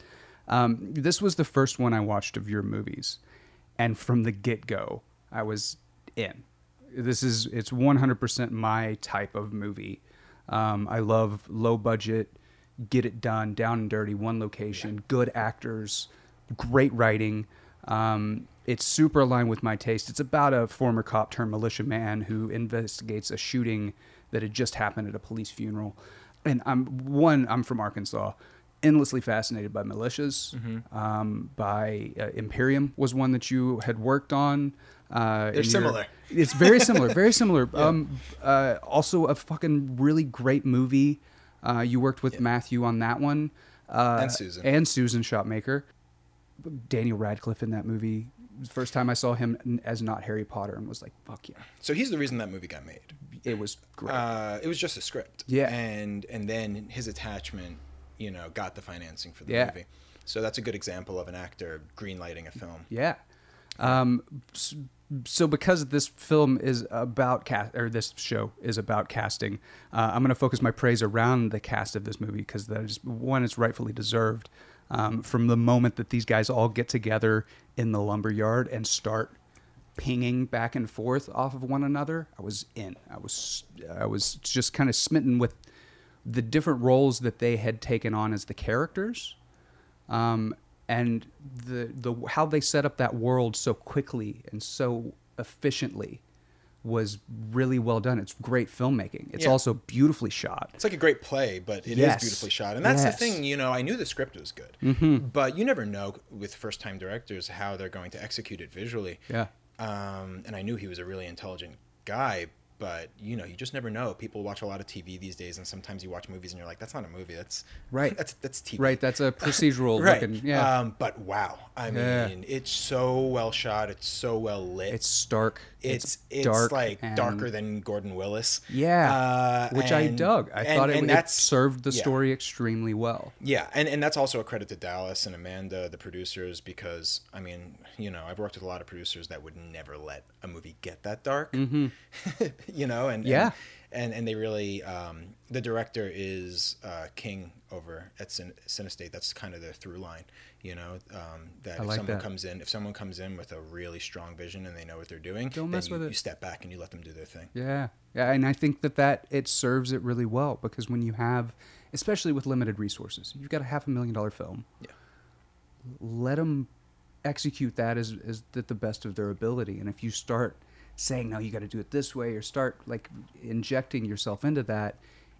Um, 0.50 0.78
this 0.80 1.22
was 1.22 1.36
the 1.36 1.44
first 1.44 1.78
one 1.78 1.94
I 1.94 2.00
watched 2.00 2.36
of 2.36 2.50
your 2.50 2.62
movies, 2.62 3.18
and 3.78 3.96
from 3.96 4.24
the 4.24 4.32
get 4.32 4.66
go, 4.66 5.02
I 5.32 5.42
was 5.42 5.78
in. 6.16 6.42
This 6.92 7.22
is 7.22 7.46
it's 7.46 7.70
100% 7.70 8.50
my 8.50 8.98
type 9.00 9.34
of 9.36 9.52
movie. 9.52 10.02
Um, 10.48 10.88
I 10.90 10.98
love 10.98 11.44
low 11.48 11.76
budget, 11.78 12.28
get 12.90 13.06
it 13.06 13.20
done, 13.20 13.54
down 13.54 13.78
and 13.78 13.90
dirty, 13.90 14.14
one 14.14 14.40
location, 14.40 15.04
good 15.06 15.30
actors, 15.34 16.08
great 16.56 16.92
writing. 16.92 17.46
Um, 17.86 18.48
it's 18.66 18.84
super 18.84 19.20
aligned 19.20 19.48
with 19.48 19.62
my 19.62 19.76
taste. 19.76 20.10
It's 20.10 20.20
about 20.20 20.52
a 20.52 20.66
former 20.66 21.04
cop 21.04 21.30
turned 21.30 21.52
militia 21.52 21.84
man 21.84 22.22
who 22.22 22.50
investigates 22.50 23.30
a 23.30 23.36
shooting 23.36 23.92
that 24.32 24.42
had 24.42 24.52
just 24.52 24.74
happened 24.74 25.08
at 25.08 25.14
a 25.14 25.20
police 25.20 25.50
funeral. 25.50 25.96
And 26.44 26.62
I'm 26.66 26.86
one. 27.06 27.46
I'm 27.48 27.62
from 27.62 27.80
Arkansas. 27.80 28.32
Endlessly 28.82 29.20
fascinated 29.20 29.72
by 29.72 29.82
militias. 29.82 30.54
Mm-hmm. 30.54 30.96
Um, 30.96 31.50
by 31.56 32.12
uh, 32.18 32.28
Imperium 32.34 32.92
was 32.96 33.14
one 33.14 33.32
that 33.32 33.50
you 33.50 33.80
had 33.84 33.98
worked 33.98 34.32
on. 34.32 34.74
Uh, 35.10 35.20
They're 35.38 35.48
in 35.48 35.54
your- 35.56 35.64
similar. 35.64 36.06
it's 36.30 36.52
very 36.54 36.80
similar, 36.88 37.08
very 37.12 37.32
similar. 37.32 37.68
Um, 37.74 38.18
uh, 38.42 38.76
also, 38.82 39.26
a 39.26 39.34
fucking 39.34 39.96
really 39.96 40.24
great 40.24 40.64
movie. 40.64 41.20
Uh, 41.62 41.80
you 41.80 42.00
worked 42.00 42.22
with 42.22 42.40
Matthew 42.40 42.84
on 42.84 43.00
that 43.00 43.20
one. 43.20 43.50
uh, 43.88 44.18
And 44.22 44.32
Susan. 44.32 44.64
and 44.64 44.88
Susan 44.88 45.22
Shopmaker. 45.22 45.82
Daniel 46.88 47.16
Radcliffe 47.18 47.62
in 47.62 47.70
that 47.70 47.84
movie. 47.86 48.26
First 48.68 48.92
time 48.92 49.08
I 49.08 49.14
saw 49.14 49.32
him 49.34 49.80
as 49.84 50.02
not 50.02 50.22
Harry 50.24 50.44
Potter 50.44 50.74
and 50.74 50.86
was 50.86 51.00
like, 51.00 51.12
"Fuck 51.24 51.48
yeah!" 51.48 51.56
So 51.80 51.94
he's 51.94 52.10
the 52.10 52.18
reason 52.18 52.36
that 52.38 52.50
movie 52.50 52.66
got 52.66 52.84
made. 52.84 53.00
It 53.44 53.58
was 53.58 53.78
great. 53.96 54.12
Uh, 54.12 54.58
it 54.62 54.68
was 54.68 54.76
just 54.78 54.98
a 54.98 55.00
script. 55.00 55.44
Yeah. 55.46 55.70
And 55.74 56.26
and 56.26 56.46
then 56.48 56.86
his 56.90 57.08
attachment, 57.08 57.78
you 58.20 58.30
know, 58.30 58.50
got 58.50 58.74
the 58.74 58.82
financing 58.82 59.32
for 59.32 59.44
the 59.44 59.52
Yeah. 59.54 59.66
movie. 59.74 59.86
So 60.26 60.40
that's 60.40 60.58
a 60.58 60.60
good 60.60 60.74
example 60.74 61.18
of 61.18 61.26
an 61.26 61.34
actor 61.34 61.82
greenlighting 61.96 62.46
a 62.46 62.50
film. 62.52 62.86
Yeah. 62.90 63.14
Um, 63.78 64.22
so 65.24 65.46
because 65.48 65.86
this 65.86 66.06
film 66.06 66.58
is 66.62 66.86
about 66.90 67.44
cast, 67.44 67.74
or 67.74 67.88
this 67.88 68.12
show 68.16 68.52
is 68.60 68.78
about 68.78 69.08
casting, 69.08 69.58
uh, 69.92 70.10
I'm 70.12 70.20
going 70.22 70.28
to 70.28 70.34
focus 70.34 70.60
my 70.62 70.70
praise 70.70 71.02
around 71.02 71.50
the 71.50 71.58
cast 71.60 71.96
of 71.96 72.04
this 72.04 72.20
movie 72.20 72.38
because 72.38 72.66
that 72.68 72.82
is 72.82 73.02
one, 73.02 73.42
it's 73.42 73.58
rightfully 73.58 73.92
deserved. 73.92 74.48
Um, 74.92 75.22
from 75.22 75.46
the 75.46 75.56
moment 75.56 75.96
that 75.96 76.10
these 76.10 76.24
guys 76.24 76.50
all 76.50 76.68
get 76.68 76.88
together 76.88 77.46
in 77.76 77.92
the 77.92 78.00
lumberyard 78.00 78.68
and 78.68 78.86
start 78.86 79.32
pinging 79.96 80.46
back 80.46 80.74
and 80.74 80.90
forth 80.90 81.28
off 81.32 81.54
of 81.54 81.62
one 81.62 81.82
another, 81.84 82.28
I 82.38 82.42
was 82.42 82.66
in. 82.74 82.96
I 83.08 83.18
was, 83.18 83.64
I 83.92 84.06
was 84.06 84.34
just 84.34 84.72
kind 84.72 84.90
of 84.90 84.96
smitten 84.96 85.38
with 85.38 85.54
the 86.26 86.42
different 86.42 86.82
roles 86.82 87.20
that 87.20 87.38
they 87.38 87.56
had 87.56 87.80
taken 87.80 88.14
on 88.14 88.32
as 88.32 88.44
the 88.46 88.54
characters 88.54 89.36
um, 90.08 90.54
and 90.88 91.26
the 91.66 91.90
the 91.94 92.14
how 92.30 92.44
they 92.46 92.60
set 92.60 92.84
up 92.84 92.96
that 92.98 93.14
world 93.14 93.56
so 93.56 93.72
quickly 93.74 94.42
and 94.50 94.62
so 94.62 95.12
efficiently 95.38 96.20
was 96.82 97.18
really 97.52 97.78
well 97.78 98.00
done. 98.00 98.18
It's 98.18 98.34
great 98.40 98.68
filmmaking. 98.68 99.28
It's 99.34 99.44
Yeah. 99.44 99.50
also 99.50 99.74
beautifully 99.74 100.30
shot. 100.30 100.70
It's 100.72 100.82
like 100.82 100.94
a 100.94 100.96
great 100.96 101.20
play, 101.20 101.58
but 101.58 101.86
it 101.86 101.92
is 101.92 101.98
Yes. 101.98 102.20
beautifully 102.22 102.48
shot. 102.48 102.74
And 102.76 102.84
that's 102.84 103.02
Yes. 103.04 103.18
the 103.18 103.26
thing, 103.26 103.44
you 103.44 103.54
know, 103.58 103.70
I 103.70 103.82
knew 103.82 103.96
the 103.98 104.06
script 104.06 104.34
was 104.34 104.50
good. 104.50 104.78
Mm-hmm. 104.82 105.26
But 105.28 105.58
you 105.58 105.64
never 105.66 105.84
know 105.84 106.16
with 106.30 106.54
first 106.54 106.80
time 106.80 106.96
directors 106.96 107.48
how 107.48 107.76
they're 107.76 107.90
going 107.90 108.10
to 108.12 108.22
execute 108.22 108.62
it 108.62 108.72
visually. 108.72 109.20
Yeah. 109.28 109.48
Um, 109.78 110.42
and 110.46 110.56
I 110.56 110.62
knew 110.62 110.76
he 110.76 110.86
was 110.88 110.98
a 110.98 111.04
really 111.04 111.26
intelligent 111.26 111.76
guy, 112.06 112.46
but 112.80 113.10
you 113.22 113.36
know, 113.36 113.44
you 113.44 113.54
just 113.54 113.72
never 113.74 113.88
know. 113.90 114.14
People 114.14 114.42
watch 114.42 114.62
a 114.62 114.66
lot 114.66 114.80
of 114.80 114.86
TV 114.88 115.20
these 115.20 115.36
days, 115.36 115.58
and 115.58 115.66
sometimes 115.66 116.02
you 116.02 116.10
watch 116.10 116.28
movies 116.28 116.50
and 116.52 116.58
you're 116.58 116.66
like, 116.66 116.80
"That's 116.80 116.94
not 116.94 117.04
a 117.04 117.08
movie. 117.08 117.34
That's 117.34 117.64
Right. 117.92 118.16
That's 118.18 118.32
that's 118.40 118.60
TV." 118.60 118.80
Right, 118.80 119.00
that's 119.00 119.20
a 119.20 119.30
procedural 119.46 120.02
Right. 120.02 120.20
looking. 120.20 120.40
Yeah, 120.44 120.80
Um, 120.80 120.96
but 120.98 121.18
wow, 121.20 121.58
I 121.76 121.90
Yeah. 121.90 122.26
mean, 122.28 122.44
it's 122.48 122.70
so 122.70 123.20
well 123.20 123.52
shot. 123.52 123.90
It's 123.90 124.08
so 124.08 124.36
well 124.38 124.66
lit. 124.66 124.92
it's 124.94 125.06
stark. 125.06 125.60
it's 125.82 126.18
it's 126.30 126.44
dark 126.44 126.72
like 126.72 126.98
and- 127.02 127.16
darker 127.16 127.50
than 127.50 127.80
Gordon 127.80 128.14
Willis. 128.16 128.60
Yeah, 128.68 129.14
Uh, 129.14 129.68
which 129.70 129.92
I 129.92 130.08
dug. 130.08 130.50
I 130.54 130.62
and- 130.64 130.76
thought 130.78 130.90
it, 130.90 130.96
and 130.96 131.10
it 131.10 131.28
served 131.30 131.84
the 131.84 131.90
yeah. 131.90 132.00
story 132.02 132.32
extremely 132.32 132.94
well. 132.94 133.32
Yeah, 133.40 133.68
and, 133.74 133.88
and 133.88 134.02
that's 134.02 134.16
also 134.16 134.40
a 134.40 134.44
credit 134.44 134.68
to 134.68 134.76
Dallas 134.76 135.26
and 135.26 135.34
Amanda, 135.34 135.88
the 135.88 135.98
producers, 135.98 136.60
because 136.60 137.20
I 137.32 137.40
mean, 137.40 137.76
you 137.98 138.10
know, 138.10 138.24
I've 138.26 138.38
worked 138.38 138.56
with 138.56 138.62
a 138.62 138.66
lot 138.66 138.80
of 138.80 138.86
producers 138.86 139.28
that 139.28 139.42
would 139.42 139.56
never 139.56 139.96
let 139.98 140.24
a 140.42 140.48
movie 140.48 140.76
get 140.82 141.02
that 141.02 141.22
dark. 141.22 141.54
you 142.74 142.86
know, 142.86 143.08
and. 143.08 143.24
Yeah. 143.24 143.46
and, 143.46 143.52
and 143.92 144.14
and 144.14 144.28
they 144.28 144.36
really, 144.36 144.82
um, 144.84 145.34
the 145.50 145.60
director 145.60 146.08
is 146.14 146.76
uh, 146.84 147.06
King 147.16 147.50
over 147.72 148.12
at 148.20 148.30
Cin- 148.30 148.52
Cinestate. 148.68 149.10
That's 149.10 149.32
kind 149.32 149.52
of 149.52 149.60
their 149.62 149.72
through 149.72 149.98
line. 149.98 150.22
You 150.62 150.74
know, 150.76 150.98
um, 151.12 151.48
that 151.64 151.80
I 151.80 151.82
if 151.82 151.88
like 151.88 151.96
someone 151.96 152.16
that. 152.18 152.22
comes 152.22 152.44
in, 152.44 152.60
if 152.60 152.68
someone 152.68 152.92
comes 152.92 153.18
in 153.18 153.36
with 153.36 153.50
a 153.50 153.60
really 153.60 153.98
strong 153.98 154.36
vision 154.36 154.66
and 154.66 154.76
they 154.76 154.84
know 154.84 154.98
what 154.98 155.08
they're 155.08 155.18
doing, 155.18 155.48
Don't 155.48 155.64
then 155.64 155.70
mess 155.70 155.88
you, 155.88 155.94
with 155.94 156.02
it. 156.04 156.08
you 156.08 156.14
step 156.14 156.40
back 156.40 156.62
and 156.62 156.70
you 156.72 156.78
let 156.78 156.90
them 156.92 157.00
do 157.00 157.12
their 157.12 157.24
thing. 157.24 157.48
Yeah, 157.54 157.88
yeah, 158.14 158.30
and 158.30 158.46
I 158.46 158.52
think 158.52 158.82
that 158.82 158.94
that 158.96 159.26
it 159.30 159.48
serves 159.48 159.90
it 159.90 160.02
really 160.02 160.26
well 160.26 160.58
because 160.62 160.88
when 160.90 161.02
you 161.02 161.14
have, 161.14 161.52
especially 161.92 162.30
with 162.32 162.44
limited 162.46 162.78
resources, 162.78 163.34
you've 163.40 163.48
got 163.50 163.62
a 163.62 163.64
half 163.64 163.86
a 163.86 163.90
million 163.90 164.12
dollar 164.12 164.30
film. 164.30 164.66
Yeah. 164.82 164.90
Let 166.00 166.36
them 166.36 166.68
execute 167.24 167.74
that 167.76 167.96
as 167.98 168.14
as 168.24 168.42
the 168.52 168.74
best 168.74 169.04
of 169.04 169.14
their 169.14 169.30
ability, 169.30 169.78
and 169.80 169.88
if 169.88 170.02
you 170.02 170.10
start 170.10 170.56
saying 171.00 171.30
no, 171.30 171.38
you 171.38 171.50
got 171.50 171.60
to 171.60 171.66
do 171.68 171.80
it 171.80 171.90
this 171.90 172.14
way, 172.14 172.30
or 172.34 172.42
start 172.42 172.76
like 172.86 173.08
injecting 173.42 174.04
yourself 174.04 174.44
into 174.44 174.62
that, 174.64 174.96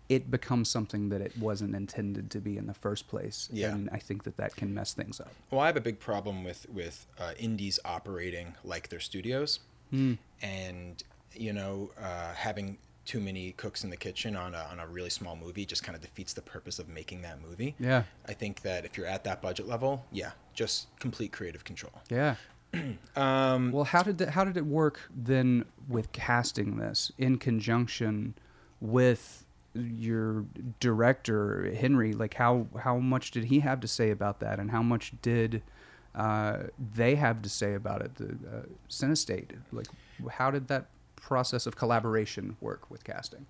it 0.09 0.31
becomes 0.31 0.69
something 0.69 1.11
that 1.11 1.21
it 1.21 1.37
wasn't 1.39 1.75
intended 1.75 2.31
to 2.31 2.41
be 2.41 2.57
in 2.57 2.67
the 2.67 2.75
first 2.75 3.07
place. 3.09 3.49
Yeah. 3.53 3.73
and 3.75 3.89
I 3.93 3.99
think 3.99 4.25
that 4.25 4.37
that 4.39 4.57
can 4.57 4.73
mess 4.75 4.95
things 4.95 5.21
up. 5.21 5.33
Well, 5.51 5.61
I 5.61 5.67
have 5.67 5.77
a 5.77 5.81
big 5.83 6.01
problem 6.01 6.45
with 6.45 6.67
with 6.71 7.07
uh, 7.19 7.33
indies 7.39 7.79
operating 7.85 8.55
like 8.65 8.89
their 8.89 9.01
studios, 9.01 9.61
Hmm. 9.91 10.15
and 10.43 11.03
you 11.35 11.53
know, 11.53 11.91
uh, 12.01 12.33
having 12.35 12.79
too 13.05 13.21
many 13.21 13.53
cooks 13.53 13.83
in 13.85 13.91
the 13.91 13.97
kitchen 13.97 14.37
on 14.37 14.55
a, 14.55 14.67
on 14.71 14.79
a 14.81 14.87
really 14.87 15.11
small 15.11 15.35
movie 15.37 15.65
just 15.65 15.83
kind 15.83 15.97
of 15.97 16.03
defeats 16.03 16.33
the 16.33 16.43
purpose 16.43 16.79
of 16.79 16.89
making 16.89 17.23
that 17.23 17.41
movie. 17.41 17.75
Yeah, 17.79 18.03
I 18.27 18.33
think 18.35 18.63
that 18.63 18.85
if 18.85 18.97
you're 18.97 19.07
at 19.07 19.25
that 19.25 19.41
budget 19.43 19.67
level, 19.69 20.05
yeah, 20.13 20.31
just 20.55 20.87
complete 20.99 21.33
creative 21.33 21.65
control. 21.65 21.93
yeah. 22.09 22.35
Um, 23.17 23.73
Well, 23.73 23.85
how 23.85 24.03
did 24.03 24.19
that, 24.19 24.31
how 24.31 24.45
did 24.45 24.57
it 24.57 24.65
work 24.65 25.01
then 25.15 25.65
with 25.89 26.13
casting 26.13 26.77
this 26.77 27.11
in 27.19 27.39
conjunction 27.39 28.35
with 28.81 29.45
your 29.75 30.45
director 30.79 31.73
Henry? 31.75 32.13
Like 32.13 32.35
how 32.35 32.67
how 32.81 32.99
much 32.99 33.31
did 33.33 33.45
he 33.45 33.61
have 33.61 33.81
to 33.81 33.89
say 33.89 34.11
about 34.11 34.41
that, 34.41 34.59
and 34.59 34.71
how 34.71 34.83
much 34.83 35.13
did 35.23 35.63
uh, 36.15 36.65
they 36.95 37.17
have 37.17 37.43
to 37.43 37.49
say 37.49 37.75
about 37.75 38.03
it? 38.03 38.15
The 38.17 38.27
uh, 38.27 38.63
Cinestate, 38.89 39.51
like 39.73 39.87
how 40.31 40.51
did 40.51 40.69
that 40.69 40.87
process 41.17 41.67
of 41.67 41.77
collaboration 41.77 42.57
work 42.61 42.91
with 42.91 43.05
casting? 43.05 43.47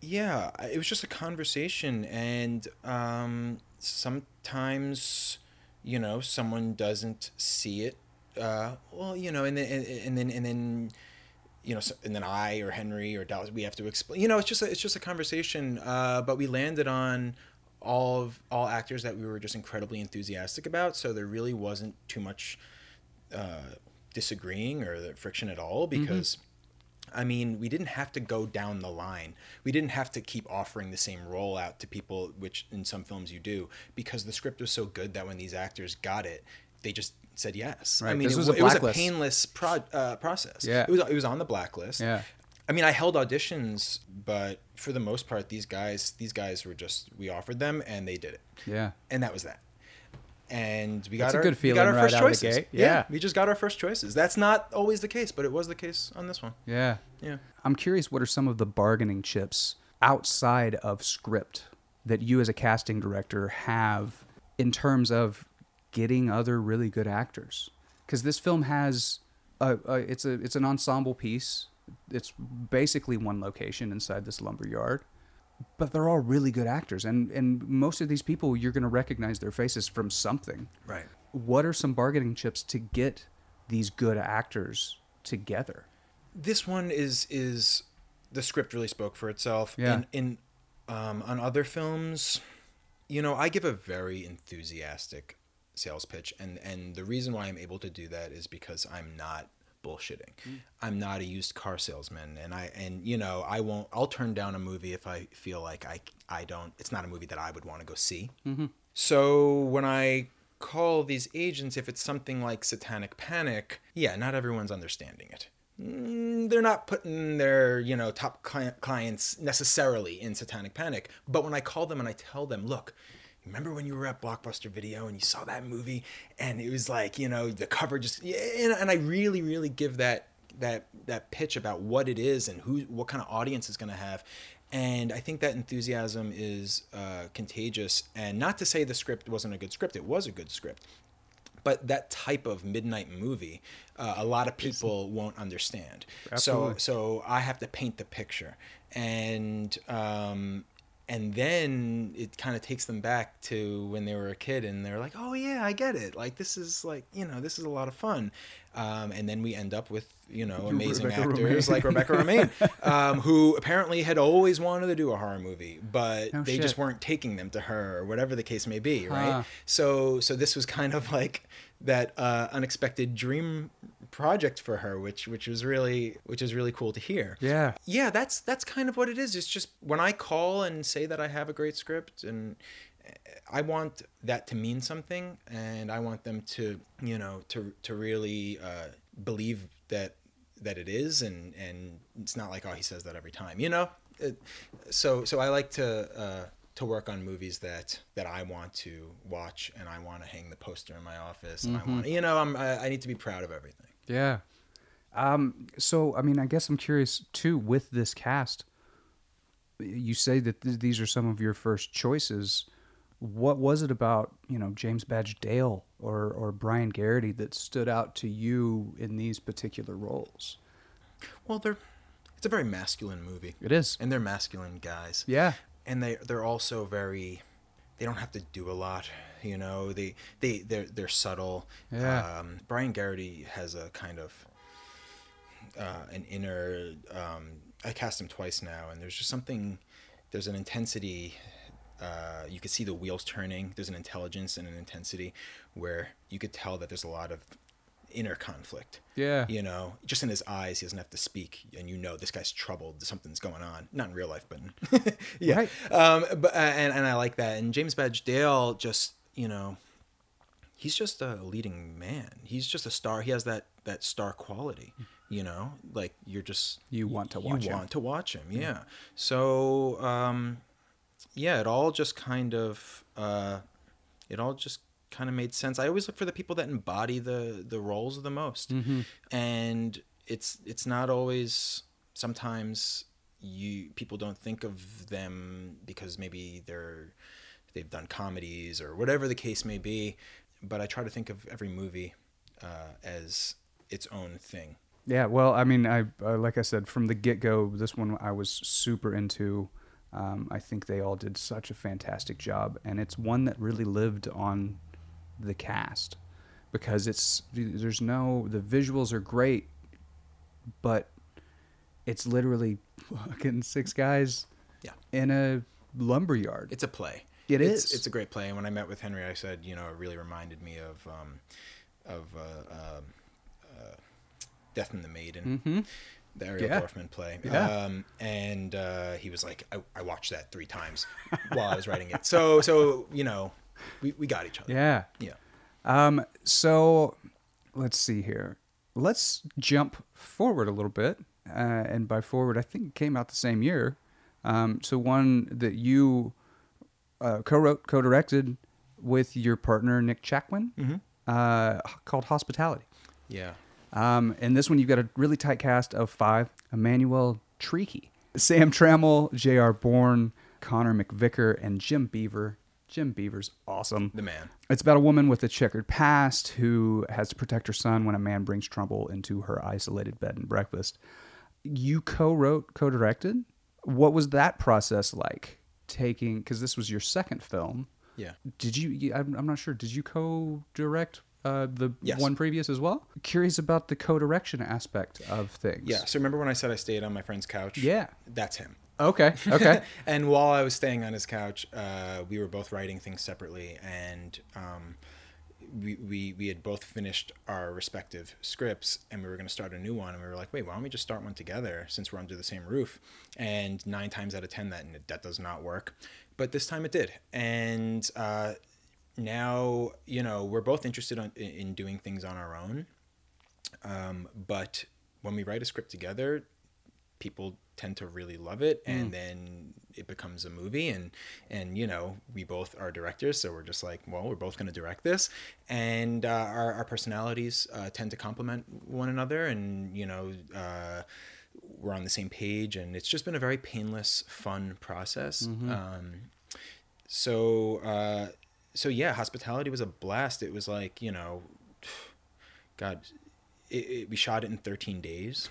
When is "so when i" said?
108.94-110.28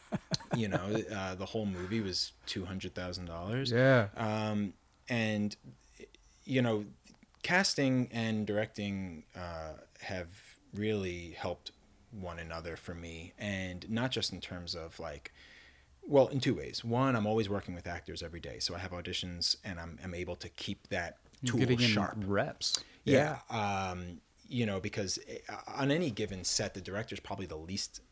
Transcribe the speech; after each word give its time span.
you 0.56 0.68
know 0.68 0.86
uh, 1.14 1.34
the 1.36 1.46
whole 1.46 1.66
movie 1.66 2.00
was 2.00 2.32
$200000 2.46 3.70
Yeah. 3.72 4.08
um, 4.16 4.74
and 5.08 5.56
you 6.44 6.62
know 6.62 6.84
casting 7.42 8.08
and 8.12 8.46
directing 8.46 9.24
uh, 9.36 9.72
have 10.00 10.28
really 10.74 11.30
helped 11.38 11.72
one 12.10 12.38
another 12.38 12.76
for 12.76 12.94
me 12.94 13.32
and 13.38 13.88
not 13.88 14.10
just 14.10 14.32
in 14.32 14.40
terms 14.40 14.74
of 14.74 14.98
like 14.98 15.32
well 16.06 16.26
in 16.28 16.40
two 16.40 16.54
ways 16.54 16.84
one 16.84 17.14
i'm 17.14 17.26
always 17.26 17.48
working 17.48 17.74
with 17.74 17.86
actors 17.86 18.22
every 18.22 18.40
day 18.40 18.58
so 18.58 18.74
i 18.74 18.78
have 18.78 18.90
auditions 18.90 19.56
and 19.64 19.78
i'm, 19.78 19.98
I'm 20.02 20.14
able 20.14 20.34
to 20.36 20.48
keep 20.48 20.88
that 20.88 21.18
tool 21.44 21.60
Getting 21.60 21.80
in 21.80 21.88
sharp 21.88 22.16
reps. 22.26 22.82
yeah. 23.04 23.38
Um, 23.48 24.20
you 24.50 24.66
know, 24.66 24.80
because 24.80 25.18
uh, 25.48 25.54
on 25.76 25.90
any 25.90 26.10
given 26.10 26.44
set, 26.44 26.74
the 26.74 26.80
director's 26.80 27.20
probably 27.20 27.46
the 27.46 27.56
least. 27.56 28.02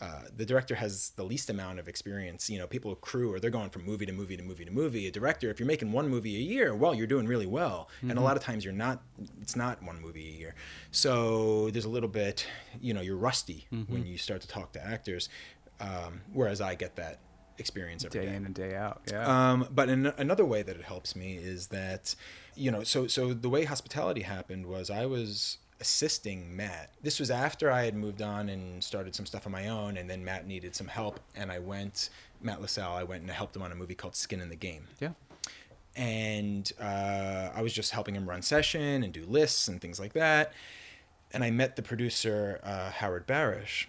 Uh, 0.00 0.22
the 0.36 0.44
director 0.44 0.74
has 0.74 1.10
the 1.10 1.22
least 1.22 1.48
amount 1.48 1.78
of 1.78 1.86
experience. 1.86 2.50
You 2.50 2.58
know, 2.58 2.66
people 2.66 2.92
crew 2.96 3.32
or 3.32 3.38
they're 3.38 3.50
going 3.50 3.70
from 3.70 3.84
movie 3.84 4.04
to 4.06 4.12
movie 4.12 4.36
to 4.36 4.42
movie 4.42 4.64
to 4.64 4.70
movie. 4.72 5.06
A 5.06 5.12
director, 5.12 5.50
if 5.50 5.60
you're 5.60 5.68
making 5.68 5.92
one 5.92 6.08
movie 6.08 6.34
a 6.34 6.40
year, 6.40 6.74
well, 6.74 6.96
you're 6.96 7.06
doing 7.06 7.28
really 7.28 7.46
well. 7.46 7.88
And 8.02 8.18
a 8.18 8.20
lot 8.20 8.36
of 8.36 8.42
times 8.42 8.64
you're 8.64 8.74
not. 8.74 9.02
It's 9.40 9.54
not 9.54 9.80
one 9.84 10.00
movie 10.02 10.26
a 10.28 10.32
year. 10.32 10.54
So 10.90 11.70
there's 11.70 11.84
a 11.84 11.90
little 11.90 12.08
bit. 12.08 12.44
You 12.80 12.92
know, 12.92 13.02
you're 13.02 13.16
rusty 13.16 13.66
when 13.86 14.04
you 14.04 14.18
start 14.18 14.40
to 14.40 14.48
talk 14.48 14.72
to 14.72 14.84
actors. 14.84 15.28
Um, 15.78 16.22
whereas 16.32 16.60
I 16.60 16.74
get 16.74 16.96
that 16.96 17.20
experience 17.58 18.04
every 18.04 18.20
Day 18.20 18.26
day. 18.26 18.36
in 18.36 18.46
and 18.46 18.54
day 18.54 18.74
out. 18.74 19.02
Yeah. 19.10 19.52
Um, 19.52 19.68
but 19.70 19.88
in, 19.88 20.06
another 20.06 20.44
way 20.44 20.62
that 20.62 20.74
it 20.76 20.82
helps 20.82 21.14
me 21.14 21.36
is 21.36 21.68
that, 21.68 22.14
you 22.54 22.70
know, 22.70 22.82
so 22.82 23.06
so 23.06 23.32
the 23.32 23.48
way 23.48 23.64
hospitality 23.64 24.22
happened 24.22 24.66
was 24.66 24.90
I 24.90 25.06
was 25.06 25.58
assisting 25.80 26.54
Matt. 26.56 26.90
This 27.02 27.18
was 27.20 27.30
after 27.30 27.70
I 27.70 27.84
had 27.84 27.94
moved 27.94 28.22
on 28.22 28.48
and 28.48 28.82
started 28.82 29.14
some 29.14 29.26
stuff 29.26 29.46
on 29.46 29.52
my 29.52 29.68
own, 29.68 29.96
and 29.96 30.08
then 30.08 30.24
Matt 30.24 30.46
needed 30.46 30.74
some 30.74 30.88
help, 30.88 31.20
and 31.34 31.50
I 31.50 31.58
went. 31.58 32.10
Matt 32.42 32.60
Lessall, 32.60 32.94
I 32.94 33.04
went 33.04 33.22
and 33.22 33.30
helped 33.30 33.56
him 33.56 33.62
on 33.62 33.72
a 33.72 33.74
movie 33.74 33.94
called 33.94 34.14
Skin 34.14 34.38
in 34.38 34.50
the 34.50 34.56
Game 34.56 34.86
yeah. 35.00 35.10
and 35.96 36.70
uh, 36.78 37.50
I 37.54 37.62
was 37.62 37.72
just 37.72 37.90
helping 37.92 38.14
him 38.14 38.28
run 38.28 38.42
session 38.42 39.02
and 39.02 39.14
do 39.14 39.24
lists 39.24 39.68
and 39.68 39.80
things 39.80 39.98
like 39.98 40.12
that. 40.12 40.52
And 41.32 41.42
I 41.42 41.50
met 41.50 41.76
the 41.76 41.82
producer 41.82 42.60
uh, 42.62 42.90
Howard 42.90 43.26
Barish 43.26 43.86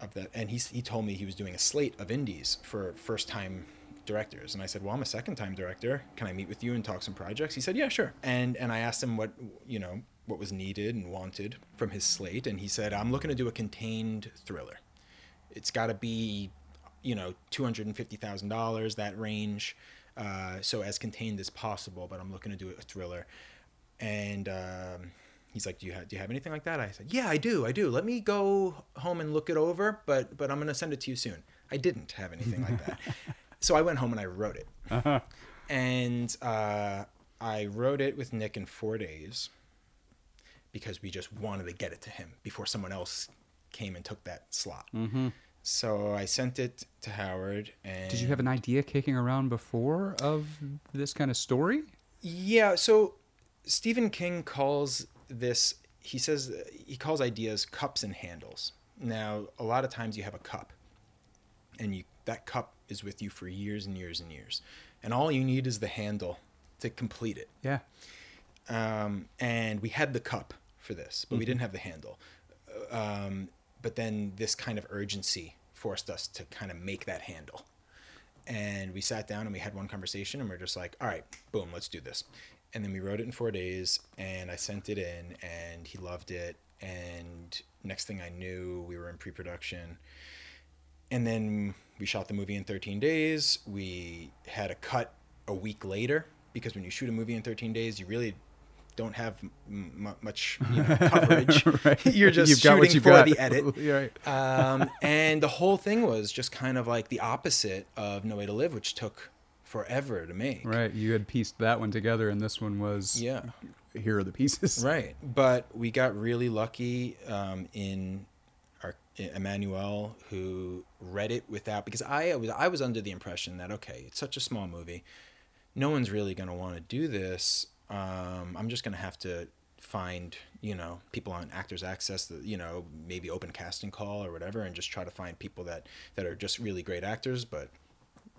of 0.00 0.14
that, 0.14 0.28
and 0.34 0.50
he 0.50 0.58
he 0.58 0.82
told 0.82 1.04
me 1.06 1.14
he 1.14 1.24
was 1.24 1.34
doing 1.34 1.54
a 1.54 1.58
slate 1.58 1.94
of 2.00 2.10
indies 2.10 2.58
for 2.62 2.92
first 2.96 3.28
time 3.28 3.66
directors. 4.04 4.54
And 4.54 4.62
I 4.62 4.66
said, 4.66 4.82
"Well, 4.82 4.94
I'm 4.94 5.02
a 5.02 5.06
second 5.06 5.36
time 5.36 5.54
director. 5.54 6.02
Can 6.16 6.26
I 6.26 6.32
meet 6.32 6.48
with 6.48 6.64
you 6.64 6.74
and 6.74 6.84
talk 6.84 7.02
some 7.02 7.14
projects?" 7.14 7.54
He 7.54 7.60
said, 7.60 7.76
"Yeah, 7.76 7.88
sure." 7.88 8.12
And 8.22 8.56
and 8.56 8.72
I 8.72 8.78
asked 8.78 9.02
him 9.02 9.16
what 9.16 9.30
you 9.66 9.78
know 9.78 10.02
what 10.26 10.38
was 10.38 10.52
needed 10.52 10.94
and 10.94 11.10
wanted 11.10 11.56
from 11.76 11.90
his 11.90 12.04
slate, 12.04 12.46
and 12.46 12.60
he 12.60 12.68
said, 12.68 12.92
"I'm 12.92 13.10
looking 13.12 13.28
to 13.28 13.34
do 13.34 13.48
a 13.48 13.52
contained 13.52 14.30
thriller. 14.44 14.78
It's 15.50 15.70
got 15.70 15.86
to 15.88 15.94
be." 15.94 16.50
you 17.02 17.14
know, 17.14 17.34
two 17.50 17.64
hundred 17.64 17.86
and 17.86 17.96
fifty 17.96 18.16
thousand 18.16 18.48
dollars, 18.48 18.94
that 18.94 19.18
range. 19.18 19.76
Uh, 20.16 20.60
so 20.60 20.82
as 20.82 20.98
contained 20.98 21.40
as 21.40 21.50
possible, 21.50 22.06
but 22.08 22.20
I'm 22.20 22.32
looking 22.32 22.52
to 22.52 22.58
do 22.58 22.70
a 22.70 22.82
thriller. 22.82 23.26
And 24.00 24.48
um, 24.48 25.12
he's 25.52 25.66
like, 25.66 25.78
"Do 25.78 25.86
you 25.86 25.92
have 25.92 26.08
Do 26.08 26.16
you 26.16 26.20
have 26.20 26.30
anything 26.30 26.52
like 26.52 26.64
that?" 26.64 26.80
I 26.80 26.90
said, 26.90 27.06
"Yeah, 27.10 27.28
I 27.28 27.36
do. 27.36 27.66
I 27.66 27.72
do. 27.72 27.90
Let 27.90 28.04
me 28.04 28.20
go 28.20 28.84
home 28.96 29.20
and 29.20 29.32
look 29.34 29.50
it 29.50 29.56
over, 29.56 30.00
but 30.06 30.36
but 30.36 30.50
I'm 30.50 30.58
gonna 30.58 30.74
send 30.74 30.92
it 30.92 31.00
to 31.02 31.10
you 31.10 31.16
soon." 31.16 31.42
I 31.70 31.76
didn't 31.78 32.12
have 32.12 32.32
anything 32.32 32.62
like 32.62 32.84
that, 32.86 32.98
so 33.60 33.74
I 33.74 33.82
went 33.82 33.98
home 33.98 34.12
and 34.12 34.20
I 34.20 34.26
wrote 34.26 34.56
it. 34.56 35.22
And 35.70 36.36
uh, 36.42 37.04
I 37.40 37.66
wrote 37.66 38.02
it 38.02 38.18
with 38.18 38.34
Nick 38.34 38.58
in 38.58 38.66
four 38.66 38.98
days 38.98 39.48
because 40.72 41.02
we 41.02 41.10
just 41.10 41.32
wanted 41.34 41.66
to 41.66 41.72
get 41.72 41.92
it 41.92 42.00
to 42.02 42.10
him 42.10 42.32
before 42.42 42.66
someone 42.66 42.92
else 42.92 43.28
came 43.72 43.96
and 43.96 44.04
took 44.04 44.22
that 44.24 44.46
slot. 44.50 44.86
So 45.62 46.12
I 46.12 46.24
sent 46.24 46.58
it 46.58 46.84
to 47.02 47.10
Howard, 47.10 47.72
and 47.84 48.10
Did 48.10 48.20
you 48.20 48.26
have 48.28 48.40
an 48.40 48.48
idea 48.48 48.82
kicking 48.82 49.16
around 49.16 49.48
before 49.48 50.16
of 50.20 50.46
this 50.92 51.14
kind 51.14 51.30
of 51.30 51.36
story? 51.36 51.82
Yeah, 52.20 52.74
so 52.74 53.14
Stephen 53.64 54.10
King 54.10 54.42
calls 54.42 55.06
this 55.28 55.76
he 56.00 56.18
says 56.18 56.52
he 56.84 56.96
calls 56.96 57.20
ideas 57.20 57.64
cups 57.64 58.02
and 58.02 58.12
handles. 58.14 58.72
Now, 59.00 59.46
a 59.58 59.62
lot 59.62 59.84
of 59.84 59.90
times 59.90 60.16
you 60.16 60.24
have 60.24 60.34
a 60.34 60.38
cup 60.38 60.72
and 61.78 61.94
you 61.94 62.04
that 62.24 62.44
cup 62.46 62.74
is 62.88 63.02
with 63.02 63.22
you 63.22 63.30
for 63.30 63.48
years 63.48 63.86
and 63.86 63.96
years 63.96 64.20
and 64.20 64.32
years. 64.32 64.62
And 65.02 65.12
all 65.12 65.30
you 65.32 65.44
need 65.44 65.66
is 65.66 65.78
the 65.80 65.86
handle 65.88 66.38
to 66.80 66.90
complete 66.90 67.38
it. 67.38 67.48
Yeah. 67.62 67.78
Um, 68.68 69.26
and 69.40 69.80
we 69.80 69.88
had 69.88 70.12
the 70.12 70.20
cup 70.20 70.54
for 70.82 70.94
this, 70.94 71.24
but 71.28 71.38
we 71.38 71.44
didn't 71.44 71.60
have 71.60 71.72
the 71.72 71.78
handle. 71.78 72.18
Um, 72.90 73.48
but 73.80 73.96
then 73.96 74.32
this 74.36 74.54
kind 74.54 74.78
of 74.78 74.86
urgency 74.90 75.56
forced 75.74 76.10
us 76.10 76.26
to 76.28 76.44
kind 76.44 76.70
of 76.70 76.78
make 76.78 77.06
that 77.06 77.22
handle. 77.22 77.64
And 78.46 78.92
we 78.92 79.00
sat 79.00 79.28
down 79.28 79.42
and 79.42 79.52
we 79.52 79.58
had 79.58 79.74
one 79.74 79.88
conversation 79.88 80.40
and 80.40 80.50
we're 80.50 80.56
just 80.56 80.76
like, 80.76 80.96
all 81.00 81.08
right, 81.08 81.24
boom, 81.52 81.68
let's 81.72 81.88
do 81.88 82.00
this. 82.00 82.24
And 82.74 82.84
then 82.84 82.92
we 82.92 83.00
wrote 83.00 83.20
it 83.20 83.24
in 83.24 83.32
four 83.32 83.50
days 83.50 84.00
and 84.18 84.50
I 84.50 84.56
sent 84.56 84.88
it 84.88 84.98
in 84.98 85.36
and 85.42 85.86
he 85.86 85.98
loved 85.98 86.30
it. 86.30 86.56
And 86.80 87.60
next 87.84 88.06
thing 88.06 88.20
I 88.20 88.30
knew, 88.30 88.84
we 88.88 88.96
were 88.96 89.08
in 89.08 89.16
pre 89.16 89.30
production. 89.30 89.98
And 91.10 91.26
then 91.26 91.74
we 91.98 92.06
shot 92.06 92.26
the 92.26 92.34
movie 92.34 92.56
in 92.56 92.64
13 92.64 92.98
days. 92.98 93.58
We 93.66 94.32
had 94.46 94.70
a 94.70 94.74
cut 94.76 95.14
a 95.46 95.54
week 95.54 95.84
later 95.84 96.26
because 96.52 96.74
when 96.74 96.84
you 96.84 96.90
shoot 96.90 97.08
a 97.08 97.12
movie 97.12 97.34
in 97.34 97.42
13 97.42 97.72
days, 97.72 98.00
you 98.00 98.06
really 98.06 98.34
don't 98.96 99.14
have 99.14 99.36
m- 99.68 100.14
much 100.20 100.58
you 100.70 100.82
know, 100.82 100.96
coverage. 101.00 101.64
Right. 101.84 102.06
You're 102.14 102.30
just 102.30 102.50
You've 102.50 102.62
got 102.62 102.78
shooting 102.84 103.00
for 103.00 103.10
got. 103.10 103.26
the 103.26 103.38
edit. 103.38 103.64
Right. 103.76 104.28
Um, 104.28 104.90
and 105.02 105.42
the 105.42 105.48
whole 105.48 105.76
thing 105.76 106.02
was 106.06 106.30
just 106.32 106.52
kind 106.52 106.76
of 106.78 106.86
like 106.86 107.08
the 107.08 107.20
opposite 107.20 107.86
of 107.96 108.24
No 108.24 108.36
Way 108.36 108.46
to 108.46 108.52
Live, 108.52 108.74
which 108.74 108.94
took 108.94 109.30
forever 109.64 110.26
to 110.26 110.34
make. 110.34 110.62
Right. 110.64 110.92
You 110.92 111.12
had 111.12 111.26
pieced 111.26 111.58
that 111.58 111.80
one 111.80 111.90
together, 111.90 112.28
and 112.28 112.40
this 112.40 112.60
one 112.60 112.78
was 112.78 113.20
Yeah. 113.20 113.42
here 113.94 114.18
are 114.18 114.24
the 114.24 114.32
pieces. 114.32 114.82
Right. 114.84 115.16
But 115.22 115.66
we 115.76 115.90
got 115.90 116.14
really 116.16 116.48
lucky 116.50 117.16
um, 117.26 117.68
in 117.72 118.26
our 118.82 118.94
Emmanuelle, 119.18 120.12
who 120.30 120.84
read 121.00 121.32
it 121.32 121.44
without 121.48 121.84
because 121.84 122.02
I 122.02 122.34
was 122.36 122.50
I 122.50 122.68
was 122.68 122.82
under 122.82 123.00
the 123.00 123.10
impression 123.10 123.56
that 123.58 123.70
okay, 123.70 124.04
it's 124.06 124.18
such 124.18 124.36
a 124.36 124.40
small 124.40 124.66
movie, 124.68 125.04
no 125.74 125.88
one's 125.90 126.10
really 126.10 126.34
going 126.34 126.48
to 126.48 126.54
want 126.54 126.74
to 126.74 126.80
do 126.80 127.08
this. 127.08 127.68
Um, 127.92 128.56
I'm 128.58 128.68
just 128.68 128.82
going 128.82 128.94
to 128.94 129.00
have 129.00 129.18
to 129.20 129.46
find 129.78 130.36
you 130.62 130.74
know 130.74 131.00
people 131.10 131.32
on 131.32 131.50
Actors 131.52 131.82
Access, 131.82 132.26
that 132.26 132.44
you 132.44 132.56
know 132.56 132.84
maybe 133.06 133.28
open 133.28 133.50
casting 133.50 133.90
call 133.90 134.24
or 134.24 134.32
whatever, 134.32 134.62
and 134.62 134.74
just 134.74 134.90
try 134.90 135.04
to 135.04 135.10
find 135.10 135.38
people 135.38 135.64
that 135.64 135.86
that 136.14 136.24
are 136.24 136.34
just 136.34 136.58
really 136.58 136.82
great 136.82 137.04
actors, 137.04 137.44
but 137.44 137.68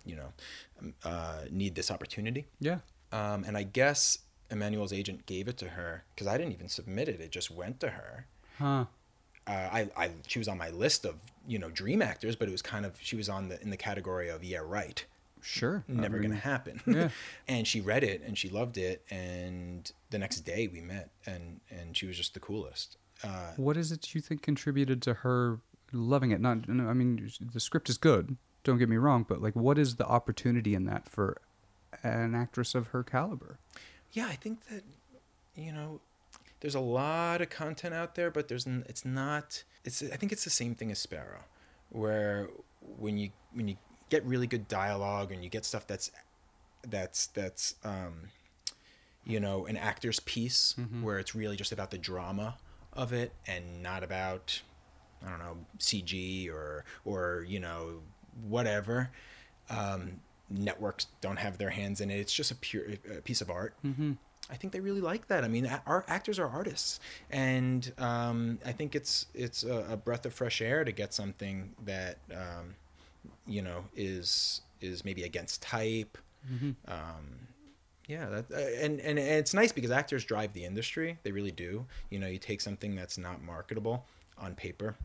you 0.05 0.15
know 0.15 0.33
um, 0.81 0.93
uh, 1.03 1.41
need 1.51 1.75
this 1.75 1.91
opportunity. 1.91 2.47
Yeah. 2.59 2.79
Um, 3.11 3.43
and 3.45 3.55
I 3.55 3.63
guess 3.63 4.19
Emmanuelle's 4.49 4.93
agent 4.93 5.27
gave 5.27 5.47
it 5.47 5.57
to 5.57 5.69
her 5.69 6.03
because 6.15 6.25
I 6.25 6.37
didn't 6.37 6.53
even 6.53 6.69
submit 6.69 7.07
it; 7.07 7.21
it 7.21 7.31
just 7.31 7.51
went 7.51 7.79
to 7.81 7.89
her. 7.89 8.25
Huh. 8.57 8.85
Uh, 9.45 9.51
I, 9.51 9.89
I, 9.97 10.11
she 10.25 10.39
was 10.39 10.47
on 10.47 10.57
my 10.57 10.69
list 10.69 11.05
of 11.05 11.15
you 11.47 11.59
know 11.59 11.69
dream 11.69 12.01
actors, 12.01 12.35
but 12.35 12.47
it 12.47 12.51
was 12.51 12.61
kind 12.61 12.85
of 12.85 12.97
she 13.01 13.15
was 13.15 13.29
on 13.29 13.49
the 13.49 13.61
in 13.61 13.69
the 13.69 13.77
category 13.77 14.29
of 14.29 14.43
yeah 14.43 14.61
right, 14.63 15.05
Sure. 15.43 15.83
Never 15.87 16.19
gonna 16.19 16.35
happen. 16.35 16.81
yeah. 16.87 17.09
and 17.47 17.67
she 17.67 17.81
read 17.81 18.03
it 18.03 18.21
and 18.25 18.37
she 18.37 18.49
loved 18.49 18.77
it, 18.77 19.03
and 19.11 19.91
the 20.09 20.17
next 20.17 20.41
day 20.41 20.67
we 20.71 20.81
met, 20.81 21.09
and 21.25 21.59
and 21.69 21.95
she 21.95 22.05
was 22.07 22.17
just 22.17 22.33
the 22.33 22.39
coolest. 22.39 22.97
Uh, 23.23 23.51
What 23.57 23.77
is 23.77 23.91
it 23.91 24.13
you 24.15 24.21
think 24.21 24.41
contributed 24.41 25.01
to 25.03 25.13
her 25.15 25.59
loving 25.91 26.31
it? 26.31 26.41
Not, 26.41 26.67
no, 26.67 26.87
I 26.89 26.93
mean, 26.93 27.29
the 27.53 27.59
script 27.59 27.89
is 27.89 27.97
good. 27.97 28.35
Don't 28.63 28.77
get 28.79 28.89
me 28.89 28.97
wrong, 28.97 29.25
but 29.27 29.41
like, 29.41 29.55
what 29.55 29.77
is 29.77 29.95
the 29.95 30.05
opportunity 30.05 30.73
in 30.75 30.85
that 30.85 31.07
for 31.07 31.37
an 32.03 32.33
actress 32.35 32.73
of 32.75 32.87
her 32.87 33.03
caliber? 33.03 33.59
yeah, 34.11 34.27
I 34.27 34.35
think 34.35 34.65
that 34.69 34.83
you 35.55 35.71
know, 35.71 36.01
there's 36.61 36.75
a 36.75 36.79
lot 36.79 37.41
of 37.41 37.49
content 37.49 37.93
out 37.93 38.15
there, 38.15 38.31
but 38.31 38.47
there's 38.47 38.65
it's 38.67 39.05
not. 39.05 39.63
It's 39.85 40.01
I 40.01 40.15
think 40.17 40.31
it's 40.31 40.43
the 40.43 40.49
same 40.49 40.75
thing 40.75 40.91
as 40.91 40.99
Sparrow, 40.99 41.43
where 41.89 42.49
when 42.79 43.17
you 43.17 43.29
when 43.53 43.67
you 43.67 43.77
get 44.13 44.23
really 44.25 44.45
good 44.45 44.67
dialogue 44.67 45.31
and 45.31 45.43
you 45.43 45.49
get 45.49 45.65
stuff 45.65 45.87
that's 45.87 46.11
that's 46.87 47.27
that's 47.27 47.73
um, 47.83 48.13
you 49.25 49.39
know 49.39 49.65
an 49.65 49.75
actor's 49.75 50.19
piece 50.19 50.75
where 51.01 51.17
it's 51.17 51.33
really 51.33 51.55
just 51.55 51.71
about 51.71 51.89
the 51.89 51.97
drama 51.97 52.55
of 52.93 53.11
it 53.11 53.33
and 53.47 53.81
not 53.81 54.03
about 54.03 54.61
I 55.25 55.29
don't 55.29 55.39
know 55.39 55.57
CG 55.79 56.47
or 56.51 56.85
or 57.05 57.43
you 57.47 57.59
know 57.59 58.01
whatever. 58.47 59.09
Um, 59.71 60.19
networks 60.47 61.07
don't 61.21 61.37
have 61.37 61.57
their 61.57 61.71
hands 61.71 61.99
in 61.99 62.11
it. 62.11 62.19
It's 62.19 62.33
just 62.33 62.51
a 62.51 62.55
pure 62.55 62.83
a 63.17 63.21
piece 63.21 63.41
of 63.41 63.49
art. 63.49 63.73
Mm-hmm. 63.83 64.11
I 64.51 64.55
think 64.55 64.73
they 64.73 64.81
really 64.81 65.01
like 65.01 65.27
that. 65.29 65.43
I 65.43 65.47
mean, 65.47 65.71
our 65.87 66.05
actors 66.07 66.37
are 66.37 66.47
artists, 66.47 66.99
and 67.31 67.91
um, 67.97 68.59
I 68.63 68.73
think 68.73 68.93
it's 68.93 69.25
it's 69.33 69.63
a, 69.63 69.87
a 69.91 69.97
breath 69.97 70.25
of 70.27 70.33
fresh 70.35 70.61
air 70.61 70.83
to 70.83 70.91
get 70.91 71.13
something 71.13 71.71
that 71.85 72.17
um, 72.31 72.75
you 73.47 73.61
know 73.61 73.85
is 73.95 74.61
is 74.81 75.05
maybe 75.05 75.23
against 75.23 75.61
type. 75.61 76.17
Um, 76.87 77.47
yeah, 78.07 78.25
that, 78.27 78.51
uh, 78.51 78.57
and, 78.57 78.99
and 78.99 79.17
and 79.17 79.19
it's 79.19 79.53
nice 79.53 79.71
because 79.71 79.91
actors 79.91 80.25
drive 80.25 80.53
the 80.53 80.65
industry. 80.65 81.17
They 81.23 81.31
really 81.31 81.51
do. 81.51 81.85
You 82.09 82.19
know, 82.19 82.27
you 82.27 82.37
take 82.37 82.59
something 82.59 82.95
that's 82.95 83.17
not 83.17 83.41
marketable 83.41 84.05
on 84.37 84.55
paper, 84.55 84.95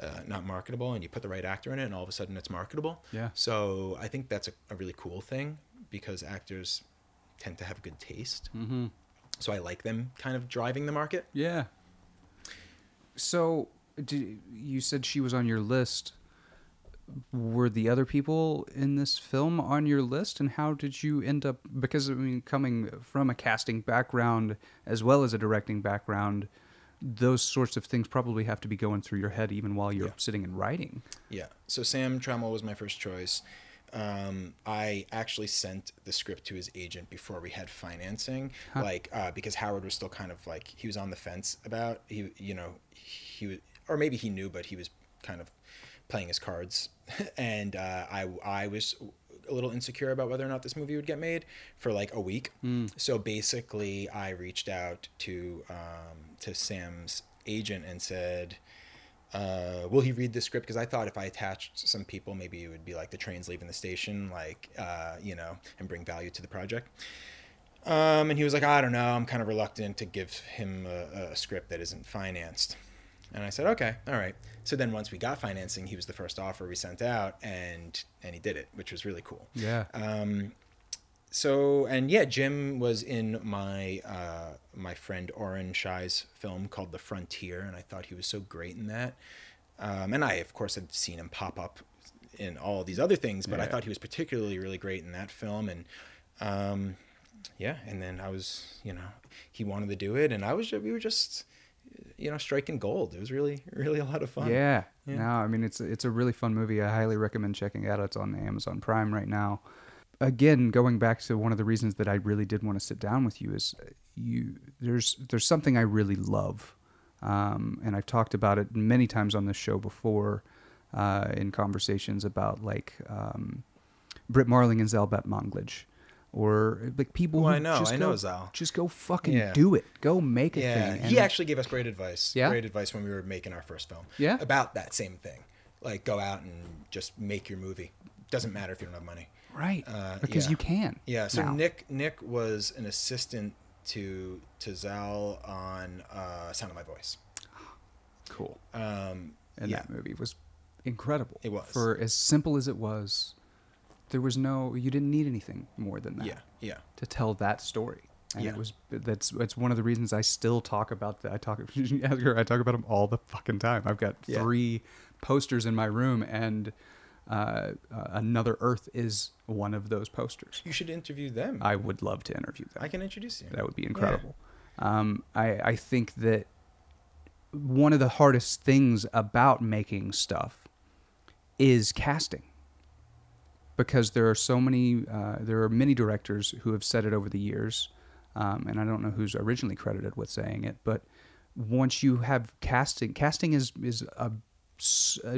uh, 0.00 0.20
not 0.26 0.44
marketable, 0.46 0.92
and 0.92 1.02
you 1.02 1.08
put 1.08 1.22
the 1.22 1.28
right 1.28 1.44
actor 1.44 1.72
in 1.72 1.78
it, 1.78 1.84
and 1.84 1.94
all 1.94 2.02
of 2.02 2.08
a 2.08 2.12
sudden 2.12 2.36
it's 2.36 2.50
marketable. 2.50 3.02
Yeah. 3.12 3.30
So 3.34 3.98
I 4.00 4.06
think 4.06 4.28
that's 4.28 4.48
a, 4.48 4.52
a 4.70 4.76
really 4.76 4.94
cool 4.96 5.20
thing 5.20 5.58
because 5.90 6.22
actors 6.22 6.84
tend 7.38 7.58
to 7.58 7.64
have 7.64 7.82
good 7.82 7.98
taste. 7.98 8.48
Mm-hmm. 8.56 8.86
So 9.38 9.52
I 9.52 9.58
like 9.58 9.82
them 9.82 10.12
kind 10.18 10.36
of 10.36 10.48
driving 10.48 10.86
the 10.86 10.92
market. 10.92 11.26
Yeah. 11.32 11.64
So, 13.16 13.68
you 14.06 14.80
said 14.80 15.06
she 15.06 15.20
was 15.20 15.32
on 15.32 15.46
your 15.46 15.60
list. 15.60 16.12
Were 17.32 17.68
the 17.68 17.88
other 17.88 18.04
people 18.04 18.66
in 18.74 18.96
this 18.96 19.16
film 19.18 19.60
on 19.60 19.86
your 19.86 20.02
list, 20.02 20.40
and 20.40 20.50
how 20.50 20.74
did 20.74 21.02
you 21.02 21.22
end 21.22 21.46
up? 21.46 21.58
Because 21.78 22.10
I 22.10 22.14
mean, 22.14 22.42
coming 22.42 22.90
from 23.02 23.30
a 23.30 23.34
casting 23.34 23.80
background 23.80 24.56
as 24.86 25.04
well 25.04 25.22
as 25.22 25.32
a 25.32 25.38
directing 25.38 25.82
background, 25.82 26.48
those 27.00 27.42
sorts 27.42 27.76
of 27.76 27.84
things 27.84 28.08
probably 28.08 28.44
have 28.44 28.60
to 28.62 28.68
be 28.68 28.76
going 28.76 29.02
through 29.02 29.20
your 29.20 29.30
head 29.30 29.52
even 29.52 29.74
while 29.76 29.92
you're 29.92 30.06
Yeah. 30.08 30.12
sitting 30.16 30.42
and 30.44 30.58
writing. 30.58 31.02
Yeah. 31.28 31.46
So 31.68 31.82
Sam 31.82 32.18
Trammell 32.18 32.50
was 32.50 32.62
my 32.62 32.74
first 32.74 32.98
choice. 32.98 33.42
Um, 33.92 34.54
I 34.66 35.06
actually 35.12 35.46
sent 35.46 35.92
the 36.04 36.12
script 36.12 36.44
to 36.46 36.54
his 36.54 36.70
agent 36.74 37.08
before 37.08 37.38
we 37.40 37.50
had 37.50 37.70
financing, 37.70 38.50
Huh. 38.74 38.82
like 38.82 39.08
uh, 39.12 39.30
because 39.30 39.54
Howard 39.54 39.84
was 39.84 39.94
still 39.94 40.08
kind 40.08 40.32
of 40.32 40.44
like 40.46 40.66
he 40.76 40.86
was 40.88 40.96
on 40.96 41.10
the 41.10 41.16
fence 41.16 41.58
about 41.64 42.00
he, 42.08 42.30
you 42.36 42.54
know, 42.54 42.74
he 42.94 43.46
was, 43.46 43.58
or 43.88 43.96
maybe 43.96 44.16
he 44.16 44.28
knew, 44.28 44.48
but 44.50 44.66
he 44.66 44.74
was 44.74 44.90
kind 45.22 45.40
of 45.40 45.50
playing 46.08 46.28
his 46.28 46.38
cards, 46.38 46.88
and 47.36 47.76
uh, 47.76 48.06
I 48.10 48.28
I 48.44 48.66
was 48.68 48.94
a 49.48 49.54
little 49.54 49.70
insecure 49.70 50.10
about 50.10 50.28
whether 50.28 50.44
or 50.44 50.48
not 50.48 50.62
this 50.62 50.76
movie 50.76 50.96
would 50.96 51.06
get 51.06 51.18
made 51.18 51.44
for 51.78 51.92
like 51.92 52.12
a 52.14 52.20
week. 52.20 52.50
So 52.96 53.18
basically, 53.18 54.08
I 54.08 54.30
reached 54.30 54.68
out 54.68 55.08
to 55.18 55.64
um, 55.70 56.36
to 56.40 56.54
Sam's 56.54 57.22
agent 57.46 57.84
and 57.86 58.02
said 58.02 58.56
uh, 59.34 59.86
will 59.90 60.00
he 60.00 60.12
read 60.12 60.32
the 60.32 60.40
script? 60.40 60.66
Because 60.66 60.76
I 60.76 60.86
thought 60.86 61.08
if 61.08 61.18
I 61.18 61.24
attached 61.24 61.86
some 61.88 62.04
people, 62.04 62.34
maybe 62.34 62.64
it 62.64 62.68
would 62.68 62.84
be 62.84 62.94
like 62.94 63.10
the 63.10 63.16
trains 63.16 63.48
leaving 63.48 63.66
the 63.66 63.74
station, 63.74 64.30
like, 64.30 64.70
uh, 64.78 65.16
you 65.22 65.34
know, 65.34 65.56
and 65.78 65.88
bring 65.88 66.04
value 66.04 66.30
to 66.30 66.42
the 66.42 66.48
project. 66.48 66.88
Um, 67.84 68.30
and 68.30 68.38
he 68.38 68.44
was 68.44 68.54
like, 68.54 68.62
I 68.62 68.80
don't 68.80 68.92
know. 68.92 69.04
I'm 69.04 69.26
kind 69.26 69.42
of 69.42 69.48
reluctant 69.48 69.96
to 69.98 70.04
give 70.06 70.32
him 70.38 70.86
a, 70.86 71.30
a 71.32 71.36
script 71.36 71.70
that 71.70 71.80
isn't 71.80 72.06
financed. 72.06 72.76
And 73.34 73.44
I 73.44 73.50
said, 73.50 73.66
okay, 73.66 73.96
all 74.06 74.14
right. 74.14 74.34
So 74.64 74.76
then 74.76 74.92
once 74.92 75.10
we 75.10 75.18
got 75.18 75.40
financing, 75.40 75.86
he 75.86 75.96
was 75.96 76.06
the 76.06 76.12
first 76.12 76.38
offer 76.38 76.66
we 76.66 76.74
sent 76.74 77.02
out, 77.02 77.36
and 77.42 78.02
and 78.22 78.34
he 78.34 78.40
did 78.40 78.56
it, 78.56 78.68
which 78.74 78.92
was 78.92 79.04
really 79.04 79.22
cool. 79.22 79.46
Yeah. 79.54 79.84
Um, 79.94 80.52
so 81.30 81.86
and 81.86 82.10
yeah, 82.10 82.24
Jim 82.24 82.78
was 82.78 83.02
in 83.02 83.38
my 83.42 84.00
uh, 84.04 84.54
my 84.74 84.94
friend 84.94 85.30
Oren 85.34 85.72
Shai's 85.72 86.26
film 86.34 86.68
called 86.68 86.92
The 86.92 86.98
Frontier, 86.98 87.60
and 87.60 87.76
I 87.76 87.82
thought 87.82 88.06
he 88.06 88.14
was 88.14 88.26
so 88.26 88.40
great 88.40 88.76
in 88.76 88.86
that. 88.86 89.14
Um, 89.78 90.14
and 90.14 90.24
I, 90.24 90.34
of 90.34 90.54
course, 90.54 90.74
had 90.74 90.92
seen 90.92 91.18
him 91.18 91.28
pop 91.28 91.58
up 91.58 91.80
in 92.38 92.56
all 92.56 92.84
these 92.84 92.98
other 92.98 93.16
things, 93.16 93.46
but 93.46 93.60
I 93.60 93.66
thought 93.66 93.84
he 93.84 93.88
was 93.88 93.98
particularly 93.98 94.58
really 94.58 94.78
great 94.78 95.04
in 95.04 95.12
that 95.12 95.30
film. 95.30 95.68
And 95.68 95.84
um, 96.40 96.96
yeah, 97.58 97.76
and 97.86 98.02
then 98.02 98.20
I 98.20 98.28
was, 98.28 98.78
you 98.84 98.92
know, 98.92 99.08
he 99.50 99.64
wanted 99.64 99.88
to 99.90 99.96
do 99.96 100.16
it, 100.16 100.32
and 100.32 100.44
I 100.44 100.54
was, 100.54 100.72
we 100.72 100.92
were 100.92 100.98
just, 100.98 101.44
you 102.18 102.30
know, 102.30 102.38
striking 102.38 102.78
gold. 102.78 103.14
It 103.14 103.20
was 103.20 103.30
really, 103.30 103.62
really 103.72 103.98
a 103.98 104.04
lot 104.04 104.22
of 104.22 104.30
fun. 104.30 104.50
Yeah. 104.50 104.84
Yeah. 105.06 105.16
No, 105.18 105.24
I 105.24 105.46
mean 105.46 105.62
it's 105.62 105.80
it's 105.80 106.04
a 106.04 106.10
really 106.10 106.32
fun 106.32 106.54
movie. 106.54 106.82
I 106.82 106.88
highly 106.88 107.16
recommend 107.16 107.54
checking 107.54 107.84
it 107.84 107.90
out. 107.90 108.00
It's 108.00 108.16
on 108.16 108.34
Amazon 108.34 108.80
Prime 108.80 109.12
right 109.14 109.28
now. 109.28 109.60
Again, 110.20 110.70
going 110.70 110.98
back 110.98 111.20
to 111.22 111.36
one 111.36 111.52
of 111.52 111.58
the 111.58 111.64
reasons 111.64 111.96
that 111.96 112.08
I 112.08 112.14
really 112.14 112.46
did 112.46 112.62
want 112.62 112.78
to 112.78 112.84
sit 112.84 112.98
down 112.98 113.24
with 113.24 113.42
you 113.42 113.54
is 113.54 113.74
uh, 113.80 113.90
you 114.14 114.56
there's 114.80 115.16
there's 115.28 115.44
something 115.44 115.76
I 115.76 115.82
really 115.82 116.16
love, 116.16 116.74
um, 117.22 117.80
and 117.84 117.94
I've 117.94 118.06
talked 118.06 118.34
about 118.34 118.58
it 118.58 118.74
many 118.74 119.06
times 119.06 119.34
on 119.34 119.44
this 119.44 119.56
show 119.56 119.78
before 119.78 120.42
uh, 120.94 121.28
in 121.34 121.52
conversations 121.52 122.24
about 122.24 122.64
like 122.64 122.94
um, 123.08 123.62
Brit 124.30 124.48
Marling 124.48 124.80
and 124.80 124.88
Zal 124.88 125.06
Batmanglij. 125.06 125.84
Or 126.38 126.92
like 126.98 127.14
people 127.14 127.40
Well, 127.40 127.48
who 127.50 127.56
I 127.56 127.58
know, 127.60 127.78
just 127.78 127.94
I 127.94 127.96
go, 127.96 128.10
know 128.10 128.16
Zal. 128.16 128.50
Just 128.52 128.74
go 128.74 128.88
fucking 128.88 129.32
Yeah. 129.32 129.54
do 129.54 129.74
it. 129.74 129.86
Go 130.02 130.20
make 130.20 130.58
a 130.58 130.60
Yeah, 130.60 130.92
thing. 130.92 131.02
he 131.04 131.18
actually 131.18 131.46
gave 131.46 131.58
us 131.58 131.66
great 131.66 131.86
advice. 131.86 132.36
Yeah? 132.36 132.50
Great 132.50 132.66
advice 132.66 132.92
when 132.92 133.04
we 133.04 133.10
were 133.10 133.22
making 133.22 133.54
our 133.54 133.62
first 133.62 133.88
film. 133.88 134.04
Yeah? 134.18 134.36
About 134.38 134.74
that 134.74 134.92
same 134.92 135.16
thing. 135.16 135.44
Like 135.80 136.04
go 136.04 136.20
out 136.20 136.42
and 136.42 136.84
just 136.90 137.18
make 137.18 137.48
your 137.48 137.58
movie. 137.58 137.90
Doesn't 138.30 138.52
matter 138.52 138.72
if 138.74 138.82
you 138.82 138.86
don't 138.86 138.92
have 138.94 139.02
money. 139.02 139.28
right 139.54 139.82
Uh, 139.86 140.18
because 140.20 140.44
yeah. 140.44 140.50
you 140.50 140.56
can. 140.58 141.00
Yeah. 141.06 141.28
So 141.28 141.42
now. 141.42 141.54
Nick 141.54 141.86
Nick 141.88 142.20
was 142.20 142.70
an 142.76 142.84
assistant 142.84 143.54
to 143.86 144.42
to 144.58 144.74
Zal 144.76 145.40
on 145.42 146.02
uh, 146.12 146.52
Sound 146.52 146.70
of 146.70 146.76
My 146.76 146.82
Voice. 146.82 147.16
cool. 148.28 148.58
Um, 148.74 149.32
and 149.56 149.70
yeah. 149.70 149.76
that 149.78 149.88
movie 149.88 150.12
was 150.12 150.34
incredible. 150.84 151.40
It 151.42 151.50
was. 151.50 151.64
for 151.72 151.96
as 151.98 152.12
simple 152.12 152.58
as 152.58 152.68
it 152.68 152.76
was. 152.76 153.32
There 154.10 154.20
was 154.20 154.36
no, 154.36 154.74
you 154.74 154.90
didn't 154.90 155.10
need 155.10 155.26
anything 155.26 155.66
more 155.76 155.98
than 156.00 156.16
that 156.18 156.26
Yeah. 156.26 156.38
Yeah. 156.60 156.78
to 156.96 157.06
tell 157.06 157.34
that 157.34 157.60
story. 157.60 158.02
And 158.34 158.44
Yeah. 158.44 158.50
it 158.52 158.56
was 158.56 158.72
that's 158.90 159.30
that's 159.30 159.56
one 159.56 159.70
of 159.70 159.76
the 159.76 159.82
reasons 159.82 160.12
I 160.12 160.20
still 160.20 160.60
talk 160.60 160.90
about 160.90 161.22
that. 161.22 161.32
I 161.32 161.36
talk 161.38 161.60
I 161.76 162.42
talk 162.44 162.60
about 162.60 162.72
them 162.72 162.84
all 162.88 163.06
the 163.06 163.18
fucking 163.18 163.58
time. 163.60 163.82
I've 163.86 163.96
got 163.96 164.16
Yeah. 164.26 164.40
three 164.40 164.82
posters 165.22 165.64
in 165.66 165.74
my 165.74 165.86
room, 165.86 166.22
and 166.22 166.72
uh, 167.28 167.72
uh, 167.92 168.04
Another 168.10 168.56
Earth 168.60 168.88
is 168.94 169.30
one 169.46 169.74
of 169.74 169.88
those 169.88 170.08
posters. 170.08 170.62
You 170.64 170.72
should 170.72 170.90
interview 170.90 171.30
them. 171.30 171.58
I 171.62 171.74
would 171.76 172.02
love 172.02 172.22
to 172.24 172.36
interview 172.36 172.66
them. 172.66 172.82
I 172.82 172.88
can 172.88 173.00
introduce 173.02 173.40
you. 173.42 173.48
That 173.50 173.64
would 173.64 173.74
be 173.74 173.84
incredible. 173.86 174.36
Um, 174.78 175.24
I, 175.34 175.58
I 175.70 175.76
think 175.76 176.14
that 176.16 176.46
one 177.52 177.92
of 177.92 177.98
the 178.00 178.10
hardest 178.10 178.62
things 178.62 179.06
about 179.12 179.62
making 179.62 180.12
stuff 180.12 180.68
is 181.58 181.90
casting. 181.92 182.42
Because 183.76 184.12
there 184.12 184.28
are 184.30 184.34
so 184.34 184.60
many, 184.60 185.04
uh, 185.10 185.36
there 185.40 185.62
are 185.62 185.68
many 185.68 185.94
directors 185.94 186.54
who 186.62 186.72
have 186.72 186.82
said 186.82 187.04
it 187.04 187.12
over 187.12 187.28
the 187.28 187.38
years, 187.38 187.90
um, 188.34 188.66
and 188.68 188.80
I 188.80 188.84
don't 188.84 189.02
know 189.02 189.10
who's 189.10 189.34
originally 189.34 189.76
credited 189.76 190.16
with 190.16 190.30
saying 190.30 190.64
it, 190.64 190.76
but 190.82 191.02
once 191.54 192.02
you 192.02 192.18
have 192.18 192.52
casting, 192.60 193.12
casting 193.12 193.52
is 193.52 193.72
is 193.82 194.02
a, 194.16 194.24
uh, 194.24 194.30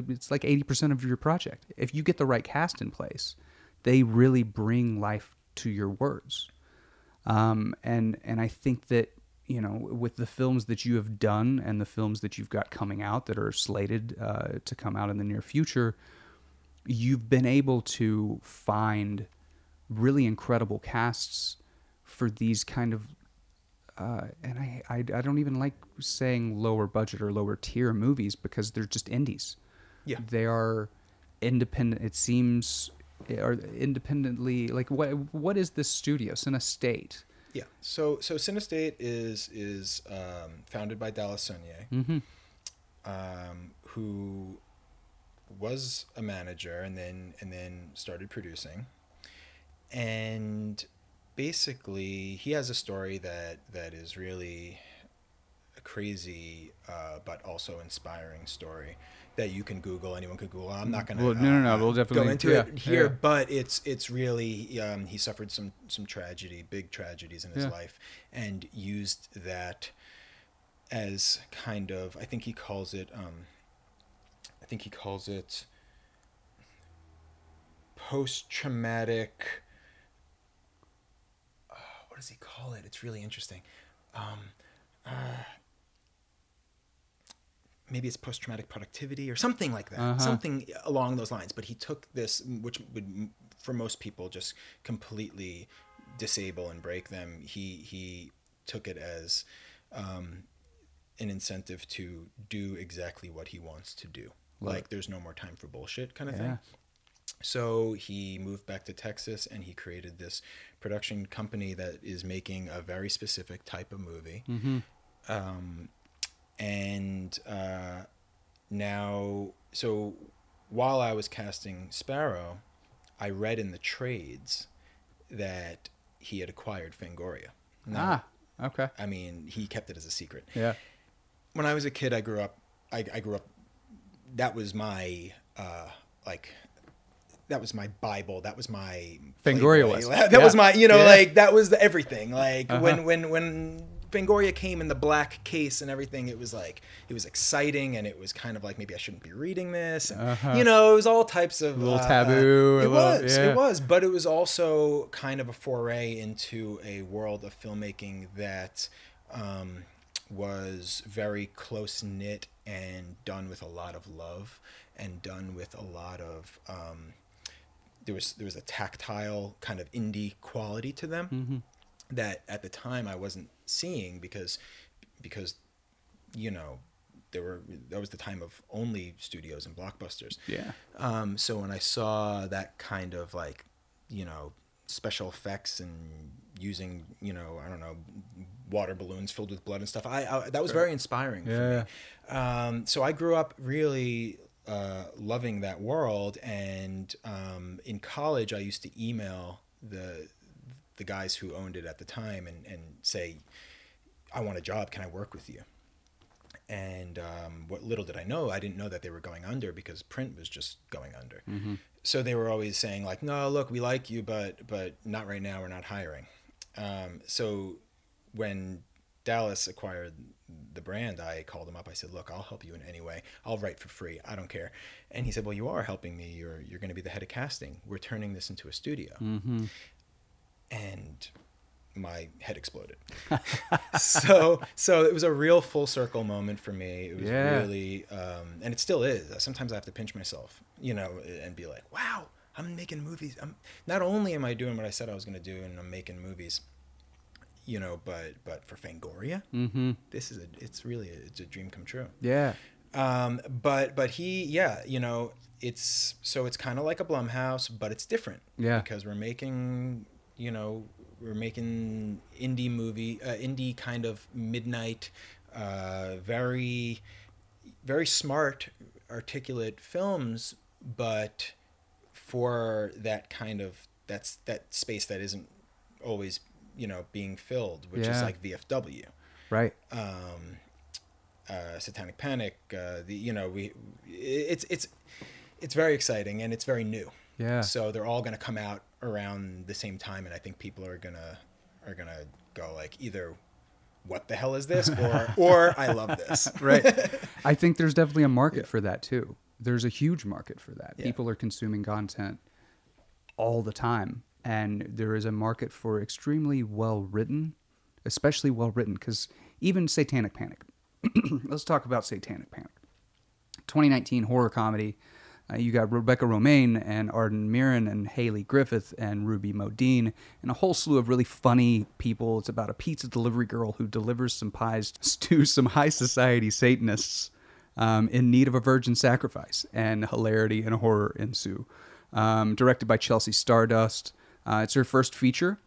it's 0.08 0.30
like 0.30 0.44
eighty 0.44 0.62
percent 0.62 0.92
of 0.92 1.04
your 1.04 1.16
project. 1.16 1.66
If 1.76 1.94
you 1.94 2.02
get 2.02 2.16
the 2.16 2.26
right 2.26 2.44
cast 2.44 2.80
in 2.80 2.90
place, 2.90 3.36
they 3.82 4.02
really 4.02 4.42
bring 4.42 5.00
life 5.00 5.34
to 5.56 5.70
your 5.70 5.88
words 5.88 6.50
um, 7.28 7.74
and 7.84 8.18
and 8.24 8.40
I 8.40 8.48
think 8.48 8.88
that 8.88 9.12
you 9.46 9.60
know 9.60 9.78
with 9.80 10.16
the 10.16 10.26
films 10.26 10.64
that 10.64 10.84
you 10.84 10.96
have 10.96 11.18
done 11.18 11.62
and 11.64 11.80
the 11.80 11.86
films 11.86 12.20
that 12.20 12.38
you've 12.38 12.48
got 12.48 12.70
coming 12.70 13.02
out 13.02 13.26
that 13.26 13.38
are 13.38 13.52
slated 13.52 14.16
uh, 14.20 14.58
to 14.64 14.74
come 14.74 14.96
out 14.96 15.10
in 15.10 15.18
the 15.18 15.24
near 15.24 15.42
future, 15.42 15.94
you've 16.86 17.28
been 17.28 17.46
able 17.46 17.80
to 17.82 18.40
find 18.42 19.26
really 19.88 20.26
incredible 20.26 20.78
casts 20.78 21.56
for 22.04 22.30
these 22.30 22.64
kind 22.64 22.92
of. 22.92 23.02
Uh, 23.96 24.28
and 24.44 24.58
I, 24.58 24.82
I, 24.88 24.96
I 25.12 25.20
don't 25.22 25.38
even 25.38 25.58
like 25.58 25.74
saying 25.98 26.56
lower 26.56 26.86
budget 26.86 27.20
or 27.20 27.32
lower 27.32 27.56
tier 27.56 27.92
movies 27.92 28.36
because 28.36 28.70
they're 28.70 28.84
just 28.84 29.08
indies. 29.08 29.56
Yeah. 30.04 30.18
They 30.30 30.44
are 30.46 30.88
independent. 31.42 32.02
It 32.02 32.14
seems, 32.14 32.90
or 33.38 33.54
independently 33.54 34.68
like 34.68 34.90
what 34.90 35.08
what 35.34 35.56
is 35.56 35.70
this 35.70 35.90
studio? 35.90 36.34
Cinestate. 36.34 37.24
Yeah. 37.54 37.64
So 37.80 38.18
so 38.20 38.36
Cinestate 38.36 38.94
is 39.00 39.48
is 39.52 40.00
um, 40.08 40.62
founded 40.66 40.98
by 40.98 41.10
Dallas 41.10 41.50
Sonnier, 41.50 41.88
Mm-hmm. 41.92 42.18
um, 43.04 43.72
who 43.86 44.58
was 45.58 46.06
a 46.16 46.22
manager 46.22 46.80
and 46.82 46.96
then 46.96 47.34
and 47.40 47.52
then 47.52 47.90
started 47.94 48.30
producing. 48.30 48.86
And 49.92 50.84
basically, 51.36 52.36
he 52.36 52.52
has 52.52 52.70
a 52.70 52.74
story 52.74 53.18
that 53.18 53.58
that 53.72 53.94
is 53.94 54.16
really 54.16 54.78
a 55.76 55.80
crazy 55.80 56.72
uh, 56.88 57.18
but 57.24 57.42
also 57.44 57.80
inspiring 57.80 58.46
story 58.46 58.96
that 59.36 59.50
you 59.50 59.62
can 59.64 59.80
Google. 59.80 60.16
Anyone 60.16 60.36
could 60.36 60.50
Google. 60.50 60.70
I'm 60.70 60.90
not 60.90 61.06
gonna 61.06 61.24
Well, 61.24 61.34
no, 61.34 61.42
no, 61.42 61.60
no, 61.62 61.74
uh, 61.74 61.78
we'll 61.78 61.92
definitely- 61.92 62.24
go 62.26 62.30
into 62.30 62.50
yeah, 62.50 62.60
it 62.66 62.78
here, 62.78 63.02
yeah. 63.04 63.08
but 63.20 63.50
it's 63.50 63.80
it's 63.84 64.10
really 64.10 64.80
um, 64.80 65.06
he 65.06 65.16
suffered 65.16 65.50
some 65.50 65.72
some 65.86 66.04
tragedy, 66.06 66.64
big 66.68 66.90
tragedies 66.90 67.44
in 67.44 67.52
his 67.52 67.64
Yeah. 67.64 67.70
life, 67.70 67.98
and 68.32 68.68
used 68.72 69.28
that 69.34 69.90
as 70.90 71.38
kind 71.50 71.90
of 71.90 72.16
I 72.16 72.24
think 72.24 72.44
he 72.44 72.52
calls 72.52 72.92
it 72.94 73.10
um, 73.14 73.46
think 74.68 74.82
he 74.82 74.90
calls 74.90 75.28
it 75.28 75.64
post 77.96 78.48
traumatic. 78.50 79.62
Uh, 81.70 81.74
what 82.08 82.16
does 82.16 82.28
he 82.28 82.36
call 82.36 82.72
it? 82.74 82.82
It's 82.84 83.02
really 83.02 83.22
interesting. 83.22 83.62
Um, 84.14 84.38
uh, 85.06 85.42
maybe 87.90 88.08
it's 88.08 88.16
post 88.16 88.42
traumatic 88.42 88.68
productivity 88.68 89.30
or 89.30 89.36
something 89.36 89.72
like 89.72 89.90
that, 89.90 90.00
Uh-huh. 90.00 90.18
something 90.18 90.66
along 90.84 91.16
those 91.16 91.30
lines. 91.30 91.52
But 91.52 91.64
he 91.66 91.74
took 91.74 92.08
this, 92.12 92.40
which 92.40 92.80
would 92.92 93.30
for 93.58 93.72
most 93.72 94.00
people 94.00 94.28
just 94.28 94.54
completely 94.84 95.68
disable 96.18 96.70
and 96.70 96.82
break 96.82 97.08
them. 97.08 97.42
He 97.46 97.76
he 97.76 98.30
took 98.66 98.86
it 98.86 98.96
as 98.98 99.44
um, 99.92 100.44
an 101.18 101.30
incentive 101.30 101.88
to 101.88 102.28
do 102.48 102.74
exactly 102.74 103.30
what 103.30 103.48
he 103.48 103.58
wants 103.58 103.94
to 103.94 104.06
do. 104.06 104.30
Love 104.60 104.74
like 104.74 104.88
there's 104.88 105.08
no 105.08 105.20
more 105.20 105.34
time 105.34 105.56
for 105.56 105.66
bullshit 105.68 106.14
kind 106.14 106.28
of 106.30 106.36
Yeah. 106.36 106.42
thing. 106.42 106.58
So 107.42 107.92
he 107.92 108.38
moved 108.38 108.66
back 108.66 108.84
to 108.86 108.92
Texas 108.92 109.46
and 109.46 109.62
he 109.62 109.72
created 109.72 110.18
this 110.18 110.42
production 110.80 111.26
company 111.26 111.74
that 111.74 111.98
is 112.02 112.24
making 112.24 112.68
a 112.68 112.80
very 112.80 113.08
specific 113.10 113.64
type 113.64 113.92
of 113.92 114.00
movie. 114.00 114.42
Mm-hmm. 114.48 114.78
Um, 115.28 115.88
and 116.58 117.38
uh, 117.46 118.02
now, 118.70 119.52
so 119.72 120.14
while 120.68 121.00
I 121.00 121.12
was 121.12 121.28
casting 121.28 121.88
Sparrow, 121.90 122.58
I 123.20 123.30
read 123.30 123.58
in 123.58 123.70
the 123.70 123.78
trades 123.78 124.66
that 125.30 125.88
he 126.18 126.40
had 126.40 126.48
acquired 126.48 126.94
Fangoria. 127.00 127.48
Now, 127.86 128.24
Ah, 128.60 128.66
okay. 128.66 128.88
I 128.98 129.06
mean, 129.06 129.46
he 129.46 129.66
kept 129.66 129.90
it 129.90 129.96
as 129.96 130.04
a 130.06 130.10
secret 130.10 130.44
Yeah. 130.54 130.74
when 131.52 131.66
I 131.66 131.74
was 131.74 131.84
a 131.84 131.90
kid, 131.90 132.12
I 132.12 132.20
grew 132.20 132.40
up. 132.40 132.58
I, 132.90 133.04
I 133.14 133.20
grew 133.20 133.36
up. 133.36 133.46
That 134.36 134.54
was 134.54 134.74
my 134.74 135.32
uh, 135.56 135.88
like. 136.26 136.50
That 137.48 137.62
was 137.62 137.72
my 137.72 137.88
Bible. 138.02 138.42
That 138.42 138.58
was 138.58 138.68
my 138.68 139.18
Fangoria 139.44 139.88
Playboy. 139.88 139.96
was. 139.96 140.08
That 140.08 140.32
Yeah. 140.32 140.38
was 140.44 140.54
my. 140.54 140.74
You 140.74 140.86
know, 140.88 140.98
Yeah. 140.98 141.04
like 141.04 141.34
that 141.34 141.52
was 141.54 141.70
the 141.70 141.80
everything. 141.82 142.30
Like 142.30 142.70
Uh-huh. 142.70 142.82
when 142.82 143.04
when 143.04 143.30
when 143.30 143.82
Fangoria 144.10 144.54
came 144.54 144.80
in 144.82 144.88
the 144.88 144.94
black 144.94 145.42
case 145.44 145.80
and 145.80 145.90
everything, 145.90 146.28
it 146.28 146.38
was 146.38 146.52
like 146.52 146.82
it 147.08 147.14
was 147.14 147.24
exciting 147.24 147.96
and 147.96 148.06
it 148.06 148.18
was 148.18 148.34
kind 148.34 148.56
of 148.56 148.64
like 148.64 148.78
maybe 148.78 148.94
I 148.94 148.98
shouldn't 148.98 149.22
be 149.22 149.32
reading 149.32 149.72
this. 149.72 150.10
And, 150.10 150.20
Uh-huh. 150.20 150.52
You 150.58 150.64
know, 150.64 150.92
it 150.92 150.94
was 150.96 151.06
all 151.06 151.24
types 151.24 151.62
of 151.62 151.76
A 151.80 151.84
little 151.84 151.98
uh, 151.98 152.06
taboo, 152.08 152.80
a 152.80 152.84
It 152.84 152.88
little- 152.88 153.22
was. 153.22 153.36
yeah. 153.38 153.50
It 153.50 153.56
was, 153.56 153.80
but 153.80 154.04
it 154.04 154.08
was 154.10 154.26
also 154.26 155.06
kind 155.06 155.40
of 155.40 155.48
a 155.48 155.52
foray 155.54 156.18
into 156.18 156.80
a 156.84 157.00
world 157.02 157.44
of 157.44 157.58
filmmaking 157.58 158.26
that. 158.36 158.88
Um, 159.32 159.84
was 160.30 161.02
very 161.06 161.46
close 161.56 162.02
knit 162.02 162.46
and 162.76 163.16
done 163.24 163.48
with 163.48 163.62
a 163.62 163.66
lot 163.80 163.94
of 163.94 164.04
love 164.24 164.60
and 164.96 165.22
done 165.22 165.54
with 165.54 165.72
a 165.74 165.82
lot 165.82 166.20
of 166.20 166.58
um, 166.68 167.00
there 168.04 168.14
was 168.14 168.34
there 168.34 168.44
was 168.44 168.56
a 168.56 168.60
tactile 168.62 169.56
kind 169.60 169.80
of 169.80 169.90
indie 169.92 170.34
quality 170.40 170.92
to 170.92 171.06
them 171.06 171.26
Mm-hmm. 171.32 171.58
that 172.16 172.36
at 172.48 172.60
the 172.62 172.68
time 172.68 173.08
I 173.08 173.16
wasn't 173.16 173.48
seeing 173.66 174.18
because 174.18 174.58
because 175.26 175.50
you 176.36 176.50
know 176.50 176.78
there 177.32 177.42
were 177.42 177.60
that 177.90 178.00
was 178.00 178.10
the 178.10 178.16
time 178.28 178.40
of 178.42 178.60
only 178.70 179.14
studios 179.18 179.66
and 179.66 179.74
blockbusters 179.76 180.36
Yeah. 180.46 180.72
um, 180.98 181.36
so 181.38 181.58
when 181.58 181.70
I 181.70 181.78
saw 181.78 182.46
that 182.46 182.78
kind 182.78 183.12
of 183.14 183.34
like, 183.34 183.64
you 184.08 184.24
know, 184.24 184.52
special 184.86 185.28
effects 185.28 185.80
and 185.80 186.30
using, 186.58 187.04
you 187.20 187.32
know, 187.34 187.60
I 187.64 187.68
don't 187.68 187.80
know, 187.80 187.96
water 188.70 188.94
balloons 188.94 189.30
filled 189.30 189.50
with 189.50 189.64
blood 189.64 189.80
and 189.80 189.88
stuff, 189.88 190.06
I, 190.06 190.24
I 190.24 190.50
that 190.50 190.62
was 190.62 190.72
very 190.72 190.92
inspiring 190.92 191.44
for 191.44 191.86
me. 192.30 192.36
Um, 192.36 192.86
so 192.86 193.02
I 193.02 193.12
grew 193.12 193.34
up 193.34 193.54
really 193.60 194.38
uh, 194.66 195.04
loving 195.16 195.62
that 195.62 195.80
world, 195.80 196.38
and 196.42 197.14
um, 197.24 197.80
in 197.84 197.98
college 197.98 198.52
I 198.52 198.58
used 198.58 198.82
to 198.82 198.90
email 199.02 199.60
the 199.82 200.28
the 200.96 201.04
guys 201.04 201.34
who 201.36 201.54
owned 201.54 201.76
it 201.76 201.86
at 201.86 201.98
the 201.98 202.04
time 202.04 202.46
and, 202.46 202.66
and 202.66 202.80
say, 203.02 203.36
I 204.34 204.40
want 204.40 204.58
a 204.58 204.60
job. 204.60 204.90
Can 204.90 205.02
I 205.02 205.06
work 205.06 205.32
with 205.32 205.48
you? 205.48 205.62
And 206.68 207.18
um, 207.18 207.64
what 207.68 207.82
little 207.82 208.04
did 208.04 208.16
I 208.16 208.24
know, 208.24 208.50
I 208.50 208.58
didn't 208.58 208.76
know 208.76 208.90
that 208.90 209.00
they 209.00 209.08
were 209.08 209.20
going 209.20 209.44
under 209.44 209.72
because 209.72 210.02
print 210.02 210.36
was 210.36 210.48
just 210.48 210.76
going 210.90 211.12
under. 211.18 211.42
Mm-hmm. 211.48 211.74
So 212.02 212.22
they 212.22 212.34
were 212.34 212.50
always 212.50 212.76
saying 212.76 213.04
like, 213.04 213.22
"No, 213.22 213.48
look, 213.48 213.70
we 213.70 213.80
like 213.80 214.10
you, 214.10 214.22
but 214.22 214.66
but 214.66 214.96
not 215.04 215.26
right 215.26 215.40
now. 215.42 215.60
We're 215.60 215.68
not 215.68 215.84
hiring." 215.84 216.26
Um, 216.76 217.20
so 217.26 217.76
when 218.38 218.82
Dallas 219.24 219.66
acquired 219.68 220.14
the 220.72 220.80
brand, 220.80 221.20
I 221.20 221.42
called 221.42 221.68
him 221.68 221.76
up. 221.76 221.88
I 221.88 221.92
said, 221.92 222.14
"Look, 222.14 222.30
I'll 222.32 222.42
help 222.52 222.64
you 222.64 222.72
in 222.74 222.82
any 222.82 223.00
way. 223.08 223.22
I'll 223.44 223.58
write 223.58 223.78
for 223.78 223.88
free. 223.88 224.20
I 224.24 224.34
don't 224.36 224.48
care." 224.48 224.70
And 225.10 225.26
he 225.26 225.32
said, 225.32 225.44
"Well, 225.44 225.52
you 225.60 225.68
are 225.68 225.82
helping 225.82 226.16
me. 226.16 226.28
You're 226.40 226.60
you're 226.68 226.80
going 226.80 226.88
to 226.88 226.94
be 226.94 227.06
the 227.08 227.10
head 227.10 227.22
of 227.22 227.28
casting. 227.28 227.80
We're 227.86 227.98
turning 228.10 228.32
this 228.32 228.48
into 228.50 228.68
a 228.68 228.72
studio." 228.72 229.12
Mm-hmm. 229.20 229.64
and 230.70 231.28
my 231.94 232.28
head 232.40 232.56
exploded. 232.56 232.96
so 233.98 234.60
so 234.76 235.04
it 235.04 235.12
was 235.12 235.24
a 235.24 235.32
real 235.32 235.60
full 235.60 235.86
circle 235.86 236.22
moment 236.24 236.60
for 236.60 236.72
me. 236.72 237.06
It 237.10 237.16
was 237.20 237.28
Yeah. 237.28 237.58
really 237.58 238.06
um, 238.06 238.60
and 238.62 238.72
it 238.72 238.80
still 238.80 239.02
is. 239.02 239.24
Sometimes 239.42 239.72
I 239.72 239.76
have 239.76 239.84
to 239.86 239.92
pinch 239.92 240.14
myself, 240.14 240.62
you 240.80 240.94
know, 240.94 241.10
and 241.42 241.56
be 241.56 241.66
like, 241.66 241.82
"Wow, 241.92 242.26
I'm 242.56 242.76
making 242.76 243.02
movies. 243.02 243.36
I'm 243.42 243.56
not 243.86 244.00
only 244.02 244.32
am 244.34 244.44
I 244.44 244.54
doing 244.54 244.76
what 244.76 244.86
I 244.86 244.90
said 244.90 245.08
I 245.08 245.14
was 245.14 245.24
going 245.24 245.36
to 245.42 245.42
do 245.42 245.56
and 245.64 245.78
I'm 245.78 245.90
making 245.90 246.20
movies, 246.20 246.60
you 247.68 247.78
know, 247.78 248.00
but 248.04 248.32
but 248.44 248.64
for 248.64 248.76
Fangoria, 248.76 249.42
Mm-hmm. 249.54 249.92
this 250.10 250.30
is 250.32 250.38
a 250.38 250.46
it's 250.58 250.84
really 250.84 251.08
a, 251.10 251.18
it's 251.28 251.40
a 251.40 251.44
dream 251.44 251.68
come 251.70 251.84
true." 251.84 252.06
Yeah. 252.20 252.54
Um, 252.94 253.40
but 253.62 253.94
but 253.94 254.10
he, 254.18 254.44
yeah, 254.44 254.82
you 254.86 254.98
know, 254.98 255.32
it's 255.60 256.14
so 256.22 256.46
it's 256.46 256.56
kind 256.56 256.78
of 256.78 256.84
like 256.86 257.00
a 257.00 257.04
Blumhouse, 257.04 257.70
but 257.82 257.92
it's 257.92 258.06
different. 258.06 258.40
Yeah. 258.56 258.80
Because 258.80 259.04
we're 259.04 259.14
making, 259.14 260.06
you 260.38 260.50
know, 260.50 260.84
we're 261.20 261.34
making 261.34 262.20
indie 262.40 262.70
movie, 262.70 263.20
uh, 263.22 263.34
indie 263.34 263.76
kind 263.76 264.06
of 264.06 264.26
midnight, 264.32 265.10
uh, 265.54 266.16
very, 266.24 267.00
very 267.84 268.06
smart, 268.06 268.70
articulate 269.10 269.78
films, 269.80 270.54
but 270.96 271.52
for 272.14 272.92
that 272.96 273.28
kind 273.30 273.60
of 273.60 273.86
that's 274.06 274.38
that 274.46 274.72
space 274.72 275.04
that 275.06 275.20
isn't 275.20 275.46
always 276.04 276.40
you 276.78 276.86
know 276.86 277.04
being 277.12 277.36
filled, 277.36 277.86
which 277.90 278.06
is 278.06 278.22
like 278.22 278.42
VFW 278.42 279.04
Right. 279.50 279.74
um, 279.92 280.58
uh, 281.48 281.78
Satanic 281.78 282.16
Panic. 282.18 282.56
Uh, 282.72 283.00
the 283.06 283.14
you 283.14 283.32
know 283.32 283.48
we 283.48 283.72
it's 284.06 284.64
it's 284.70 284.88
it's 285.60 285.74
very 285.74 285.94
exciting 285.94 286.42
and 286.42 286.52
it's 286.52 286.64
very 286.64 286.84
new. 286.84 287.10
Yeah. 287.38 287.60
So 287.60 287.92
they're 287.92 288.06
all 288.06 288.20
going 288.22 288.32
to 288.32 288.38
come 288.38 288.58
out 288.58 288.82
around 289.02 289.66
the 289.66 289.74
same 289.74 289.96
time, 289.98 290.26
and 290.26 290.34
I 290.34 290.38
think 290.38 290.58
people 290.58 290.84
are 290.86 290.98
gonna 290.98 291.38
are 291.86 291.94
gonna 291.94 292.24
go 292.54 292.72
like 292.74 292.96
either 293.00 293.34
what 294.06 294.26
the 294.28 294.36
hell 294.36 294.54
is 294.54 294.66
this 294.66 294.88
or 294.98 295.34
or 295.36 295.74
I 295.78 295.92
love 295.92 296.16
this. 296.18 296.48
right. 296.60 296.84
I 297.44 297.54
think 297.54 297.76
there's 297.76 297.94
definitely 297.94 298.24
a 298.24 298.28
market 298.28 298.66
for 298.66 298.80
that 298.80 299.02
too. 299.02 299.36
There's 299.60 299.84
a 299.84 299.88
huge 299.88 300.24
market 300.24 300.60
for 300.60 300.72
that. 300.72 300.94
Yeah. 300.96 301.04
People 301.06 301.28
are 301.28 301.34
consuming 301.34 301.82
content 301.82 302.38
all 303.36 303.62
the 303.62 303.72
time, 303.72 304.22
and 304.48 304.86
there 304.88 305.14
is 305.14 305.26
a 305.26 305.30
market 305.30 305.70
for 305.70 306.00
extremely 306.00 306.62
well 306.62 307.02
written, 307.02 307.54
especially 308.06 308.50
well 308.50 308.70
written. 308.70 308.94
Because 308.94 309.28
even 309.60 309.86
Satanic 309.86 310.32
Panic. 310.32 310.62
Let's 311.44 311.64
talk 311.64 311.84
about 311.84 312.06
Satanic 312.06 312.50
Panic. 312.50 312.70
2019 313.66 314.22
horror 314.22 314.48
comedy. 314.48 314.96
Uh, 315.52 315.58
you 315.58 315.70
got 315.70 315.92
Rebecca 315.92 316.24
Romijn 316.24 316.82
and 316.82 317.10
Arden 317.10 317.50
Myrin 317.52 317.90
and 317.90 318.08
Hayley 318.08 318.42
Griffith 318.42 318.94
and 318.96 319.28
Ruby 319.28 319.52
Modine 319.52 320.14
and 320.40 320.50
a 320.50 320.54
whole 320.54 320.72
slew 320.72 320.96
of 320.96 321.10
really 321.10 321.24
funny 321.24 321.84
people. 321.98 322.38
It's 322.38 322.48
about 322.48 322.70
a 322.70 322.74
pizza 322.74 323.06
delivery 323.06 323.46
girl 323.46 323.72
who 323.72 323.86
delivers 323.86 324.32
some 324.32 324.50
pies 324.50 324.92
to 325.20 325.44
some 325.44 325.66
high 325.66 325.90
society 325.90 326.50
Satanists 326.50 327.30
um, 327.76 328.08
in 328.08 328.30
need 328.30 328.48
of 328.48 328.54
a 328.54 328.60
virgin 328.60 328.94
sacrifice, 328.94 329.66
and 329.74 330.08
hilarity 330.08 330.62
and 330.62 330.74
horror 330.76 331.14
ensue. 331.18 331.66
Um, 332.14 332.54
directed 332.54 332.86
by 332.86 332.96
Chelsea 332.96 333.32
Stardust. 333.32 334.14
Uh, 334.46 334.60
it's 334.64 334.74
her 334.74 334.84
first 334.84 335.14
feature. 335.14 335.58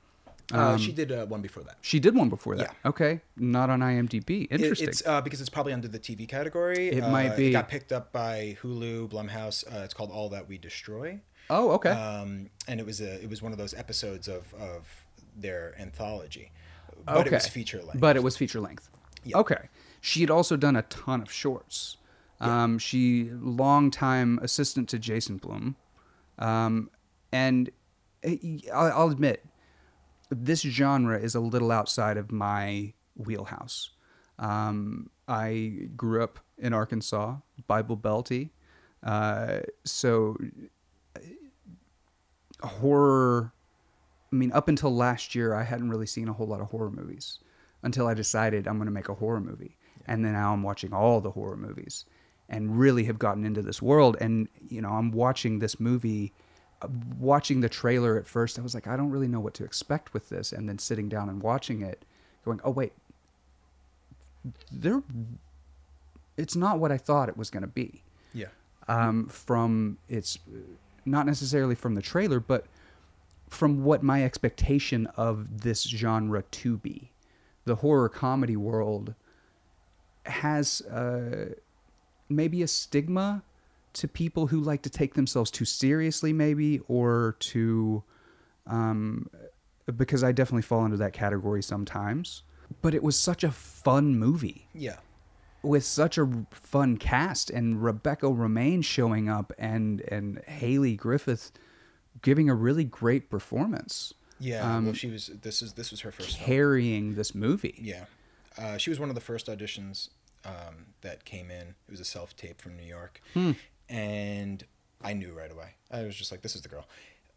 uh, 0.54 0.78
she 0.78 0.92
did 0.92 1.12
uh, 1.12 1.26
one 1.28 1.42
before 1.42 1.64
that. 1.64 1.78
She 1.82 2.00
did 2.00 2.16
one 2.16 2.30
before 2.30 2.56
that. 2.56 2.76
Yeah. 2.84 2.90
Okay, 2.90 3.22
not 3.38 3.70
on 3.70 3.80
IMDb. 3.80 4.48
It- 4.50 4.60
Interesting. 4.62 4.90
it's 4.90 5.06
uh, 5.06 5.22
because 5.22 5.40
it's 5.40 5.50
probably 5.50 5.74
under 5.74 5.88
the 5.88 6.00
TV 6.00 6.28
category. 6.28 6.90
It 6.90 7.08
might 7.08 7.36
be. 7.38 7.48
It 7.48 7.52
got 7.52 7.70
picked 7.70 7.92
up 7.92 8.12
by 8.12 8.58
Hulu, 8.62 9.10
Blumhouse. 9.10 9.64
Uh, 9.66 9.84
it's 9.84 9.94
called 9.94 10.12
All 10.12 10.30
That 10.30 10.48
We 10.50 10.58
Destroy. 10.58 11.20
oh, 11.50 11.72
okay. 11.72 11.92
um, 11.92 12.50
and 12.68 12.80
it 12.80 12.86
was 12.86 13.02
a 13.02 13.22
it 13.24 13.30
was 13.30 13.42
one 13.42 13.52
of 13.52 13.58
those 13.58 13.74
episodes 13.74 14.28
of 14.28 14.54
of 14.56 14.88
their 15.38 15.74
anthology, 15.80 16.52
but 17.06 17.18
okay. 17.18 17.28
it 17.28 17.34
was 17.34 17.48
feature 17.48 17.82
length. 17.82 18.00
But 18.00 18.16
it 18.18 18.24
was 18.24 18.36
feature 18.36 18.60
length. 18.60 18.90
Yeah. 19.24 19.38
Okay. 19.38 19.70
She 20.02 20.22
had 20.22 20.32
also 20.32 20.58
done 20.58 20.76
a 20.76 20.82
ton 20.84 21.22
of 21.22 21.32
shorts. 21.32 21.98
Um, 22.40 22.80
she 22.80 23.30
longtime 23.34 24.40
assistant 24.42 24.90
to 24.90 24.98
Jason 24.98 25.38
Blum, 25.38 25.76
um, 26.40 26.90
and 27.32 27.70
I'll, 28.26 28.92
I'll 28.92 29.10
admit 29.10 29.46
this 30.30 30.62
genre 30.62 31.20
is 31.20 31.36
a 31.36 31.40
little 31.40 31.72
outside 31.72 32.18
of 32.18 32.32
my 32.32 32.94
wheelhouse. 33.16 33.92
Um, 34.40 35.10
I 35.28 35.88
grew 35.96 36.24
up 36.24 36.40
in 36.58 36.74
Arkansas, 36.74 37.36
Bible 37.68 37.98
Belty, 37.98 38.50
uh, 39.04 39.60
so 39.86 40.38
horror. 42.62 43.54
I 44.32 44.36
mean, 44.36 44.52
up 44.54 44.68
until 44.68 44.96
last 44.96 45.36
year, 45.36 45.54
I 45.54 45.64
hadn't 45.64 45.90
really 45.90 46.06
seen 46.06 46.28
a 46.28 46.34
whole 46.34 46.48
lot 46.48 46.62
of 46.62 46.68
horror 46.68 46.92
movies 46.92 47.40
until 47.84 48.08
I 48.08 48.14
decided 48.14 48.68
I'm 48.68 48.78
going 48.78 48.86
to 48.86 48.92
make 48.92 49.10
a 49.10 49.16
horror 49.16 49.42
movie. 49.42 49.78
And 50.08 50.24
then 50.24 50.34
now 50.34 50.54
I'm 50.54 50.64
watching 50.64 50.94
all 50.94 51.22
the 51.22 51.32
horror 51.32 51.58
movies 51.58 52.06
and 52.50 52.78
really 52.80 53.04
have 53.06 53.20
gotten 53.20 53.46
into 53.46 53.62
this 53.62 53.82
world. 53.82 54.18
And, 54.20 54.48
you 54.70 54.82
know, 54.82 54.90
I'm 54.90 55.12
watching 55.12 55.60
this 55.60 55.80
movie, 55.80 56.34
uh, 56.34 56.51
watching 57.20 57.62
the 57.62 57.70
trailer 57.70 58.18
at 58.18 58.28
first. 58.28 58.58
I 58.60 58.62
was 58.62 58.74
like, 58.74 58.88
I 58.88 58.96
don't 58.98 59.10
really 59.12 59.28
know 59.28 59.40
what 59.40 59.54
to 59.56 59.64
expect 59.64 60.14
with 60.14 60.30
this. 60.30 60.52
And 60.52 60.68
then 60.68 60.78
sitting 60.80 61.10
down 61.10 61.30
and 61.30 61.42
watching 61.42 61.82
it, 61.82 62.04
going, 62.46 62.60
oh, 62.64 62.72
wait, 62.72 62.94
they're, 64.72 65.04
it's 66.38 66.56
not 66.56 66.80
what 66.80 66.92
I 66.92 66.98
thought 66.98 67.30
it 67.30 67.38
was 67.38 67.50
going 67.50 67.62
to 67.62 67.68
be 67.68 68.02
Yeah. 68.34 68.48
um, 68.88 69.28
from 69.28 69.98
its 70.10 70.40
not 71.06 71.26
necessarily 71.26 71.76
from 71.76 71.96
the 71.96 72.02
trailer, 72.02 72.40
but 72.40 72.66
from 73.50 73.84
what 73.84 74.02
my 74.04 74.24
expectation 74.24 75.08
of 75.18 75.62
this 75.62 75.84
genre 75.84 76.42
to 76.44 76.78
be. 76.78 77.12
The 77.66 77.76
horror 77.76 78.10
comedy 78.10 78.56
world 78.56 79.14
has 80.26 80.82
uh, 80.82 81.54
maybe 82.30 82.62
a 82.64 82.68
stigma 82.68 83.44
to 83.94 84.08
people 84.08 84.48
who 84.48 84.60
like 84.60 84.82
to 84.84 84.90
take 84.90 85.14
themselves 85.16 85.52
too 85.52 85.66
seriously, 85.66 86.34
maybe, 86.34 86.80
or 86.88 87.36
to. 87.40 88.04
Um, 88.68 89.30
because 89.98 90.24
I 90.24 90.32
definitely 90.32 90.62
fall 90.62 90.86
into 90.86 90.98
that 90.98 91.12
category 91.14 91.62
sometimes. 91.64 92.44
But 92.82 92.94
it 92.94 93.04
was 93.04 93.18
such 93.18 93.44
a 93.44 93.52
fun 93.52 94.18
movie 94.18 94.68
Yeah. 94.74 94.98
with 95.64 95.84
such 95.84 96.18
a 96.18 96.46
fun 96.52 96.96
cast 96.98 97.50
and 97.50 97.84
Rebecca 97.84 98.28
Romijn 98.28 98.84
showing 98.86 99.28
up 99.28 99.52
and 99.58 100.02
and 100.08 100.42
Hayley 100.48 100.96
Griffith 100.96 101.52
giving 102.22 102.50
a 102.50 102.56
really 102.56 102.84
great 102.86 103.30
performance, 103.30 104.14
Yeah. 104.40 104.76
Um, 104.78 104.86
well, 104.86 104.94
she 104.94 105.10
was. 105.10 105.28
This 105.42 105.62
is 105.62 105.74
this 105.74 105.92
was 105.92 106.02
her 106.02 106.12
first. 106.12 106.38
film. 106.38 106.46
carrying 106.46 107.16
this 107.16 107.36
movie. 107.36 107.78
Yeah. 107.82 108.06
Uh, 108.58 108.78
she 108.78 108.90
was 108.90 109.00
one 109.00 109.10
of 109.10 109.16
the 109.16 109.22
first 109.22 109.48
auditions 109.48 110.10
um, 110.46 110.88
that 111.02 111.26
came 111.26 111.50
in. 111.52 111.70
It 111.88 111.92
was 111.92 112.00
a 112.00 112.06
self 112.06 112.36
tape 112.38 112.62
from 112.62 112.78
New 112.78 112.86
York. 112.88 113.22
Hmm. 113.34 113.52
And 113.92 114.64
I 115.04 115.14
knew 115.14 115.34
right 115.34 115.52
away. 115.52 115.70
I 115.92 116.04
was 116.04 116.16
just 116.16 116.32
like, 116.32 116.42
this 116.42 116.56
is 116.56 116.62
the 116.62 116.70
girl. 116.70 116.88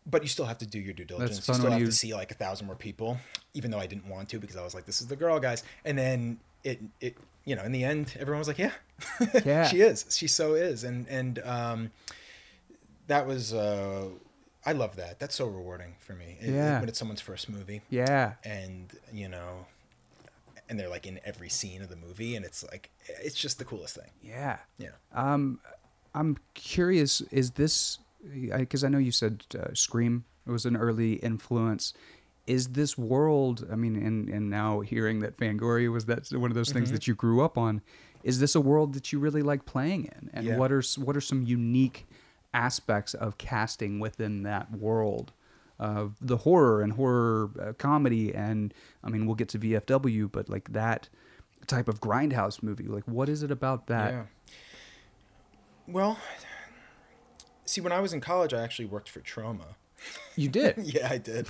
But 0.06 0.22
you 0.22 0.28
still 0.28 0.44
have 0.44 0.58
to 0.58 0.66
do 0.66 0.78
your 0.78 0.92
due 0.94 1.04
diligence. 1.04 1.44
fun 1.46 1.54
you 1.54 1.60
still 1.60 1.70
have 1.70 1.80
you- 1.80 1.86
to 1.86 1.92
see 1.92 2.14
like 2.14 2.30
a 2.30 2.34
thousand 2.34 2.66
more 2.66 2.76
people, 2.76 3.18
even 3.54 3.70
though 3.70 3.78
I 3.80 3.86
didn't 3.86 4.06
want 4.08 4.28
to 4.30 4.38
because 4.38 4.56
I 4.56 4.62
was 4.62 4.74
like, 4.74 4.84
this 4.86 5.00
is 5.00 5.06
the 5.08 5.16
girl, 5.16 5.40
guys. 5.40 5.62
And 5.84 5.96
then 5.98 6.38
it, 6.62 6.80
it 7.00 7.16
you 7.44 7.56
know, 7.56 7.62
in 7.64 7.72
the 7.72 7.84
end, 7.84 8.14
everyone 8.18 8.38
was 8.38 8.48
like, 8.48 8.58
yeah, 8.58 8.72
Yeah. 9.44 9.66
she 9.66 9.80
is. 9.80 10.06
She 10.16 10.26
so 10.28 10.54
is. 10.54 10.84
And, 10.84 11.06
and 11.08 11.38
um, 11.44 11.90
that 13.06 13.26
was, 13.26 13.52
uh, 13.52 14.08
I 14.66 14.72
love 14.72 14.96
that. 14.96 15.18
That's 15.18 15.34
so 15.34 15.46
rewarding 15.46 15.94
for 15.98 16.14
me. 16.14 16.36
It- 16.40 16.48
it- 16.48 16.52
Yeah. 16.52 16.80
when 16.80 16.88
it's 16.88 16.98
someone's 16.98 17.20
first 17.20 17.48
movie 17.48 17.82
Yeah, 17.90 18.34
and 18.44 18.90
you 19.12 19.28
know 19.28 19.66
and 20.68 20.80
they're 20.80 20.88
like 20.88 21.06
in 21.06 21.20
every 21.26 21.50
scene 21.50 21.82
of 21.82 21.90
the 21.90 21.96
movie 21.96 22.36
and 22.36 22.44
it's 22.44 22.64
like 22.64 22.88
it's 23.22 23.34
just 23.34 23.58
the 23.58 23.66
coolest 23.66 23.96
thing 23.96 24.10
yeah. 24.22 24.56
yeah 24.78 24.88
Um, 25.12 25.60
I'm 26.14 26.36
curious. 26.54 27.20
Is 27.30 27.52
this 27.52 27.98
because 28.56 28.84
I 28.84 28.88
know 28.88 28.98
you 28.98 29.12
said 29.12 29.44
uh, 29.58 29.74
Scream 29.74 30.24
was 30.46 30.64
an 30.64 30.76
early 30.76 31.14
influence? 31.14 31.92
Is 32.46 32.68
this 32.68 32.96
world? 32.98 33.66
I 33.72 33.76
mean, 33.76 33.96
and 33.96 34.28
and 34.28 34.50
now 34.50 34.80
hearing 34.80 35.20
that 35.20 35.36
Fangoria 35.36 35.90
was 35.92 36.06
that 36.06 36.30
one 36.32 36.50
of 36.50 36.54
those 36.54 36.70
things 36.70 36.88
Mm-hmm. 36.88 36.94
that 36.96 37.06
you 37.08 37.14
grew 37.14 37.42
up 37.44 37.56
on. 37.58 37.80
Is 38.22 38.40
this 38.40 38.54
a 38.54 38.60
world 38.60 38.94
that 38.94 39.12
you 39.12 39.18
really 39.18 39.42
like 39.42 39.66
playing 39.66 40.04
in? 40.06 40.30
And 40.32 40.46
Yeah. 40.46 40.56
what 40.56 40.72
are 40.72 40.82
what 40.98 41.16
are 41.16 41.20
some 41.20 41.42
unique 41.42 42.06
aspects 42.54 43.12
of 43.14 43.36
casting 43.38 43.98
within 44.00 44.42
that 44.44 44.70
world? 44.72 45.32
Of 45.76 46.14
the 46.20 46.36
horror 46.38 46.82
and 46.82 46.92
horror 46.92 47.50
uh, 47.60 47.72
comedy, 47.72 48.32
and 48.32 48.72
I 49.02 49.10
mean, 49.10 49.26
we'll 49.26 49.34
get 49.34 49.48
to 49.50 49.58
VFW, 49.58 50.30
but 50.30 50.48
like 50.48 50.72
that 50.72 51.08
type 51.66 51.88
of 51.88 52.00
grindhouse 52.00 52.62
movie, 52.62 52.84
like 52.86 53.02
what 53.08 53.28
is 53.28 53.42
it 53.42 53.50
about 53.50 53.88
that? 53.88 54.12
yeah 54.12 54.22
well 55.86 56.18
see 57.64 57.80
when 57.80 57.92
i 57.92 58.00
was 58.00 58.12
in 58.12 58.20
college 58.20 58.52
i 58.54 58.62
actually 58.62 58.86
worked 58.86 59.08
for 59.08 59.20
Troma 59.20 59.74
You 60.36 60.48
did. 60.48 60.76
yeah 60.82 61.08
i 61.10 61.18
did. 61.18 61.46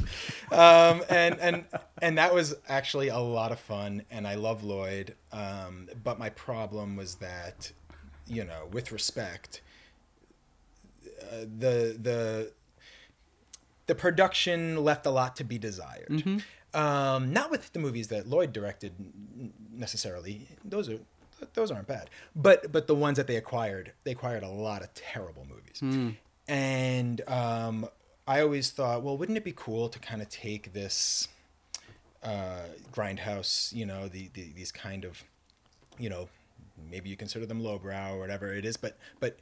Um, 0.52 1.02
and 1.08 1.38
and 1.40 1.64
and 2.02 2.18
that 2.18 2.32
was 2.34 2.54
actually 2.68 3.08
a 3.08 3.18
lot 3.18 3.50
of 3.52 3.58
fun 3.60 4.02
and 4.10 4.26
i 4.26 4.34
love 4.34 4.62
lloyd 4.62 5.14
um, 5.32 5.88
but 6.02 6.18
my 6.18 6.30
problem 6.30 6.96
was 6.96 7.16
that 7.16 7.72
you 8.26 8.44
know 8.44 8.68
with 8.72 8.92
respect 8.92 9.60
uh, 11.22 11.40
the 11.58 11.96
the 12.00 12.52
the 13.86 13.94
production 13.94 14.82
left 14.82 15.04
a 15.04 15.10
lot 15.10 15.36
to 15.36 15.44
be 15.44 15.58
desired. 15.58 16.42
Um, 16.72 17.32
not 17.34 17.50
with 17.50 17.72
the 17.74 17.78
movies 17.78 18.08
that 18.08 18.26
lloyd 18.26 18.52
directed 18.52 18.94
necessarily. 19.72 20.48
Those 20.64 20.88
are 20.88 20.98
those 21.54 21.70
aren't 21.70 21.86
bad. 21.86 22.08
But 22.34 22.72
but 22.72 22.86
the 22.86 22.94
ones 22.94 23.16
that 23.18 23.26
they 23.26 23.36
acquired 23.36 23.92
they 24.04 24.12
acquired 24.12 24.42
a 24.42 24.48
lot 24.48 24.82
of 24.82 24.92
terrible 24.94 25.46
movies. 25.48 25.80
And 26.48 27.20
um, 27.28 27.88
i 28.26 28.40
always 28.40 28.70
thought 28.70 29.02
well 29.02 29.16
wouldn't 29.18 29.36
it 29.36 29.44
be 29.44 29.52
cool 29.54 29.88
to 29.88 29.98
kind 29.98 30.22
of 30.22 30.28
take 30.30 30.72
this 30.72 31.28
uh, 32.22 32.62
grindhouse 32.92 33.72
you 33.74 33.84
know 33.84 34.08
the, 34.08 34.30
the 34.32 34.50
these 34.54 34.72
kind 34.72 35.04
of 35.04 35.22
you 35.98 36.08
know 36.08 36.28
maybe 36.90 37.10
you 37.10 37.16
consider 37.16 37.44
them 37.46 37.62
lowbrow 37.62 38.14
or 38.14 38.18
whatever 38.18 38.52
it 38.54 38.64
is 38.64 38.76
but 38.76 38.96
but 39.20 39.38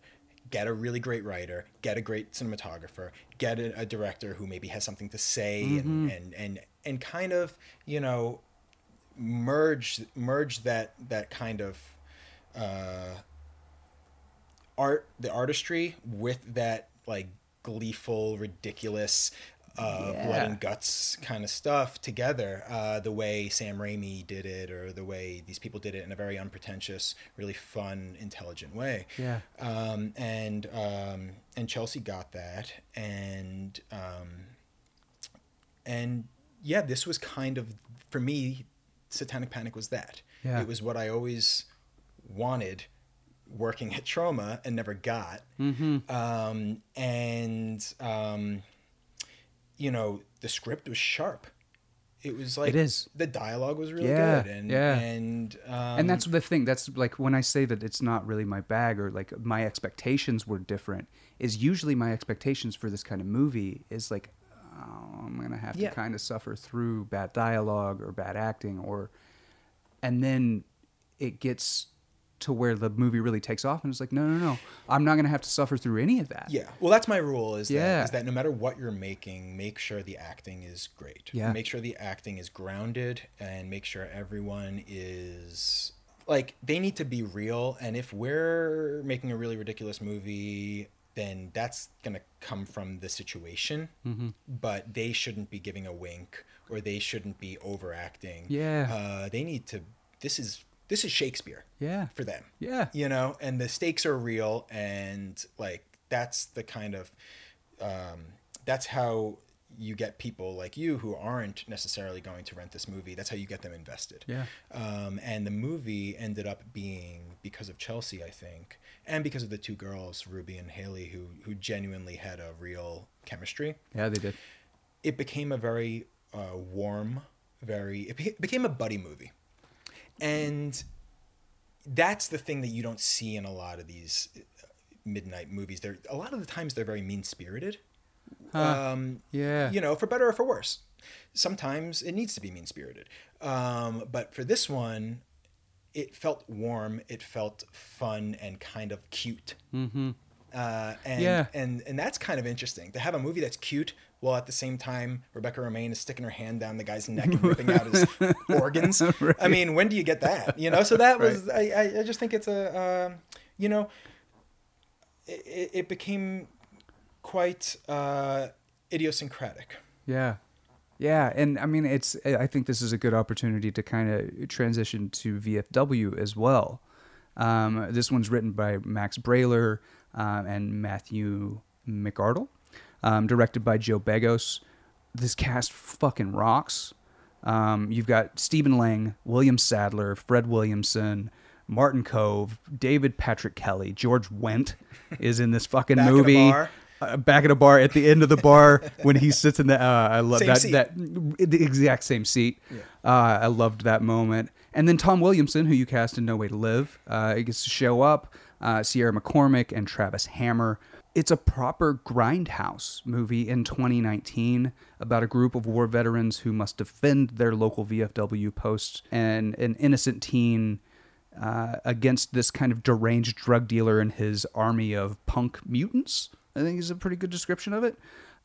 get 0.50 0.66
a 0.66 0.72
really 0.72 0.98
great 0.98 1.24
writer 1.24 1.64
get 1.82 1.96
a 1.96 2.00
great 2.00 2.32
cinematographer 2.32 3.10
get 3.38 3.60
a, 3.60 3.80
a 3.80 3.86
director 3.86 4.34
who 4.34 4.46
maybe 4.46 4.66
has 4.68 4.82
something 4.82 5.08
to 5.08 5.18
say 5.18 5.62
and, 5.78 6.10
and 6.10 6.34
and 6.34 6.60
and 6.84 7.00
kind 7.00 7.32
of 7.32 7.56
you 7.86 8.00
know 8.00 8.40
merge 9.16 10.00
merge 10.14 10.62
that 10.62 10.94
that 11.08 11.30
kind 11.30 11.60
of 11.60 11.78
uh 12.56 13.14
art 14.78 15.06
the 15.20 15.30
artistry 15.32 15.96
with 16.04 16.40
that 16.54 16.88
like 17.06 17.28
gleeful 17.62 18.36
ridiculous 18.38 19.30
uh, 19.78 20.12
blood 20.12 20.42
and 20.46 20.60
guts 20.60 21.16
kind 21.22 21.44
of 21.44 21.48
stuff 21.48 21.98
together 22.02 22.62
uh, 22.68 23.00
the 23.00 23.10
way 23.10 23.48
Sam 23.48 23.78
Raimi 23.78 24.26
did 24.26 24.44
it 24.44 24.70
or 24.70 24.92
the 24.92 25.04
way 25.04 25.42
these 25.46 25.58
people 25.58 25.80
did 25.80 25.94
it 25.94 26.04
in 26.04 26.12
a 26.12 26.14
very 26.14 26.36
unpretentious 26.38 27.14
really 27.38 27.54
fun 27.54 28.14
intelligent 28.20 28.74
way 28.76 29.06
Yeah. 29.16 29.40
um, 29.58 30.12
and 30.16 30.66
um, 30.74 31.30
and 31.56 31.68
Chelsea 31.70 32.00
got 32.00 32.32
that 32.32 32.72
and 32.94 33.80
um, 33.90 34.28
and 35.86 36.24
yeah 36.62 36.82
this 36.82 37.06
was 37.06 37.16
kind 37.16 37.56
of 37.56 37.74
for 38.10 38.20
me 38.20 38.64
Satanic 39.12 39.50
Panic 39.50 39.76
was 39.76 39.88
that 39.88 40.22
Yeah. 40.44 40.60
it 40.60 40.66
was 40.66 40.80
what 40.82 40.96
I 40.96 41.08
always 41.08 41.64
wanted 42.28 42.84
working 43.48 43.94
at 43.94 44.04
Troma 44.04 44.60
and 44.64 44.74
never 44.76 44.94
got 44.94 45.42
Mm-hmm. 45.60 46.10
um, 46.10 46.82
and 46.96 47.94
um, 48.00 48.62
you 49.76 49.90
know 49.90 50.20
the 50.40 50.48
script 50.48 50.88
was 50.88 50.98
sharp 50.98 51.46
it 52.22 52.36
was 52.36 52.56
like 52.56 52.68
It 52.70 52.76
is. 52.76 53.08
the 53.16 53.26
dialogue 53.26 53.78
was 53.78 53.92
really 53.92 54.08
Yeah, 54.08 54.42
good 54.42 54.52
and 54.52 54.70
yeah. 54.70 54.98
and 54.98 55.56
um, 55.66 55.98
and 55.98 56.08
that's 56.10 56.24
the 56.26 56.40
thing. 56.40 56.64
That's 56.64 56.88
like 56.96 57.18
when 57.18 57.34
I 57.34 57.40
say 57.40 57.64
that 57.64 57.82
it's 57.82 58.00
not 58.00 58.24
really 58.24 58.44
my 58.44 58.60
bag 58.60 59.00
or 59.00 59.10
like 59.10 59.36
my 59.40 59.66
expectations 59.66 60.46
were 60.46 60.60
different. 60.60 61.08
Is 61.40 61.56
usually 61.56 61.96
my 61.96 62.12
expectations 62.12 62.76
for 62.76 62.88
this 62.90 63.02
kind 63.02 63.20
of 63.20 63.26
movie 63.26 63.82
is 63.90 64.08
like, 64.12 64.30
oh, 64.82 65.24
I'm 65.26 65.40
gonna 65.40 65.56
have 65.56 65.76
Yeah. 65.76 65.90
to 65.90 65.94
kind 65.94 66.14
of 66.14 66.20
suffer 66.20 66.54
through 66.56 67.06
bad 67.06 67.32
dialogue 67.32 68.00
or 68.02 68.12
bad 68.12 68.36
acting 68.36 68.78
or, 68.80 69.10
and 70.02 70.22
then 70.22 70.64
it 71.20 71.38
gets 71.40 71.86
to 72.40 72.52
where 72.52 72.74
the 72.74 72.90
movie 72.90 73.20
really 73.20 73.38
takes 73.40 73.64
off 73.64 73.84
and 73.84 73.92
it's 73.92 74.00
like, 74.00 74.10
no, 74.10 74.26
no, 74.26 74.36
no, 74.36 74.58
I'm 74.88 75.04
not 75.04 75.14
gonna 75.14 75.28
have 75.28 75.42
to 75.42 75.48
suffer 75.48 75.76
through 75.76 76.02
any 76.02 76.18
of 76.18 76.28
that. 76.30 76.46
Yeah. 76.50 76.68
Well, 76.80 76.90
that's 76.90 77.06
my 77.06 77.18
rule 77.18 77.54
is 77.54 77.70
Yeah. 77.70 77.98
that 77.98 78.04
is 78.06 78.10
that 78.10 78.24
no 78.26 78.32
matter 78.32 78.50
what 78.50 78.78
you're 78.78 78.90
making, 78.90 79.56
make 79.56 79.78
sure 79.78 80.02
the 80.02 80.16
acting 80.16 80.64
is 80.64 80.88
great. 80.96 81.30
Yeah. 81.32 81.52
Make 81.52 81.66
sure 81.66 81.80
the 81.80 81.96
acting 81.98 82.38
is 82.38 82.48
grounded 82.48 83.22
and 83.38 83.70
make 83.70 83.84
sure 83.84 84.08
everyone 84.12 84.82
is 84.88 85.92
like 86.26 86.54
they 86.62 86.78
need 86.80 86.96
to 86.96 87.04
be 87.04 87.22
real 87.22 87.76
and 87.80 87.96
if 87.96 88.12
we're 88.12 89.02
making 89.04 89.30
a 89.30 89.36
really 89.36 89.56
ridiculous 89.56 90.00
movie 90.00 90.88
then 91.14 91.50
that's 91.52 91.88
going 92.02 92.14
to 92.14 92.20
come 92.40 92.64
from 92.66 92.98
the 93.00 93.08
situation 93.08 93.88
Mm-hmm. 94.06 94.30
but 94.48 94.94
they 94.94 95.12
shouldn't 95.12 95.50
be 95.50 95.58
giving 95.58 95.86
a 95.86 95.92
wink 95.92 96.44
or 96.70 96.80
they 96.80 96.98
shouldn't 96.98 97.38
be 97.38 97.58
overacting 97.58 98.46
Yeah. 98.48 98.88
uh, 98.90 99.28
they 99.28 99.44
need 99.44 99.66
to 99.66 99.80
this 100.20 100.38
is 100.38 100.64
this 100.88 101.04
is 101.04 101.12
shakespeare 101.12 101.64
Yeah. 101.80 102.08
for 102.14 102.24
them 102.24 102.44
Yeah. 102.58 102.88
you 102.92 103.08
know 103.08 103.36
and 103.40 103.60
the 103.60 103.68
stakes 103.68 104.04
are 104.06 104.16
real 104.18 104.66
and 104.70 105.44
like 105.58 105.84
that's 106.08 106.44
the 106.46 106.62
kind 106.62 106.94
of 106.94 107.10
um, 107.80 108.20
that's 108.64 108.86
how 108.86 109.38
you 109.78 109.94
get 109.94 110.18
people 110.18 110.54
like 110.54 110.76
you 110.76 110.98
who 110.98 111.14
aren't 111.16 111.66
necessarily 111.66 112.20
going 112.20 112.44
to 112.44 112.54
rent 112.54 112.72
this 112.72 112.86
movie. 112.86 113.14
That's 113.14 113.30
how 113.30 113.36
you 113.36 113.46
get 113.46 113.62
them 113.62 113.72
invested. 113.72 114.24
Yeah. 114.28 114.44
Um, 114.70 115.18
and 115.24 115.46
the 115.46 115.50
movie 115.50 116.14
ended 116.18 116.46
up 116.46 116.62
being 116.74 117.36
because 117.42 117.70
of 117.70 117.78
Chelsea, 117.78 118.22
I 118.22 118.28
think, 118.28 118.78
and 119.06 119.22
because 119.24 119.42
of 119.42 119.50
the 119.50 119.58
two 119.58 119.74
girls, 119.74 120.26
Ruby 120.26 120.58
and 120.58 120.70
Hayley, 120.70 121.06
who 121.06 121.26
who 121.44 121.54
genuinely 121.54 122.16
had 122.16 122.40
a 122.40 122.50
real 122.58 123.08
chemistry. 123.26 123.74
Yeah, 123.94 124.08
they 124.08 124.20
did. 124.20 124.34
It 125.02 125.16
became 125.16 125.50
a 125.52 125.56
very 125.56 126.06
uh, 126.32 126.56
warm, 126.56 127.20
very 127.62 128.02
it 128.02 128.16
beca- 128.16 128.40
became 128.40 128.64
a 128.64 128.68
buddy 128.68 128.98
movie, 128.98 129.32
and 130.20 130.82
that's 131.86 132.28
the 132.28 132.38
thing 132.38 132.60
that 132.60 132.68
you 132.68 132.82
don't 132.82 133.00
see 133.00 133.36
in 133.36 133.44
a 133.44 133.52
lot 133.52 133.80
of 133.80 133.86
these 133.88 134.28
uh, 134.36 134.66
midnight 135.04 135.50
movies. 135.50 135.80
They're 135.80 135.98
a 136.08 136.16
lot 136.16 136.32
of 136.32 136.40
the 136.40 136.46
times 136.46 136.74
they're 136.74 136.84
very 136.84 137.02
mean 137.02 137.24
spirited. 137.24 137.78
Um, 138.54 139.22
Yeah. 139.30 139.70
you 139.70 139.80
know, 139.80 139.94
for 139.96 140.06
better 140.06 140.28
or 140.28 140.32
for 140.32 140.44
worse. 140.44 140.78
Sometimes 141.34 142.02
it 142.02 142.12
needs 142.12 142.34
to 142.34 142.40
be 142.40 142.50
mean 142.50 142.66
spirited. 142.66 143.08
Um, 143.40 144.04
but 144.12 144.34
for 144.34 144.44
this 144.44 144.68
one, 144.68 145.22
it 145.94 146.14
felt 146.16 146.44
warm, 146.48 147.00
it 147.08 147.22
felt 147.22 147.64
fun 147.72 148.36
and 148.40 148.58
kind 148.60 148.92
of 148.92 149.08
cute. 149.10 149.54
Mm-hmm. 149.74 150.10
Uh, 150.54 150.94
and, 151.04 151.22
Yeah. 151.22 151.46
and 151.54 151.82
and 151.86 151.98
that's 151.98 152.18
kind 152.18 152.38
of 152.38 152.46
interesting 152.46 152.92
to 152.92 152.98
have 152.98 153.14
a 153.14 153.18
movie 153.18 153.40
that's 153.40 153.56
cute 153.56 153.94
while 154.20 154.36
at 154.36 154.46
the 154.46 154.52
same 154.52 154.76
time 154.78 155.22
Rebecca 155.34 155.60
Romijn 155.60 155.90
is 155.92 155.98
sticking 155.98 156.24
her 156.24 156.30
hand 156.30 156.60
down 156.60 156.76
the 156.76 156.84
guy's 156.84 157.08
neck 157.08 157.26
and 157.26 157.42
ripping 157.42 157.70
out 157.72 157.86
his 157.86 158.06
organs. 158.48 159.02
I 159.40 159.48
mean, 159.48 159.74
when 159.74 159.88
do 159.88 159.96
you 159.96 160.02
get 160.02 160.20
that? 160.20 160.58
You 160.58 160.70
know, 160.70 160.82
so 160.82 160.96
that 160.98 161.18
was 161.18 161.48
I, 161.48 161.60
I, 161.74 162.00
I 162.00 162.02
just 162.02 162.20
think 162.20 162.32
it's 162.34 162.48
a 162.48 163.06
um, 163.10 163.14
you 163.58 163.68
know 163.68 163.88
it, 165.26 165.70
it 165.72 165.88
became 165.88 166.48
quite 167.22 167.76
uh, 167.88 168.48
idiosyncratic. 168.92 169.76
Yeah. 170.06 170.36
Yeah, 171.02 171.32
and 171.34 171.58
I 171.58 171.66
mean 171.66 171.84
it's 171.84 172.16
I 172.24 172.46
think 172.46 172.68
this 172.68 172.80
is 172.80 172.92
a 172.92 172.96
good 172.96 173.12
opportunity 173.12 173.72
to 173.72 173.82
kind 173.82 174.08
of 174.40 174.46
transition 174.48 175.10
to 175.10 175.40
VFW 175.40 176.16
as 176.16 176.36
well. 176.36 176.80
Um, 177.36 177.88
this 177.90 178.12
one's 178.12 178.30
written 178.30 178.52
by 178.52 178.78
Max 178.84 179.18
Brallier 179.18 179.78
um, 180.14 180.46
and 180.46 180.80
Matthew 180.80 181.60
McArdle, 181.88 182.46
um, 183.02 183.26
directed 183.26 183.64
by 183.64 183.78
Joe 183.78 183.98
Begos. 183.98 184.60
This 185.12 185.34
cast 185.34 185.72
fucking 185.72 186.30
rocks. 186.30 186.94
Um, 187.42 187.90
you've 187.90 188.06
got 188.06 188.38
Stephen 188.38 188.78
Lang, 188.78 189.16
William 189.24 189.58
Sadler, 189.58 190.14
Fred 190.14 190.46
Williamson, 190.46 191.32
Martin 191.66 192.04
Kove, 192.04 192.58
David 192.78 193.18
Patrick 193.18 193.56
Kelly, 193.56 193.92
George 193.92 194.28
Wendt 194.28 194.74
is 195.18 195.40
in 195.40 195.50
this 195.50 195.66
fucking 195.66 195.96
Back 195.96 196.06
at 196.06 196.12
a 196.12 196.14
movie. 196.14 196.52
Uh, 197.02 197.16
back 197.16 197.44
at 197.44 197.50
a 197.50 197.54
bar 197.54 197.78
at 197.78 197.92
the 197.92 198.08
end 198.08 198.22
of 198.22 198.28
the 198.28 198.36
bar 198.36 198.82
when 199.02 199.16
he 199.16 199.30
sits 199.30 199.58
in 199.58 199.66
the 199.66 199.80
uh, 199.80 200.08
I 200.10 200.20
love 200.20 200.38
Same 200.38 200.48
that 200.48 200.58
seat. 200.58 200.72
that 200.72 200.96
the 200.96 201.62
exact 201.62 202.04
same 202.04 202.24
seat. 202.24 202.60
Uh, 203.04 203.38
I 203.42 203.46
loved 203.48 203.82
that 203.84 204.02
moment. 204.02 204.50
And 204.74 204.86
then 204.88 204.96
Tom 204.96 205.20
Williamson, 205.20 205.66
who 205.66 205.74
you 205.74 205.86
cast 205.86 206.16
in 206.16 206.24
No 206.24 206.36
Way 206.36 206.48
to 206.48 206.56
Live, 206.56 206.98
uh, 207.06 207.34
he 207.34 207.42
gets 207.42 207.64
to 207.64 207.70
show 207.70 208.02
up. 208.02 208.32
Uh, 208.60 208.82
Sierra 208.82 209.12
McCormick 209.12 209.76
and 209.76 209.88
Travis 209.88 210.26
Hammer. 210.26 210.78
It's 211.14 211.30
a 211.30 211.36
proper 211.36 212.00
grindhouse 212.06 213.04
movie 213.04 213.48
in 213.48 213.64
2019 213.64 214.72
about 215.00 215.22
a 215.22 215.26
group 215.26 215.54
of 215.54 215.66
war 215.66 215.86
veterans 215.86 216.38
who 216.38 216.52
must 216.52 216.78
defend 216.78 217.30
their 217.30 217.54
local 217.54 217.84
VFW 217.84 218.54
posts 218.54 219.02
and 219.10 219.58
an 219.58 219.74
innocent 219.74 220.22
teen 220.22 220.78
uh, 221.40 221.76
against 221.84 222.32
this 222.32 222.50
kind 222.50 222.72
of 222.72 222.82
deranged 222.82 223.36
drug 223.36 223.66
dealer 223.68 224.00
and 224.00 224.12
his 224.12 224.46
army 224.54 224.94
of 224.94 225.24
punk 225.26 225.58
mutants. 225.66 226.30
I 226.54 226.60
think 226.60 226.78
is 226.78 226.90
a 226.90 226.96
pretty 226.96 227.16
good 227.16 227.30
description 227.30 227.72
of 227.72 227.84
it. 227.84 227.96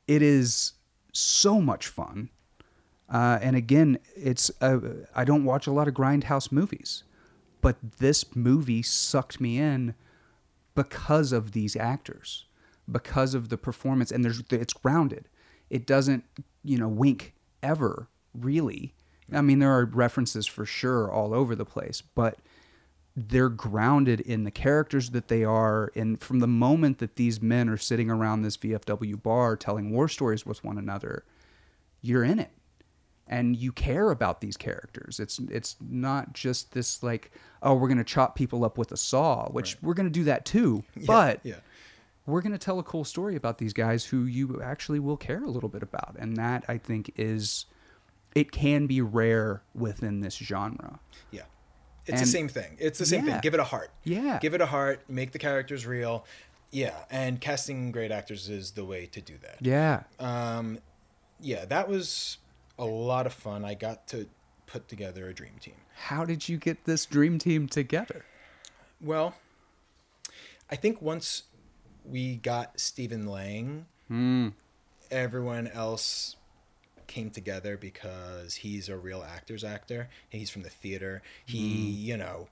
It 0.08 0.22
is 0.22 0.74
so 1.14 1.62
much 1.62 1.88
fun. 1.88 2.30
Uh, 3.10 3.39
and 3.41 3.55
again, 3.55 3.99
it's 4.16 4.51
I 4.62 5.24
don't 5.24 5.45
watch 5.45 5.68
a 5.68 5.72
lot 5.72 5.88
of 5.88 5.93
grindhouse 5.93 6.51
movies, 6.51 7.03
but 7.62 7.78
this 7.99 8.36
movie 8.36 8.82
sucked 8.82 9.39
me 9.39 9.58
in 9.58 9.95
because 10.76 11.32
of 11.32 11.53
these 11.53 11.76
actors, 11.76 12.45
because 12.89 13.34
of 13.34 13.49
the 13.49 13.58
performance, 13.58 14.12
and 14.12 14.26
there's 14.26 14.43
it's 14.49 14.74
grounded. 14.74 15.30
It 15.70 15.88
doesn't 15.88 16.26
you 16.64 16.78
know 16.78 16.89
wink 16.89 17.34
ever 17.64 18.08
really. 18.34 18.93
I 19.32 19.41
mean, 19.41 19.60
there 19.60 19.72
are 19.72 19.86
references 19.86 20.45
for 20.45 20.66
sure 20.66 21.12
all 21.12 21.34
over 21.34 21.55
the 21.55 21.66
place, 21.66 22.01
but 22.01 22.39
they're 23.20 23.49
grounded 23.49 24.20
in 24.22 24.43
the 24.43 24.51
characters 24.51 25.09
that 25.09 25.28
they 25.28 25.43
are 25.43 25.91
and 25.95 26.22
from 26.22 26.38
the 26.38 26.47
moment 26.47 26.99
that 26.99 27.15
these 27.15 27.41
men 27.41 27.68
are 27.68 27.76
sitting 27.78 28.11
around 28.11 28.43
this 28.43 28.57
VFW 28.57 29.22
bar 29.24 29.57
telling 29.57 29.89
war 29.89 30.07
stories 30.07 30.45
with 30.45 30.63
one 30.63 30.78
another 30.78 31.26
you're 32.01 32.24
in 32.24 32.38
it 32.38 32.51
and 33.28 33.55
you 33.55 33.72
care 33.72 34.11
about 34.11 34.39
these 34.39 34.55
characters 34.55 35.20
it's 35.20 35.39
it's 35.49 35.76
not 35.82 36.32
just 36.34 36.74
this 36.74 37.01
like 37.01 37.32
oh 37.63 37.74
we're 37.74 37.88
going 37.88 37.97
to 37.97 38.03
chop 38.03 38.36
people 38.36 38.63
up 38.63 38.78
with 38.78 38.91
a 38.91 38.97
saw 38.97 39.49
which 39.49 39.78
we're 39.82 39.95
going 39.95 40.05
to 40.05 40.11
do 40.11 40.24
that 40.26 40.45
too 40.45 40.84
but 41.07 41.39
yeah. 41.43 41.55
we're 42.28 42.41
going 42.41 42.51
to 42.51 42.57
tell 42.59 42.78
a 42.78 42.84
cool 42.84 43.03
story 43.03 43.36
about 43.36 43.57
these 43.57 43.74
guys 43.74 44.05
who 44.05 44.26
you 44.26 44.61
actually 44.61 44.99
will 44.99 45.18
care 45.18 45.43
a 45.43 45.49
little 45.49 45.70
bit 45.70 45.82
about 45.82 46.15
and 46.20 46.38
that 46.38 46.63
i 46.68 46.78
think 46.78 47.11
is 47.15 47.65
it 48.36 48.51
can 48.51 48.86
be 48.86 49.01
rare 49.01 49.63
within 49.74 50.20
this 50.22 50.36
genre 50.36 50.99
Yeah. 51.32 51.41
It's 52.08 52.14
And- 52.14 52.22
the 52.22 52.26
same 52.32 52.47
thing. 52.49 52.78
It's 52.80 52.97
the 52.99 53.05
same 53.05 53.26
Yeah. 53.26 53.34
thing. 53.34 53.41
Give 53.41 53.53
it 53.53 53.60
a 53.60 53.66
heart. 53.66 53.91
Yeah. 54.03 54.39
Give 54.41 54.53
it 54.53 54.62
a 54.62 54.66
heart. 54.68 55.01
Make 55.10 55.32
the 55.34 55.39
characters 55.39 55.86
real. 55.86 56.26
Yeah. 56.72 57.05
And 57.12 57.39
casting 57.41 57.91
great 57.91 58.12
actors 58.12 58.49
is 58.49 58.72
the 58.72 58.86
way 58.86 59.05
to 59.08 59.22
do 59.22 59.38
that. 59.39 59.58
yeah 59.62 60.03
Um, 60.20 60.80
yeah, 61.39 61.66
that 61.66 61.88
was 61.88 62.38
a 62.80 62.86
lot 62.86 63.26
of 63.26 63.34
fun. 63.34 63.64
I 63.66 63.74
got 63.74 64.08
to 64.08 64.28
put 64.66 64.88
together 64.88 65.28
a 65.30 65.34
dream 65.34 65.55
team. 65.60 65.76
How 65.95 66.26
did 66.26 66.47
you 66.49 66.58
get 66.58 66.86
this 66.86 67.05
dream 67.05 67.39
team 67.39 67.68
together? 67.68 68.26
Well, 69.01 69.36
I 70.70 70.76
think 70.76 71.01
once 71.01 71.43
we 72.05 72.36
got 72.38 72.80
Stephen 72.80 73.26
Lang, 73.28 73.86
everyone 75.12 75.68
else 75.68 76.36
came 77.08 77.30
together 77.30 77.78
because 77.78 78.55
he's 78.55 78.89
a 78.89 78.97
real 78.97 79.24
actor's 79.24 79.64
actor. 79.64 80.10
He's 80.30 80.49
from 80.49 80.64
the 80.64 80.70
theater. 80.70 81.22
He, 81.45 81.58
you 81.60 82.18
know, 82.18 82.47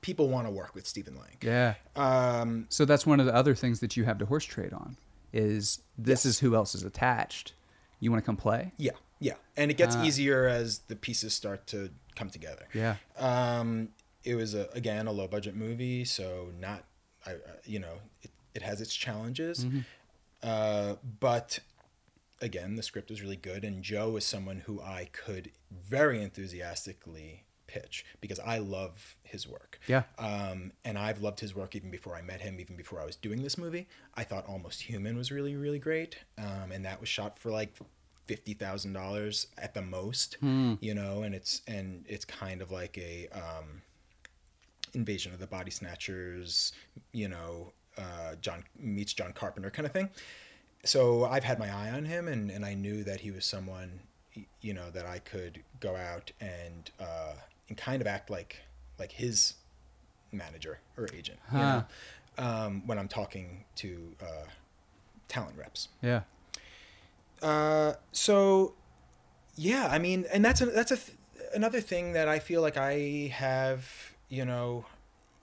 people 0.00 0.28
want 0.28 0.46
to 0.46 0.50
work 0.50 0.74
with 0.74 0.86
Stephen 0.86 1.14
Lang. 1.16 1.36
Yeah. 1.40 1.74
Um, 1.96 2.66
So 2.68 2.84
that's 2.84 3.06
one 3.06 3.20
of 3.20 3.26
the 3.26 3.34
other 3.34 3.54
things 3.54 3.80
that 3.80 3.96
you 3.96 4.04
have 4.04 4.18
to 4.18 4.26
horse 4.26 4.44
trade 4.44 4.72
on 4.72 4.96
is 5.32 5.80
this 5.96 6.20
Yes. 6.20 6.26
is 6.26 6.38
who 6.40 6.54
else 6.54 6.74
is 6.74 6.82
attached. 6.82 7.52
You 8.00 8.10
want 8.10 8.22
to 8.22 8.26
come 8.26 8.36
play? 8.36 8.72
yeah, 8.78 8.92
yeah, 9.20 9.34
and 9.56 9.70
it 9.70 9.76
gets 9.76 9.94
Ah. 9.94 10.04
easier 10.04 10.48
as 10.48 10.78
the 10.88 10.96
pieces 10.96 11.34
start 11.34 11.66
to 11.68 11.90
come 12.16 12.30
together. 12.30 12.66
Yeah. 12.72 12.96
Um, 13.16 13.90
it 14.24 14.34
was 14.34 14.54
a, 14.54 14.68
again 14.72 15.06
a 15.06 15.12
low 15.12 15.28
budget 15.28 15.54
movie, 15.54 16.04
so 16.06 16.50
not, 16.58 16.84
I, 17.26 17.36
you 17.64 17.78
know, 17.78 18.00
it, 18.22 18.30
it 18.54 18.62
has 18.62 18.80
its 18.80 18.94
challenges, 18.96 19.66
uh, 20.42 20.96
but 21.20 21.58
again, 22.40 22.76
the 22.76 22.82
script 22.82 23.10
was 23.10 23.22
really 23.22 23.36
good, 23.36 23.64
and 23.64 23.82
Joe 23.82 24.16
is 24.16 24.24
someone 24.24 24.60
who 24.60 24.80
I 24.80 25.08
could 25.12 25.50
very 25.70 26.22
enthusiastically 26.22 27.44
pitch 27.66 28.04
because 28.20 28.40
I 28.40 28.58
love 28.58 29.16
his 29.22 29.46
work. 29.46 29.78
Yeah. 29.86 30.02
Um, 30.18 30.72
and 30.84 30.98
I've 30.98 31.22
loved 31.22 31.40
his 31.40 31.54
work 31.54 31.76
even 31.76 31.90
before 31.90 32.16
I 32.16 32.22
met 32.22 32.40
him, 32.40 32.58
even 32.58 32.76
before 32.76 33.00
I 33.00 33.04
was 33.04 33.16
doing 33.16 33.42
this 33.42 33.56
movie. 33.56 33.86
I 34.14 34.24
thought 34.24 34.44
Almost 34.46 34.82
Human 34.82 35.16
was 35.16 35.30
really, 35.30 35.54
really 35.56 35.78
great, 35.78 36.18
um, 36.38 36.72
and 36.72 36.84
that 36.84 37.00
was 37.00 37.08
shot 37.08 37.38
for 37.38 37.50
like 37.50 37.74
fifty 38.26 38.54
thousand 38.54 38.92
dollars 38.92 39.46
at 39.58 39.74
the 39.74 39.82
most, 39.82 40.36
you 40.80 40.94
know. 40.94 41.22
And 41.22 41.34
it's 41.34 41.62
and 41.66 42.04
it's 42.08 42.24
kind 42.24 42.60
of 42.62 42.70
like 42.70 42.98
a 42.98 43.28
um, 43.32 43.82
Invasion 44.94 45.32
of 45.32 45.38
the 45.38 45.46
Body 45.46 45.70
Snatchers, 45.70 46.72
you 47.12 47.28
know, 47.28 47.72
uh, 47.96 48.34
John 48.40 48.64
meets 48.78 49.12
John 49.12 49.32
Carpenter 49.32 49.70
kind 49.70 49.86
of 49.86 49.92
thing. 49.92 50.10
So 50.84 51.24
I've 51.24 51.44
had 51.44 51.58
my 51.58 51.68
eye 51.68 51.90
on 51.90 52.06
him, 52.06 52.26
and, 52.26 52.50
and 52.50 52.64
I 52.64 52.74
knew 52.74 53.04
that 53.04 53.20
he 53.20 53.30
was 53.30 53.44
someone, 53.44 54.00
you 54.60 54.72
know, 54.72 54.90
that 54.90 55.06
I 55.06 55.18
could 55.18 55.62
go 55.78 55.94
out 55.96 56.32
and 56.40 56.90
uh, 56.98 57.34
and 57.68 57.76
kind 57.76 58.00
of 58.00 58.06
act 58.06 58.30
like 58.30 58.56
like 58.98 59.12
his 59.12 59.54
manager 60.32 60.78
or 60.96 61.08
agent, 61.14 61.38
you 61.52 61.58
know, 61.58 61.84
um, 62.38 62.86
when 62.86 62.98
I'm 62.98 63.08
talking 63.08 63.64
to 63.76 64.14
uh, 64.22 64.46
talent 65.28 65.56
reps. 65.58 65.88
Yeah. 66.02 66.22
Uh, 67.42 67.94
so 68.12 68.74
yeah, 69.56 69.88
I 69.90 69.98
mean, 69.98 70.24
and 70.32 70.44
that's 70.44 70.60
a, 70.60 70.66
that's 70.66 70.90
a 70.90 70.96
th- 70.96 71.18
another 71.54 71.80
thing 71.80 72.12
that 72.12 72.28
I 72.28 72.38
feel 72.38 72.62
like 72.62 72.76
I 72.76 73.32
have, 73.34 74.14
you 74.28 74.44
know, 74.44 74.86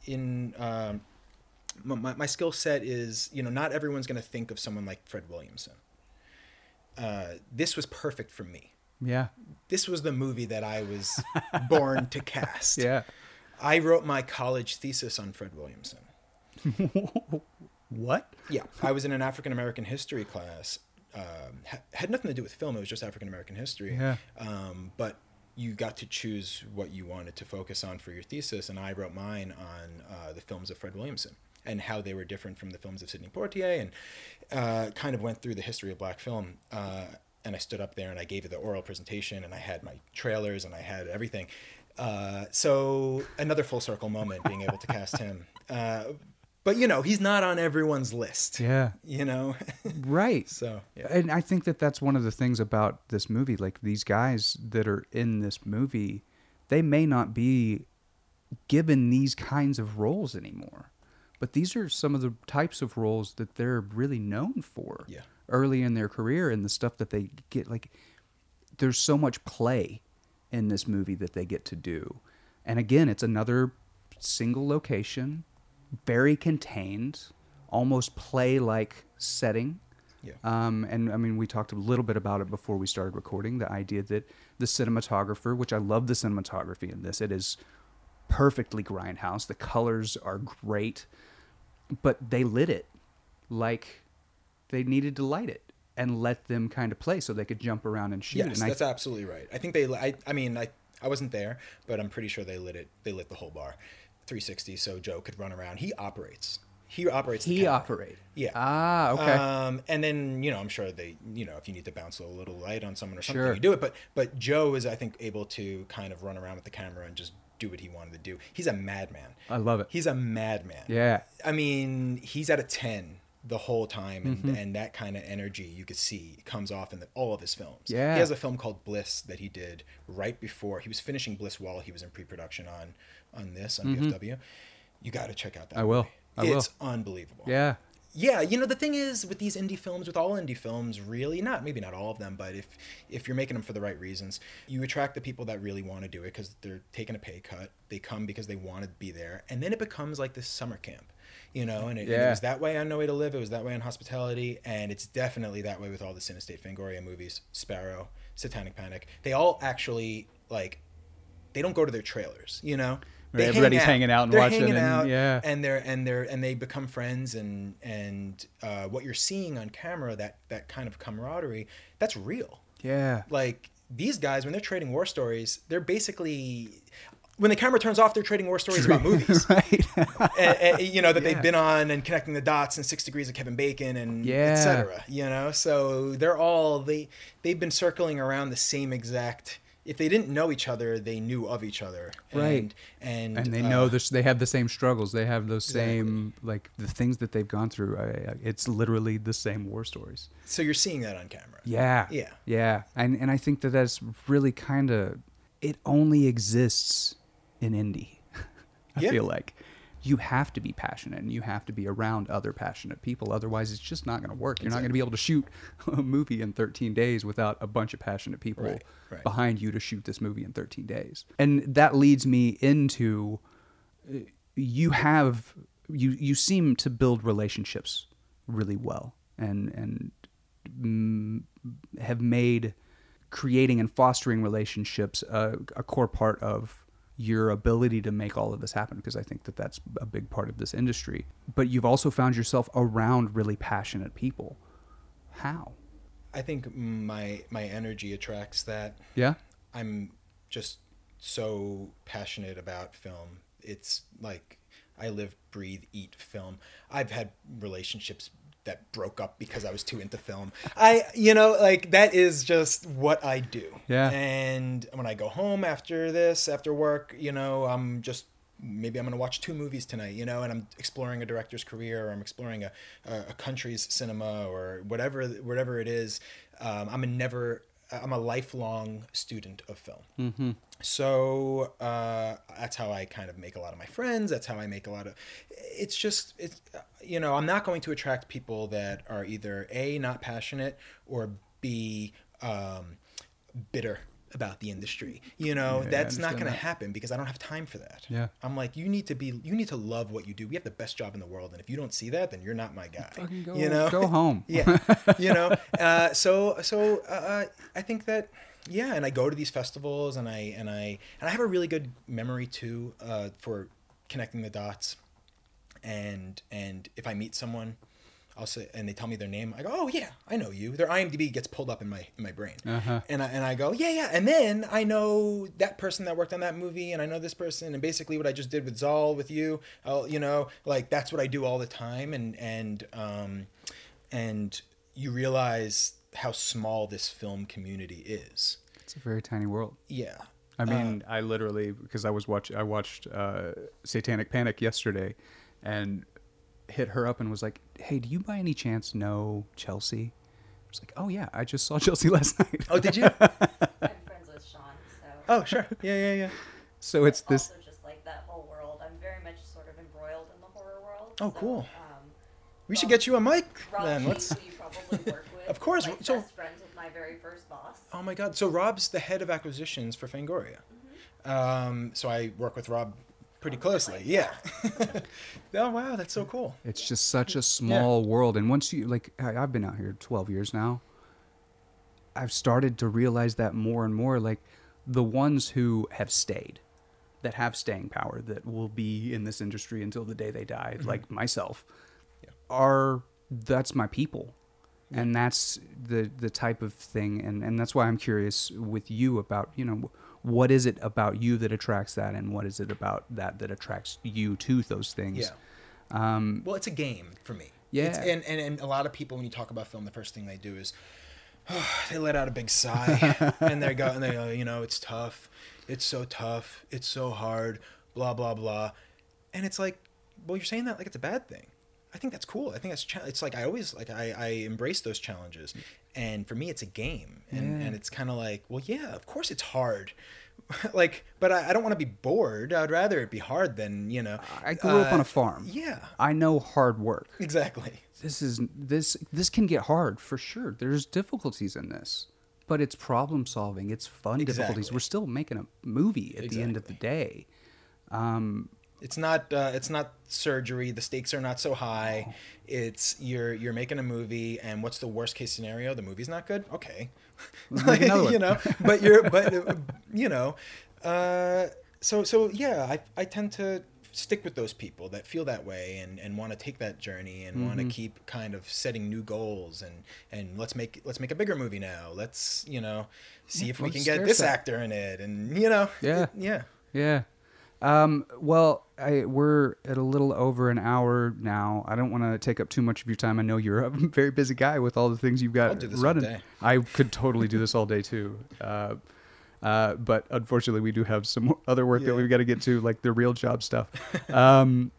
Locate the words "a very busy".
483.61-484.35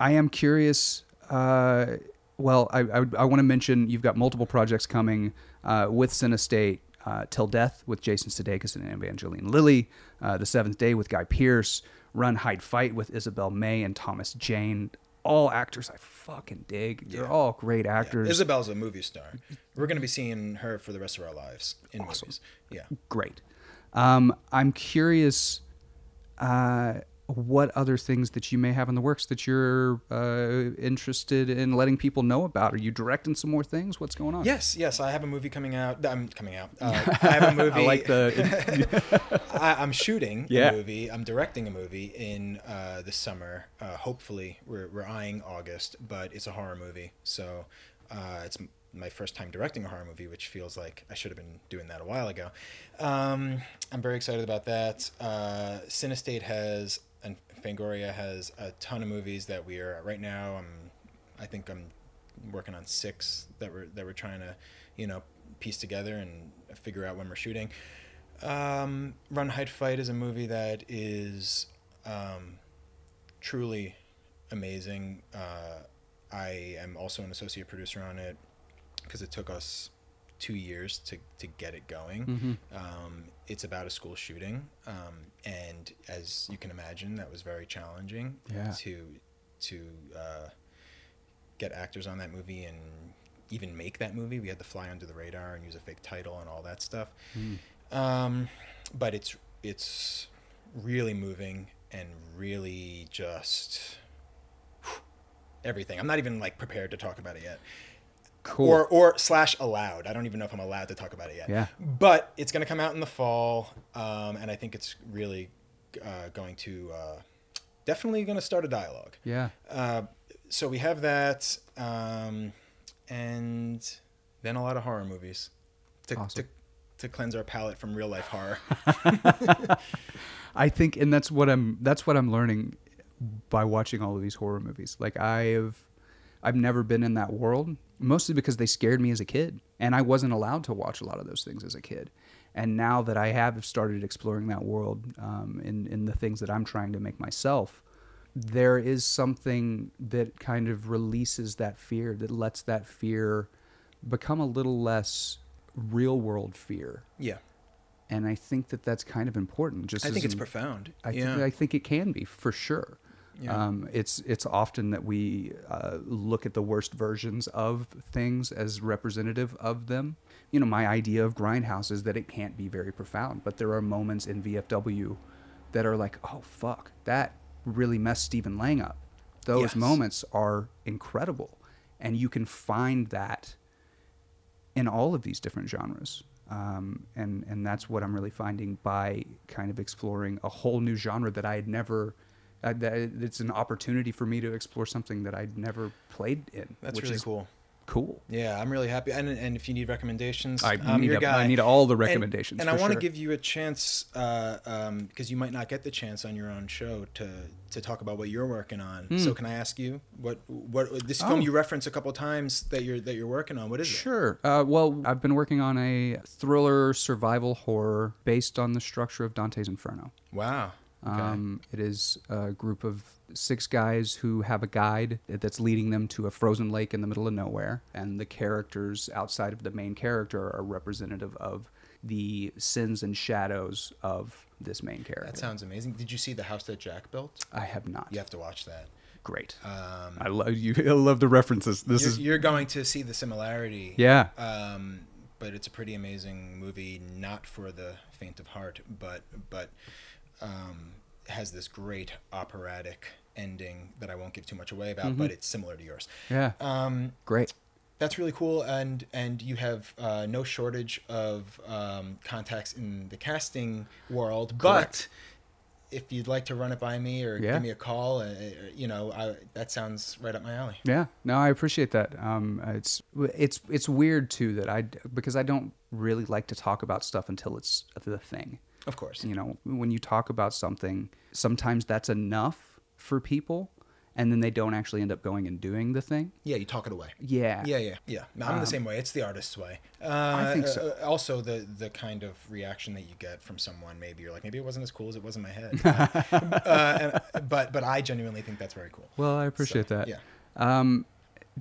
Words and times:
I 0.00 0.12
am 0.12 0.28
curious. 0.28 1.04
Uh, 1.30 1.96
well, 2.36 2.68
I, 2.72 2.80
I, 2.80 3.04
I 3.18 3.24
want 3.24 3.38
to 3.38 3.44
mention 3.44 3.88
you've 3.88 4.02
got 4.02 4.16
multiple 4.16 4.46
projects 4.46 4.86
coming 4.86 5.32
uh, 5.62 5.86
with 5.90 6.10
Cinestate. 6.10 6.80
Uh, 7.06 7.26
Till 7.28 7.46
Death 7.46 7.82
with 7.86 8.00
Jason 8.00 8.30
Sudeikis 8.30 8.76
and 8.76 8.90
Evangeline 8.90 9.48
Lilly. 9.48 9.90
Uh, 10.22 10.38
the 10.38 10.46
Seventh 10.46 10.78
Day 10.78 10.94
with 10.94 11.08
Guy 11.08 11.24
Pearce. 11.24 11.82
Run, 12.14 12.36
Hide, 12.36 12.62
Fight 12.62 12.94
with 12.94 13.10
Isabel 13.10 13.50
May 13.50 13.82
and 13.82 13.94
Thomas 13.94 14.32
Jane. 14.34 14.90
All 15.24 15.50
actors 15.50 15.90
I 15.90 15.96
fucking 15.98 16.66
dig. 16.68 17.10
They're 17.10 17.26
all 17.30 17.52
great 17.52 17.86
Yeah. 17.86 17.98
actors. 17.98 18.28
Isabel's 18.28 18.68
a 18.68 18.74
movie 18.74 19.02
star. 19.02 19.32
We're 19.74 19.86
going 19.86 19.96
to 19.96 20.00
be 20.02 20.06
seeing 20.06 20.56
her 20.56 20.78
for 20.78 20.92
the 20.92 21.00
rest 21.00 21.18
of 21.18 21.24
our 21.24 21.34
lives 21.34 21.76
in 21.92 22.02
Awesome. 22.02 22.26
movies. 22.26 22.40
Yeah. 22.70 22.82
great. 23.08 23.40
Um, 23.92 24.34
I'm 24.52 24.72
curious 24.72 25.60
uh, 26.38 26.94
what 27.26 27.70
other 27.74 27.96
things 27.96 28.30
that 28.30 28.52
you 28.52 28.58
may 28.58 28.72
have 28.72 28.88
in 28.90 28.94
the 28.94 29.00
works 29.00 29.24
that 29.26 29.46
you're 29.46 30.00
uh, 30.10 30.74
interested 30.78 31.48
in 31.48 31.72
letting 31.72 31.96
people 31.96 32.22
know 32.22 32.44
about. 32.44 32.74
Are 32.74 32.78
you 32.78 32.90
directing 32.90 33.34
some 33.34 33.50
more 33.50 33.64
things? 33.64 33.98
What's 33.98 34.14
going 34.14 34.34
on? 34.34 34.44
Yes, 34.44 34.76
yes. 34.76 35.00
I 35.00 35.10
have 35.10 35.22
a 35.24 35.26
movie 35.26 35.48
coming 35.48 35.74
out. 35.74 36.04
I'm 36.04 36.28
coming 36.28 36.54
out. 36.54 36.70
Uh, 36.80 36.90
I 37.22 37.26
have 37.32 37.42
a 37.44 37.52
movie. 37.54 37.82
I 37.82 37.86
like 37.86 38.06
the. 38.06 39.30
I, 39.52 39.74
I'm 39.82 39.92
shooting 39.92 40.46
Yeah. 40.50 40.68
a 40.68 40.72
movie. 40.72 41.10
I'm 41.10 41.24
directing 41.24 41.66
a 41.66 41.70
movie 41.70 42.12
in 42.14 42.58
uh, 42.66 43.00
this 43.02 43.16
summer. 43.16 43.66
Uh, 43.80 43.96
hopefully, 43.96 44.58
we're 44.66 44.88
we're 44.88 45.06
eyeing 45.06 45.42
August, 45.46 45.96
but 46.06 46.34
it's 46.34 46.46
a 46.46 46.52
horror 46.52 46.76
movie, 46.76 47.12
so 47.24 47.64
uh, 48.10 48.42
it's 48.44 48.58
my 48.92 49.08
first 49.08 49.34
time 49.34 49.50
directing 49.50 49.84
a 49.84 49.88
horror 49.88 50.04
movie, 50.04 50.26
which 50.28 50.46
feels 50.48 50.76
like 50.76 51.04
I 51.10 51.14
should 51.14 51.30
have 51.32 51.36
been 51.36 51.58
doing 51.68 51.88
that 51.88 52.00
a 52.00 52.04
while 52.04 52.28
ago. 52.28 52.50
Um, 53.00 53.60
I'm 53.90 54.00
very 54.02 54.14
excited 54.14 54.44
about 54.44 54.66
that. 54.66 55.10
Uh, 55.20 55.78
Cinestate 55.88 56.42
has 56.42 57.00
and 57.24 57.36
Fangoria 57.62 58.12
has 58.12 58.52
a 58.58 58.70
ton 58.72 59.02
of 59.02 59.08
movies 59.08 59.46
that 59.46 59.64
we 59.64 59.80
are 59.80 60.00
right 60.04 60.20
now. 60.20 60.56
I'm, 60.56 60.90
I 61.40 61.46
think 61.46 61.70
I'm 61.70 61.86
working 62.52 62.74
on 62.74 62.86
six 62.86 63.48
that 63.58 63.72
we're 63.72 63.86
that 63.94 64.04
we're 64.04 64.12
trying 64.12 64.40
to, 64.40 64.54
you 64.96 65.06
know, 65.06 65.22
piece 65.60 65.78
together 65.78 66.16
and 66.16 66.50
figure 66.76 67.06
out 67.06 67.16
when 67.16 67.28
we're 67.28 67.34
shooting. 67.34 67.70
Um, 68.42 69.14
Run 69.30 69.48
Hide 69.48 69.70
Fight 69.70 69.98
is 69.98 70.08
a 70.08 70.14
movie 70.14 70.46
that 70.46 70.84
is 70.88 71.66
um, 72.04 72.58
truly 73.40 73.94
amazing. 74.50 75.22
Uh, 75.34 75.80
I 76.32 76.76
am 76.78 76.96
also 76.96 77.22
an 77.22 77.30
associate 77.30 77.68
producer 77.68 78.02
on 78.02 78.18
it 78.18 78.36
because 79.02 79.22
it 79.22 79.30
took 79.30 79.50
us 79.50 79.90
two 80.44 80.54
years 80.54 80.98
to, 80.98 81.16
to 81.38 81.46
get 81.46 81.74
it 81.74 81.86
going. 81.88 82.26
Mhm. 82.26 82.76
Um, 82.78 83.24
it's 83.48 83.64
about 83.64 83.86
a 83.86 83.90
school 83.90 84.14
shooting, 84.14 84.56
um, 84.86 85.16
and 85.44 85.84
as 86.08 86.48
you 86.52 86.58
can 86.58 86.70
imagine, 86.70 87.14
that 87.16 87.30
was 87.30 87.40
very 87.42 87.66
challenging 87.66 88.36
Yeah. 88.52 88.70
to 88.84 88.94
to 89.60 89.78
uh, 90.24 90.48
get 91.56 91.72
actors 91.72 92.06
on 92.06 92.18
that 92.18 92.30
movie 92.30 92.64
and 92.64 92.78
even 93.48 93.74
make 93.74 93.96
that 93.98 94.14
movie. 94.14 94.38
We 94.40 94.48
had 94.48 94.58
to 94.58 94.64
fly 94.64 94.90
under 94.90 95.06
the 95.06 95.14
radar 95.14 95.54
and 95.54 95.64
use 95.64 95.74
a 95.76 95.80
fake 95.80 96.02
title 96.02 96.38
and 96.40 96.48
all 96.48 96.62
that 96.62 96.82
stuff. 96.82 97.08
Mm. 97.38 97.58
Um, 97.90 98.48
but 98.92 99.14
it's 99.14 99.36
it's 99.62 100.28
really 100.82 101.14
moving 101.14 101.68
and 101.90 102.08
really 102.36 103.06
just 103.10 103.96
everything. 105.64 105.98
I'm 105.98 106.06
not 106.06 106.18
even 106.18 106.38
like 106.38 106.58
prepared 106.58 106.90
to 106.90 106.96
talk 106.98 107.18
about 107.18 107.36
it 107.36 107.42
yet. 107.42 107.60
Cool. 108.44 108.68
Or 108.68 108.86
or 108.86 109.18
slash 109.18 109.56
allowed. 109.58 110.06
I 110.06 110.12
don't 110.12 110.26
even 110.26 110.38
know 110.38 110.44
if 110.44 110.52
I'm 110.52 110.60
allowed 110.60 110.88
to 110.88 110.94
talk 110.94 111.12
about 111.14 111.30
it 111.30 111.36
yet. 111.36 111.48
Yeah. 111.48 111.66
But 111.80 112.32
it's 112.36 112.52
going 112.52 112.60
to 112.60 112.66
come 112.66 112.78
out 112.78 112.94
in 112.94 113.00
the 113.00 113.06
fall, 113.06 113.74
um, 113.94 114.36
and 114.36 114.50
I 114.50 114.54
think 114.56 114.74
it's 114.74 114.94
really 115.10 115.48
uh, 116.04 116.28
going 116.32 116.54
to 116.56 116.90
uh, 116.94 117.16
definitely 117.86 118.22
going 118.24 118.36
to 118.36 118.42
start 118.42 118.64
a 118.64 118.68
dialogue. 118.68 119.16
yeah. 119.24 119.48
Uh, 119.68 120.02
so 120.50 120.68
we 120.68 120.78
have 120.78 121.00
that. 121.00 121.56
Um, 121.76 122.52
and 123.08 123.84
then 124.42 124.56
a 124.56 124.62
lot 124.62 124.76
of 124.76 124.82
horror 124.84 125.04
movies 125.04 125.50
to, 126.06 126.16
Awesome. 126.16 126.44
to, 126.44 126.48
to 126.98 127.08
cleanse 127.08 127.34
our 127.34 127.44
palate 127.44 127.78
from 127.78 127.94
real 127.94 128.08
life 128.08 128.26
horror. 128.28 128.58
I 130.54 130.68
think, 130.68 130.96
and 130.96 131.12
that's 131.12 131.30
what 131.30 131.48
I'm. 131.50 131.78
That's 131.80 132.06
what 132.06 132.16
I'm 132.16 132.30
learning 132.30 132.76
by 133.50 133.64
watching 133.64 134.02
all 134.02 134.14
of 134.16 134.22
these 134.22 134.34
horror 134.36 134.60
movies. 134.60 134.96
Like 135.00 135.18
I 135.18 135.44
have, 135.46 135.76
I've 136.44 136.56
never 136.56 136.82
been 136.82 137.02
in 137.02 137.14
that 137.14 137.32
world, 137.32 137.76
mostly 137.98 138.34
because 138.34 138.56
they 138.56 138.66
scared 138.66 139.00
me 139.00 139.10
as 139.10 139.20
a 139.20 139.24
kid, 139.24 139.60
and 139.80 139.94
I 139.94 140.02
wasn't 140.02 140.32
allowed 140.32 140.64
to 140.64 140.74
watch 140.74 141.00
a 141.00 141.04
lot 141.04 141.18
of 141.18 141.26
those 141.26 141.42
things 141.42 141.64
as 141.64 141.74
a 141.74 141.80
kid. 141.80 142.10
And 142.54 142.76
now 142.76 143.02
that 143.02 143.16
I 143.16 143.28
have 143.28 143.64
started 143.64 144.04
exploring 144.04 144.46
that 144.48 144.64
world 144.64 145.06
um, 145.18 145.60
in 145.64 145.86
in 145.88 146.04
the 146.04 146.12
things 146.12 146.38
that 146.40 146.50
I'm 146.50 146.64
trying 146.64 146.92
to 146.92 147.00
make 147.00 147.18
myself, 147.18 147.82
there 148.36 148.78
is 148.78 149.04
something 149.04 149.90
that 149.98 150.38
kind 150.38 150.68
of 150.68 150.90
releases 150.90 151.56
that 151.56 151.78
fear, 151.78 152.14
that 152.14 152.30
lets 152.30 152.62
that 152.62 152.86
fear 152.86 153.48
become 154.08 154.38
a 154.38 154.46
little 154.46 154.80
less 154.80 155.38
real 155.74 156.20
world 156.20 156.54
fear 156.54 157.02
yeah, 157.18 157.38
and 158.10 158.26
I 158.26 158.34
think 158.34 158.68
that 158.68 158.82
that's 158.82 159.04
kind 159.04 159.28
of 159.28 159.36
important. 159.36 159.86
Just 159.86 160.06
I 160.06 160.10
think 160.10 160.24
it's 160.24 160.34
in- 160.34 160.38
profound. 160.38 160.92
I, 161.02 161.10
yeah. 161.10 161.34
think, 161.34 161.42
I 161.42 161.50
think 161.50 161.74
it 161.74 161.84
can 161.84 162.12
be 162.12 162.24
for 162.24 162.52
sure. 162.52 162.98
Yeah. 163.42 163.66
Um, 163.66 163.88
it's 163.92 164.20
it's 164.20 164.46
often 164.46 164.90
that 164.90 165.04
we 165.04 165.52
uh, 165.68 165.98
look 166.04 166.46
at 166.46 166.54
the 166.54 166.62
worst 166.62 166.94
versions 166.94 167.46
of 167.48 167.86
things 168.12 168.52
as 168.52 168.80
representative 168.80 169.54
of 169.56 169.86
them. 169.88 170.16
You 170.52 170.60
know, 170.60 170.66
my 170.66 170.86
idea 170.86 171.24
of 171.24 171.34
Grindhouse 171.34 171.90
is 171.90 172.04
that 172.04 172.16
it 172.16 172.28
can't 172.28 172.56
be 172.56 172.68
very 172.68 172.92
profound, 172.92 173.42
but 173.42 173.56
there 173.56 173.72
are 173.72 173.82
moments 173.82 174.26
in 174.26 174.42
VFW 174.42 175.16
that 175.72 175.84
are 175.84 175.96
like, 175.96 176.18
oh 176.32 176.40
fuck, 176.42 176.92
that 177.04 177.34
really 177.66 177.98
messed 177.98 178.24
Stephen 178.24 178.56
Lang 178.56 178.80
up. 178.80 178.96
Those 179.46 179.62
Yes. 179.62 179.76
moments 179.76 180.24
are 180.32 180.68
incredible, 180.86 181.58
and 181.98 182.16
you 182.16 182.28
can 182.28 182.44
find 182.44 183.08
that 183.08 183.56
in 184.76 184.86
all 184.88 185.14
of 185.14 185.22
these 185.22 185.40
different 185.40 185.68
genres. 185.68 186.22
Um, 186.50 187.04
and 187.16 187.44
and 187.48 187.66
that's 187.66 187.88
what 187.88 188.02
I'm 188.02 188.14
really 188.14 188.30
finding 188.30 188.78
by 188.82 189.24
kind 189.48 189.70
of 189.70 189.78
exploring 189.80 190.38
a 190.44 190.48
whole 190.48 190.80
new 190.80 190.94
genre 190.94 191.30
that 191.32 191.44
I 191.44 191.56
had 191.56 191.66
never. 191.66 192.14
It's 192.64 193.40
an 193.40 193.50
opportunity 193.50 194.12
for 194.12 194.26
me 194.26 194.40
to 194.40 194.52
explore 194.52 194.86
something 194.86 195.22
that 195.24 195.34
I'd 195.34 195.56
never 195.58 195.92
played 196.10 196.44
in. 196.52 196.76
That's 196.82 196.96
which 196.96 197.04
really 197.04 197.16
is 197.16 197.24
cool. 197.24 197.46
Cool. 197.86 198.22
Yeah, 198.30 198.58
I'm 198.58 198.70
really 198.70 198.88
happy. 198.88 199.12
And 199.12 199.28
and 199.28 199.56
if 199.56 199.68
you 199.68 199.74
need 199.74 199.90
recommendations, 199.90 200.64
I 200.64 200.78
I'm 200.86 201.02
need 201.02 201.08
your 201.08 201.18
a- 201.18 201.20
guy. 201.20 201.42
I 201.42 201.46
need 201.46 201.60
all 201.60 201.84
the 201.84 201.96
recommendations, 201.96 202.58
And, 202.60 202.70
for 202.70 202.76
I 202.76 202.80
want 202.80 202.92
sure. 202.94 203.00
to 203.00 203.06
give 203.06 203.14
you 203.14 203.32
a 203.32 203.36
chance 203.36 204.06
uh, 204.14 204.56
um, 204.64 205.00
because 205.00 205.30
you 205.30 205.36
might 205.36 205.52
not 205.52 205.68
get 205.68 205.82
the 205.82 205.90
chance 205.90 206.24
on 206.24 206.34
your 206.34 206.50
own 206.50 206.66
show 206.66 207.04
to 207.14 207.28
to 207.72 207.80
talk 207.82 208.00
about 208.00 208.16
what 208.16 208.30
you're 208.30 208.46
working 208.46 208.80
on. 208.80 209.18
So 209.18 209.34
can 209.34 209.44
I 209.44 209.52
ask 209.52 209.78
you 209.78 210.00
what 210.18 210.38
what 210.46 211.06
this 211.06 211.20
film. 211.20 211.40
Oh. 211.40 211.42
you 211.42 211.52
reference 211.52 211.86
a 211.86 211.90
couple 211.90 212.10
times 212.14 212.62
that 212.70 212.84
you're 212.84 213.00
that 213.00 213.16
you're 213.16 213.26
working 213.26 213.58
on? 213.58 213.68
What 213.68 213.80
is 213.80 213.88
it? 213.88 213.90
Sure. 213.94 214.38
Uh, 214.42 214.64
well, 214.66 215.02
I've 215.04 215.20
been 215.20 215.34
working 215.34 215.60
on 215.60 215.76
a 215.76 216.16
thriller 216.26 216.94
survival 216.94 217.54
horror 217.54 218.14
based 218.24 218.58
on 218.58 218.72
the 218.72 218.80
structure 218.80 219.24
of 219.26 219.34
Dante's 219.34 219.68
Inferno. 219.68 220.10
Wow. 220.32 220.72
Okay. 221.06 221.20
Um, 221.20 221.60
it 221.72 221.80
is 221.80 222.18
a 222.28 222.52
group 222.52 222.84
of 222.84 223.04
six 223.32 223.66
guys 223.66 224.14
who 224.14 224.42
have 224.42 224.62
a 224.62 224.66
guide 224.66 225.18
that's 225.28 225.60
leading 225.60 225.90
them 225.90 226.08
to 226.08 226.26
a 226.26 226.30
frozen 226.30 226.70
lake 226.70 226.94
in 226.94 227.00
the 227.00 227.06
middle 227.06 227.26
of 227.26 227.34
nowhere, 227.34 227.82
and 227.92 228.18
the 228.18 228.26
characters 228.26 229.10
outside 229.14 229.52
of 229.52 229.62
the 229.62 229.70
main 229.70 229.94
character 229.94 230.54
are 230.54 230.62
representative 230.62 231.36
of 231.36 231.70
the 232.02 232.52
sins 232.58 233.02
and 233.02 233.16
shadows 233.16 233.92
of 234.02 234.46
this 234.60 234.82
main 234.82 235.04
character. 235.04 235.26
that 235.26 235.38
sounds 235.38 235.62
amazing. 235.62 235.92
Did 235.92 236.12
you 236.12 236.18
see 236.18 236.32
the 236.32 236.44
house 236.44 236.64
that 236.64 236.78
Jack 236.78 237.10
built? 237.10 237.44
I 237.52 237.64
have 237.64 237.88
not. 237.88 238.08
You 238.10 238.18
have 238.18 238.30
to 238.30 238.38
watch 238.38 238.64
that. 238.66 238.88
Great. 239.22 239.56
Um, 239.64 240.18
I 240.20 240.28
love 240.28 240.54
you. 240.54 240.74
I 240.86 240.92
love 240.92 241.20
the 241.20 241.28
references. 241.28 241.82
This 241.82 242.02
you're, 242.02 242.10
is 242.10 242.18
you're 242.18 242.38
going 242.38 242.66
to 242.68 242.84
see 242.84 243.02
the 243.02 243.14
similarity. 243.14 243.94
yeah. 243.96 244.28
Um, 244.36 245.06
but 245.38 245.52
it's 245.54 245.66
a 245.66 245.70
pretty 245.70 245.94
amazing 245.94 246.58
movie, 246.58 247.02
not 247.16 247.46
for 247.46 247.72
the 247.72 247.96
faint 248.12 248.40
of 248.40 248.48
heart, 248.48 248.80
but 248.98 249.22
but 249.50 249.70
um, 250.40 250.92
has 251.28 251.52
this 251.52 251.68
great 251.68 252.12
operatic 252.32 253.06
ending 253.36 253.92
that 253.98 254.10
I 254.10 254.14
won't 254.14 254.32
give 254.32 254.46
too 254.46 254.56
much 254.56 254.72
away 254.72 254.90
about, 254.90 255.16
but 255.16 255.30
it's 255.30 255.46
similar 255.46 255.76
to 255.76 255.82
yours. 255.82 256.06
Yeah. 256.30 256.52
Um, 256.60 257.12
Great. 257.24 257.52
that's 257.98 258.18
really 258.18 258.32
cool, 258.32 258.62
and 258.62 259.06
and 259.12 259.40
you 259.42 259.56
have 259.56 259.92
uh, 259.98 260.26
no 260.28 260.44
shortage 260.44 261.00
of 261.08 261.60
um, 261.66 262.18
contacts 262.24 262.72
in 262.74 263.08
the 263.08 263.16
casting 263.16 263.86
world, 264.10 264.54
Correct. 264.58 265.08
but. 265.08 265.08
If 265.90 266.10
you'd 266.10 266.26
like 266.26 266.46
to 266.46 266.56
run 266.56 266.72
it 266.72 266.80
by 266.80 266.98
me 266.98 267.22
or 267.22 267.36
Yeah. 267.36 267.52
give 267.52 267.62
me 267.62 267.70
a 267.70 267.76
call, 267.76 268.18
uh, 268.20 268.34
you 268.74 268.88
know, 268.88 269.12
I, 269.12 269.36
that 269.52 269.70
sounds 269.70 270.18
right 270.20 270.34
up 270.34 270.42
my 270.42 270.52
alley. 270.52 270.74
Yeah, 270.82 271.06
no, 271.22 271.36
I 271.36 271.50
appreciate 271.50 271.92
that. 271.92 272.18
Um, 272.18 272.60
it's 272.66 273.00
it's 273.14 273.60
it's 273.68 273.88
weird 273.88 274.28
too 274.28 274.54
that 274.54 274.68
I 274.68 274.82
because 275.12 275.36
I 275.36 275.44
don't 275.44 275.72
really 275.92 276.24
like 276.24 276.48
to 276.48 276.56
talk 276.56 276.82
about 276.82 277.04
stuff 277.04 277.28
until 277.28 277.56
it's 277.56 277.84
the 278.02 278.18
thing. 278.18 278.58
Of 278.86 278.96
course. 278.96 279.24
You 279.24 279.34
know, 279.34 279.56
when 279.64 279.90
you 279.90 279.98
talk 279.98 280.28
about 280.30 280.52
something, 280.54 281.08
sometimes 281.32 281.84
that's 281.84 282.08
enough 282.08 282.80
for 282.96 283.18
people, 283.20 283.70
and 284.16 284.30
then 284.30 284.40
they 284.40 284.50
don't 284.50 284.74
actually 284.74 285.02
end 285.02 285.10
up 285.10 285.22
going 285.22 285.46
and 285.48 285.60
doing 285.60 285.92
the 285.94 286.00
thing. 286.02 286.30
Yeah, 286.44 286.56
you 286.56 286.64
talk 286.64 286.86
it 286.86 286.92
away. 286.92 287.08
Yeah, 287.18 287.64
Yeah, 287.66 287.78
yeah, 287.78 287.96
yeah. 288.06 288.24
No, 288.36 288.46
I'm 288.46 288.54
Um, 288.54 288.60
the 288.60 288.66
same 288.66 288.84
way. 288.84 288.98
It's 288.98 289.10
the 289.12 289.22
artist's 289.22 289.56
way. 289.58 289.80
Uh, 290.00 290.52
think 290.52 290.66
so. 290.68 290.94
uh, 291.00 291.04
also, 291.06 291.40
the 291.40 291.66
the 291.78 291.90
kind 291.90 292.22
of 292.22 292.32
reaction 292.50 292.94
that 292.94 293.02
you 293.02 293.14
get 293.18 293.42
from 293.42 293.58
someone, 293.58 293.98
maybe 293.98 294.22
you're 294.22 294.32
like, 294.32 294.44
maybe 294.44 294.58
it 294.58 294.64
wasn't 294.64 294.82
as 294.84 294.90
cool 294.90 295.08
as 295.08 295.16
it 295.16 295.22
was 295.24 295.34
in 295.36 295.42
my 295.42 295.48
head. 295.48 295.80
uh, 295.84 297.20
and, 297.34 297.48
but 297.48 297.72
but 297.72 297.82
I 297.84 298.00
genuinely 298.02 298.42
think 298.42 298.58
that's 298.58 298.74
very 298.74 298.90
cool. 298.92 299.08
Well, 299.16 299.36
I 299.36 299.46
appreciate 299.46 299.88
So, 299.88 299.96
that. 299.96 300.08
Yeah. 300.08 300.18
Um, 300.56 301.06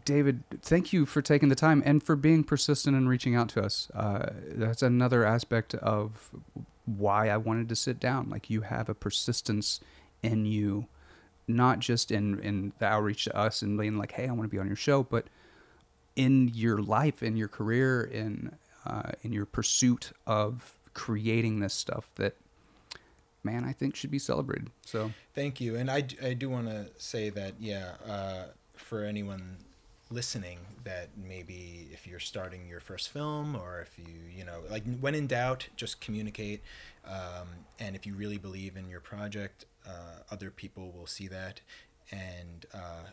David, 0.06 0.44
thank 0.62 0.92
you 0.92 1.06
for 1.06 1.22
taking 1.22 1.50
the 1.50 1.56
time 1.56 1.82
and 1.86 2.02
for 2.04 2.16
being 2.16 2.44
persistent 2.44 2.96
and 2.96 3.08
reaching 3.08 3.36
out 3.36 3.48
to 3.50 3.62
us. 3.62 3.90
Uh, 3.94 4.28
that's 4.48 4.82
another 4.82 5.24
aspect 5.24 5.76
of 5.76 6.32
why 6.86 7.30
I 7.30 7.38
wanted 7.38 7.70
to 7.70 7.76
sit 7.76 8.00
down. 8.00 8.30
Like 8.30 8.50
you 8.50 8.62
have 8.62 8.90
a 8.90 8.96
persistence 8.96 9.80
in 10.22 10.46
you, 10.46 10.88
not 11.48 11.80
just 11.80 12.12
in 12.12 12.40
in 12.40 12.74
the 12.80 12.86
outreach 12.86 13.26
to 13.26 13.36
us 13.36 13.62
and 13.62 13.78
being 13.78 13.98
like, 13.98 14.14
"Hey, 14.14 14.28
I 14.28 14.32
want 14.32 14.44
to 14.44 14.48
be 14.56 14.60
on 14.60 14.68
your 14.68 14.76
show," 14.76 15.04
but 15.04 15.28
in 16.16 16.52
your 16.54 16.78
life, 16.78 17.24
in 17.24 17.36
your 17.36 17.48
career, 17.48 18.04
in 18.04 18.56
uh, 18.86 19.12
in 19.22 19.32
your 19.34 19.46
pursuit 19.46 20.12
of 20.28 20.76
creating 20.94 21.60
this 21.60 21.74
stuff 21.74 22.10
that, 22.16 22.36
man, 23.44 23.64
I 23.64 23.74
think 23.74 23.96
should 23.96 24.12
be 24.12 24.20
celebrated. 24.20 24.70
So 24.86 25.12
Thank 25.34 25.60
you. 25.60 25.76
And 25.76 25.90
I, 25.90 26.04
I 26.22 26.34
do 26.34 26.50
want 26.50 26.68
to 26.68 26.88
say 26.98 27.30
that, 27.32 27.56
yeah, 27.60 27.94
uh, 28.08 28.44
for 28.76 29.04
anyone 29.04 29.58
listening, 30.14 30.60
that 30.84 31.10
maybe 31.18 31.90
if 31.92 32.06
you're 32.06 32.20
starting 32.20 32.68
your 32.68 32.80
first 32.80 33.10
film 33.10 33.56
or 33.56 33.82
if 33.82 33.98
you, 33.98 34.14
you 34.36 34.46
know, 34.46 34.62
like 34.70 34.84
when 35.00 35.16
in 35.16 35.28
doubt, 35.28 35.68
just 35.76 36.02
communicate. 36.02 36.62
Um, 37.06 37.48
and 37.80 37.96
if 37.96 38.06
you 38.06 38.16
really 38.16 38.38
believe 38.38 38.78
in 38.78 38.88
your 38.90 39.00
project, 39.00 39.66
uh, 39.88 40.22
other 40.32 40.50
people 40.50 40.92
will 40.92 41.08
see 41.08 41.28
that. 41.28 41.62
And, 42.12 42.66
uh, 42.74 43.08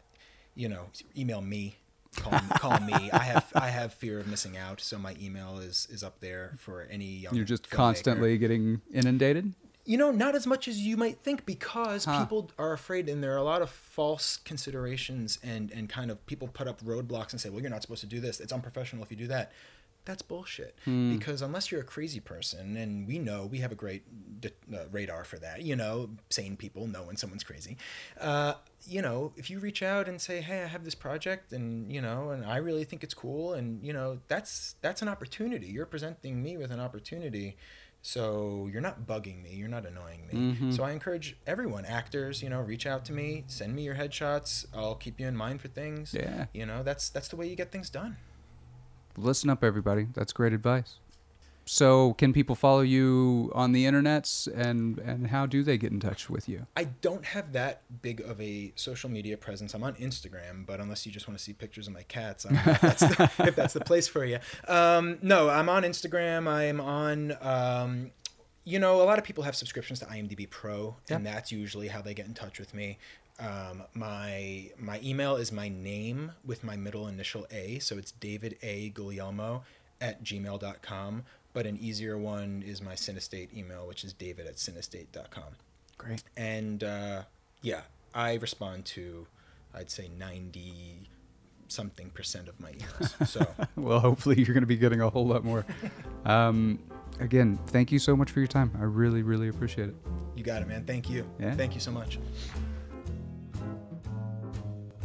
you 0.54 0.68
know, 0.68 0.86
email 1.16 1.40
me. 1.40 1.76
Call, 2.16 2.40
call 2.56 2.80
me. 2.80 2.92
I 3.12 3.22
have 3.22 3.52
I 3.54 3.68
have 3.68 3.94
fear 3.94 4.18
of 4.18 4.26
missing 4.26 4.56
out, 4.56 4.80
so 4.80 4.98
my 4.98 5.14
email 5.22 5.58
is 5.58 5.86
is 5.92 6.02
up 6.02 6.18
there 6.18 6.54
for 6.58 6.88
any 6.90 7.04
young. 7.04 7.36
you're 7.36 7.44
just 7.44 7.70
filmmaker. 7.70 7.76
constantly 7.76 8.36
getting 8.36 8.80
inundated. 8.92 9.54
You 9.84 9.96
know, 9.96 10.10
not 10.10 10.34
as 10.34 10.46
much 10.46 10.68
as 10.68 10.78
you 10.78 10.96
might 10.96 11.18
think 11.20 11.46
because 11.46 12.04
Huh. 12.04 12.20
people 12.22 12.50
are 12.58 12.72
afraid 12.72 13.08
and 13.08 13.22
there 13.24 13.32
are 13.32 13.38
a 13.38 13.42
lot 13.42 13.62
of 13.62 13.70
false 13.70 14.36
considerations 14.36 15.38
and 15.42 15.70
and 15.72 15.88
kind 15.88 16.10
of 16.10 16.24
people 16.26 16.48
put 16.48 16.68
up 16.68 16.80
roadblocks 16.82 17.32
and 17.32 17.40
say, 17.40 17.48
"Well, 17.50 17.60
you're 17.60 17.70
not 17.70 17.82
supposed 17.82 18.02
to 18.02 18.06
do 18.06 18.20
this. 18.20 18.40
It's 18.40 18.52
unprofessional 18.52 19.02
if 19.02 19.10
you 19.10 19.16
do 19.16 19.26
that." 19.28 19.52
That's 20.06 20.22
bullshit. 20.22 20.78
Hmm. 20.86 21.16
Because 21.16 21.42
unless 21.42 21.70
you're 21.70 21.82
a 21.82 21.84
crazy 21.84 22.20
person, 22.20 22.76
and 22.76 23.06
we 23.06 23.18
know 23.18 23.44
we 23.44 23.58
have 23.58 23.70
a 23.70 23.74
great 23.74 24.02
d- 24.40 24.48
uh, 24.74 24.86
radar 24.90 25.24
for 25.24 25.38
that, 25.38 25.60
you 25.62 25.76
know, 25.76 26.08
sane 26.30 26.56
people 26.56 26.86
know 26.86 27.02
when 27.02 27.16
someone's 27.16 27.44
crazy. 27.44 27.76
Uh, 28.18 28.54
you 28.86 29.02
know, 29.02 29.32
if 29.36 29.50
you 29.50 29.58
reach 29.58 29.82
out 29.82 30.08
and 30.08 30.18
say, 30.20 30.40
"Hey, 30.40 30.62
I 30.62 30.66
have 30.68 30.84
this 30.84 30.94
project, 30.94 31.52
and 31.52 31.92
you 31.92 32.00
know, 32.00 32.30
and 32.30 32.46
I 32.46 32.56
really 32.56 32.84
think 32.84 33.04
it's 33.04 33.14
cool," 33.14 33.52
and 33.54 33.84
you 33.84 33.92
know, 33.92 34.20
that's 34.28 34.74
that's 34.80 35.02
an 35.02 35.08
opportunity. 35.08 35.66
You're 35.66 35.86
presenting 35.86 36.42
me 36.42 36.56
with 36.56 36.70
an 36.70 36.80
opportunity. 36.80 37.56
So 38.02 38.68
you're 38.72 38.80
not 38.80 39.06
bugging 39.06 39.42
me, 39.42 39.54
you're 39.54 39.68
not 39.68 39.84
annoying 39.84 40.26
me. 40.32 40.54
Mhm. 40.54 40.74
So 40.74 40.84
I 40.84 40.92
encourage 40.92 41.36
everyone, 41.46 41.84
actors, 41.84 42.42
you 42.42 42.48
know, 42.48 42.60
reach 42.60 42.86
out 42.86 43.04
to 43.06 43.12
me, 43.12 43.44
send 43.46 43.74
me 43.74 43.82
your 43.82 43.94
headshots. 43.94 44.64
I'll 44.74 44.94
keep 44.94 45.20
you 45.20 45.26
in 45.26 45.36
mind 45.36 45.60
for 45.60 45.68
things. 45.68 46.14
Yeah. 46.14 46.46
You 46.54 46.64
know, 46.64 46.82
that's 46.82 47.10
that's 47.10 47.28
the 47.28 47.36
way 47.36 47.46
you 47.48 47.56
get 47.56 47.70
things 47.70 47.90
done. 47.90 48.16
Listen 49.16 49.50
up, 49.50 49.62
everybody. 49.62 50.08
That's 50.14 50.32
great 50.32 50.52
advice. 50.52 50.96
So, 51.72 52.14
can 52.14 52.32
people 52.32 52.56
follow 52.56 52.80
you 52.80 53.52
on 53.54 53.70
the 53.70 53.84
internets, 53.84 54.48
and 54.52 54.98
and 54.98 55.28
how 55.28 55.46
do 55.46 55.62
they 55.62 55.78
get 55.78 55.92
in 55.92 56.00
touch 56.00 56.28
with 56.28 56.48
you? 56.48 56.66
I 56.76 56.82
don't 57.00 57.24
have 57.24 57.52
that 57.52 57.82
big 58.02 58.20
of 58.22 58.40
a 58.40 58.72
social 58.74 59.08
media 59.08 59.36
presence. 59.36 59.72
I'm 59.72 59.84
on 59.84 59.94
Instagram, 59.94 60.66
but 60.66 60.80
unless 60.80 61.06
you 61.06 61.12
just 61.12 61.28
want 61.28 61.38
to 61.38 61.44
see 61.44 61.52
pictures 61.52 61.86
of 61.86 61.92
my 61.92 62.02
cats, 62.02 62.44
I 62.44 62.54
don't 62.54 62.66
know 62.66 62.72
if 62.72 62.80
that's 62.80 63.00
the, 63.00 63.30
if 63.46 63.54
that's 63.54 63.74
the 63.74 63.84
place 63.84 64.08
for 64.08 64.24
you. 64.24 64.40
Um, 64.66 65.18
no, 65.22 65.48
I'm 65.48 65.68
on 65.68 65.84
Instagram. 65.84 66.48
I'm 66.48 66.80
on. 66.80 67.36
Um, 67.40 68.10
you 68.64 68.80
know, 68.80 69.00
a 69.00 69.04
lot 69.04 69.20
of 69.20 69.24
people 69.24 69.44
have 69.44 69.54
subscriptions 69.54 70.00
to 70.00 70.06
IMDb 70.06 70.50
Pro, 70.50 70.96
and 71.08 71.24
that's 71.24 71.52
usually 71.52 71.86
how 71.86 72.02
they 72.02 72.14
get 72.14 72.26
in 72.26 72.34
touch 72.34 72.58
with 72.58 72.74
me. 72.74 72.98
Um, 73.38 73.84
my 73.94 74.72
my 74.76 75.00
email 75.04 75.36
is 75.36 75.52
my 75.52 75.68
name 75.68 76.32
with 76.44 76.64
my 76.64 76.74
middle 76.74 77.06
initial 77.06 77.46
A, 77.52 77.78
so 77.78 77.96
it's 77.96 78.10
David 78.10 78.58
A 78.60 78.90
Guglielmo 78.90 79.62
at 80.00 80.24
gmail.com. 80.24 81.24
But 81.52 81.66
an 81.66 81.78
easier 81.80 82.16
one 82.16 82.62
is 82.66 82.80
my 82.80 82.94
Cinestate 82.94 83.56
email, 83.56 83.86
which 83.86 84.04
is 84.04 84.12
david 84.12 84.46
at 84.46 84.56
cinestate.com. 84.56 85.44
Great. 85.98 86.22
And 86.36 86.84
uh, 86.84 87.22
yeah, 87.62 87.82
I 88.14 88.34
respond 88.34 88.84
to, 88.86 89.26
I'd 89.74 89.90
say 89.90 90.08
90 90.18 91.08
something 91.68 92.10
percent 92.10 92.48
of 92.48 92.58
my 92.60 92.72
emails. 92.72 93.26
So 93.26 93.46
well, 93.76 94.00
hopefully 94.00 94.36
you're 94.36 94.54
going 94.54 94.62
to 94.62 94.66
be 94.66 94.76
getting 94.76 95.00
a 95.00 95.10
whole 95.10 95.26
lot 95.26 95.44
more. 95.44 95.64
Um, 96.24 96.78
again, 97.18 97.58
thank 97.68 97.92
you 97.92 97.98
so 97.98 98.16
much 98.16 98.30
for 98.30 98.40
your 98.40 98.48
time. 98.48 98.72
I 98.80 98.84
really, 98.84 99.22
really 99.22 99.48
appreciate 99.48 99.88
it. 99.88 99.94
you 100.36 100.42
got 100.44 100.62
it, 100.62 100.68
man. 100.68 100.84
Thank 100.84 101.10
you. 101.10 101.28
Yeah. 101.38 101.54
Thank 101.54 101.74
you 101.74 101.80
so 101.80 101.90
much. 101.90 102.18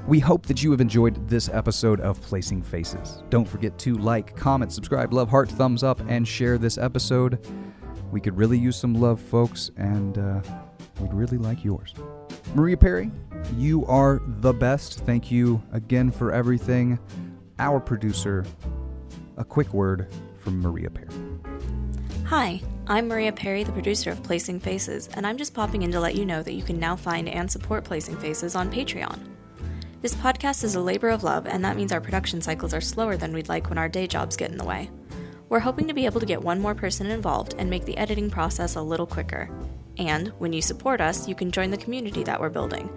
We 0.07 0.19
hope 0.19 0.45
that 0.45 0.61
you 0.61 0.69
have 0.69 0.81
enjoyed 0.81 1.27
this 1.27 1.49
episode 1.49 1.99
of 1.99 2.21
Placing 2.21 2.61
Faces. 2.61 3.23
Don't 3.31 3.47
forget 3.47 3.75
to 3.79 3.95
like, 3.95 4.35
comment, 4.35 4.71
subscribe, 4.71 5.11
love, 5.11 5.29
heart, 5.29 5.49
thumbs 5.49 5.81
up, 5.81 5.99
and 6.07 6.27
share 6.27 6.59
this 6.59 6.77
episode. 6.77 7.43
We 8.11 8.21
could 8.21 8.37
really 8.37 8.59
use 8.59 8.75
some 8.75 8.93
love, 8.93 9.19
folks, 9.19 9.71
and 9.77 10.19
uh, 10.19 10.41
we'd 10.99 11.11
really 11.11 11.39
like 11.39 11.65
yours. 11.65 11.95
Maria 12.53 12.77
Perry, 12.77 13.09
you 13.57 13.83
are 13.87 14.21
the 14.27 14.53
best. 14.53 14.99
Thank 14.99 15.31
you 15.31 15.59
again 15.71 16.11
for 16.11 16.31
everything. 16.31 16.99
Our 17.57 17.79
producer, 17.79 18.45
a 19.37 19.43
quick 19.43 19.73
word 19.73 20.07
from 20.37 20.61
Maria 20.61 20.91
Perry. 20.91 21.09
Hi, 22.25 22.61
I'm 22.85 23.07
Maria 23.07 23.31
Perry, 23.31 23.63
the 23.63 23.71
producer 23.71 24.11
of 24.11 24.21
Placing 24.21 24.59
Faces, 24.59 25.09
and 25.15 25.25
I'm 25.25 25.37
just 25.37 25.55
popping 25.55 25.81
in 25.81 25.91
to 25.93 25.99
let 25.99 26.13
you 26.13 26.27
know 26.27 26.43
that 26.43 26.53
you 26.53 26.61
can 26.61 26.79
now 26.79 26.95
find 26.95 27.27
and 27.27 27.49
support 27.49 27.83
Placing 27.83 28.17
Faces 28.17 28.55
on 28.55 28.71
Patreon. 28.71 29.34
This 30.05 30.13
podcast 30.13 30.63
is 30.63 30.75
a 30.75 30.79
labor 30.79 31.09
of 31.09 31.23
love, 31.23 31.47
and 31.47 31.65
that 31.65 31.75
means 31.75 31.91
our 31.91 31.99
production 31.99 32.39
cycles 32.39 32.75
are 32.75 32.79
slower 32.79 33.17
than 33.17 33.33
we'd 33.33 33.49
like 33.49 33.69
when 33.69 33.79
our 33.79 33.89
day 33.89 34.05
jobs 34.05 34.37
get 34.37 34.51
in 34.51 34.57
the 34.59 34.63
way. 34.63 34.91
We're 35.49 35.57
hoping 35.57 35.87
to 35.87 35.95
be 35.95 36.05
able 36.05 36.19
to 36.19 36.27
get 36.27 36.43
one 36.43 36.59
more 36.59 36.75
person 36.75 37.07
involved 37.07 37.55
and 37.57 37.71
make 37.71 37.85
the 37.85 37.97
editing 37.97 38.29
process 38.29 38.75
a 38.75 38.83
little 38.83 39.07
quicker. 39.07 39.49
And 39.97 40.27
when 40.37 40.53
you 40.53 40.61
support 40.61 41.01
us, 41.01 41.27
you 41.27 41.33
can 41.33 41.49
join 41.49 41.71
the 41.71 41.77
community 41.77 42.23
that 42.23 42.39
we're 42.39 42.51
building, 42.51 42.87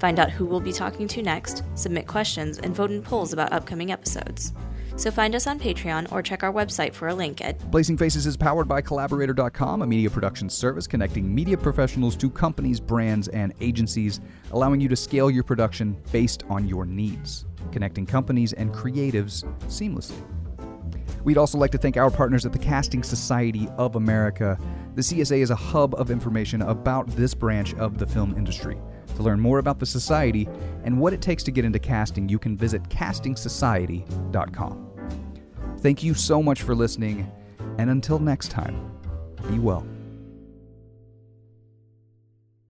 find 0.00 0.18
out 0.18 0.32
who 0.32 0.44
we'll 0.44 0.58
be 0.58 0.72
talking 0.72 1.06
to 1.06 1.22
next, 1.22 1.62
submit 1.76 2.08
questions, 2.08 2.58
and 2.58 2.74
vote 2.74 2.90
in 2.90 3.00
polls 3.00 3.32
about 3.32 3.52
upcoming 3.52 3.92
episodes. 3.92 4.52
So 4.96 5.10
find 5.10 5.34
us 5.34 5.46
on 5.46 5.60
Patreon 5.60 6.10
or 6.10 6.22
check 6.22 6.42
our 6.42 6.52
website 6.52 6.94
for 6.94 7.08
a 7.08 7.14
link 7.14 7.42
at 7.44 7.58
Placing 7.70 7.98
Faces 7.98 8.26
is 8.26 8.36
powered 8.36 8.66
by 8.66 8.80
Collaborator.com, 8.80 9.82
a 9.82 9.86
media 9.86 10.08
production 10.08 10.48
service 10.48 10.86
connecting 10.86 11.34
media 11.34 11.56
professionals 11.56 12.16
to 12.16 12.30
companies, 12.30 12.80
brands, 12.80 13.28
and 13.28 13.52
agencies, 13.60 14.20
allowing 14.52 14.80
you 14.80 14.88
to 14.88 14.96
scale 14.96 15.30
your 15.30 15.44
production 15.44 16.00
based 16.12 16.44
on 16.48 16.66
your 16.66 16.86
needs, 16.86 17.44
connecting 17.72 18.06
companies 18.06 18.54
and 18.54 18.72
creatives 18.72 19.44
seamlessly. 19.66 20.22
We'd 21.24 21.36
also 21.36 21.58
like 21.58 21.72
to 21.72 21.78
thank 21.78 21.98
our 21.98 22.10
partners 22.10 22.46
at 22.46 22.52
the 22.52 22.58
Casting 22.58 23.02
Society 23.02 23.68
of 23.76 23.96
America. 23.96 24.58
The 24.94 25.02
CSA 25.02 25.38
is 25.38 25.50
a 25.50 25.56
hub 25.56 25.94
of 25.96 26.10
information 26.10 26.62
about 26.62 27.08
this 27.08 27.34
branch 27.34 27.74
of 27.74 27.98
the 27.98 28.06
film 28.06 28.34
industry. 28.36 28.78
To 29.16 29.22
learn 29.22 29.40
more 29.40 29.58
about 29.58 29.78
the 29.78 29.86
society 29.86 30.48
and 30.84 30.98
what 30.98 31.12
it 31.12 31.20
takes 31.20 31.42
to 31.42 31.50
get 31.50 31.64
into 31.64 31.78
casting, 31.78 32.28
you 32.28 32.38
can 32.38 32.56
visit 32.56 32.82
castingsociety.com. 32.88 34.85
Thank 35.80 36.02
you 36.02 36.14
so 36.14 36.42
much 36.42 36.62
for 36.62 36.74
listening, 36.74 37.30
and 37.78 37.90
until 37.90 38.18
next 38.18 38.48
time, 38.50 38.90
be 39.48 39.58
well. 39.58 39.86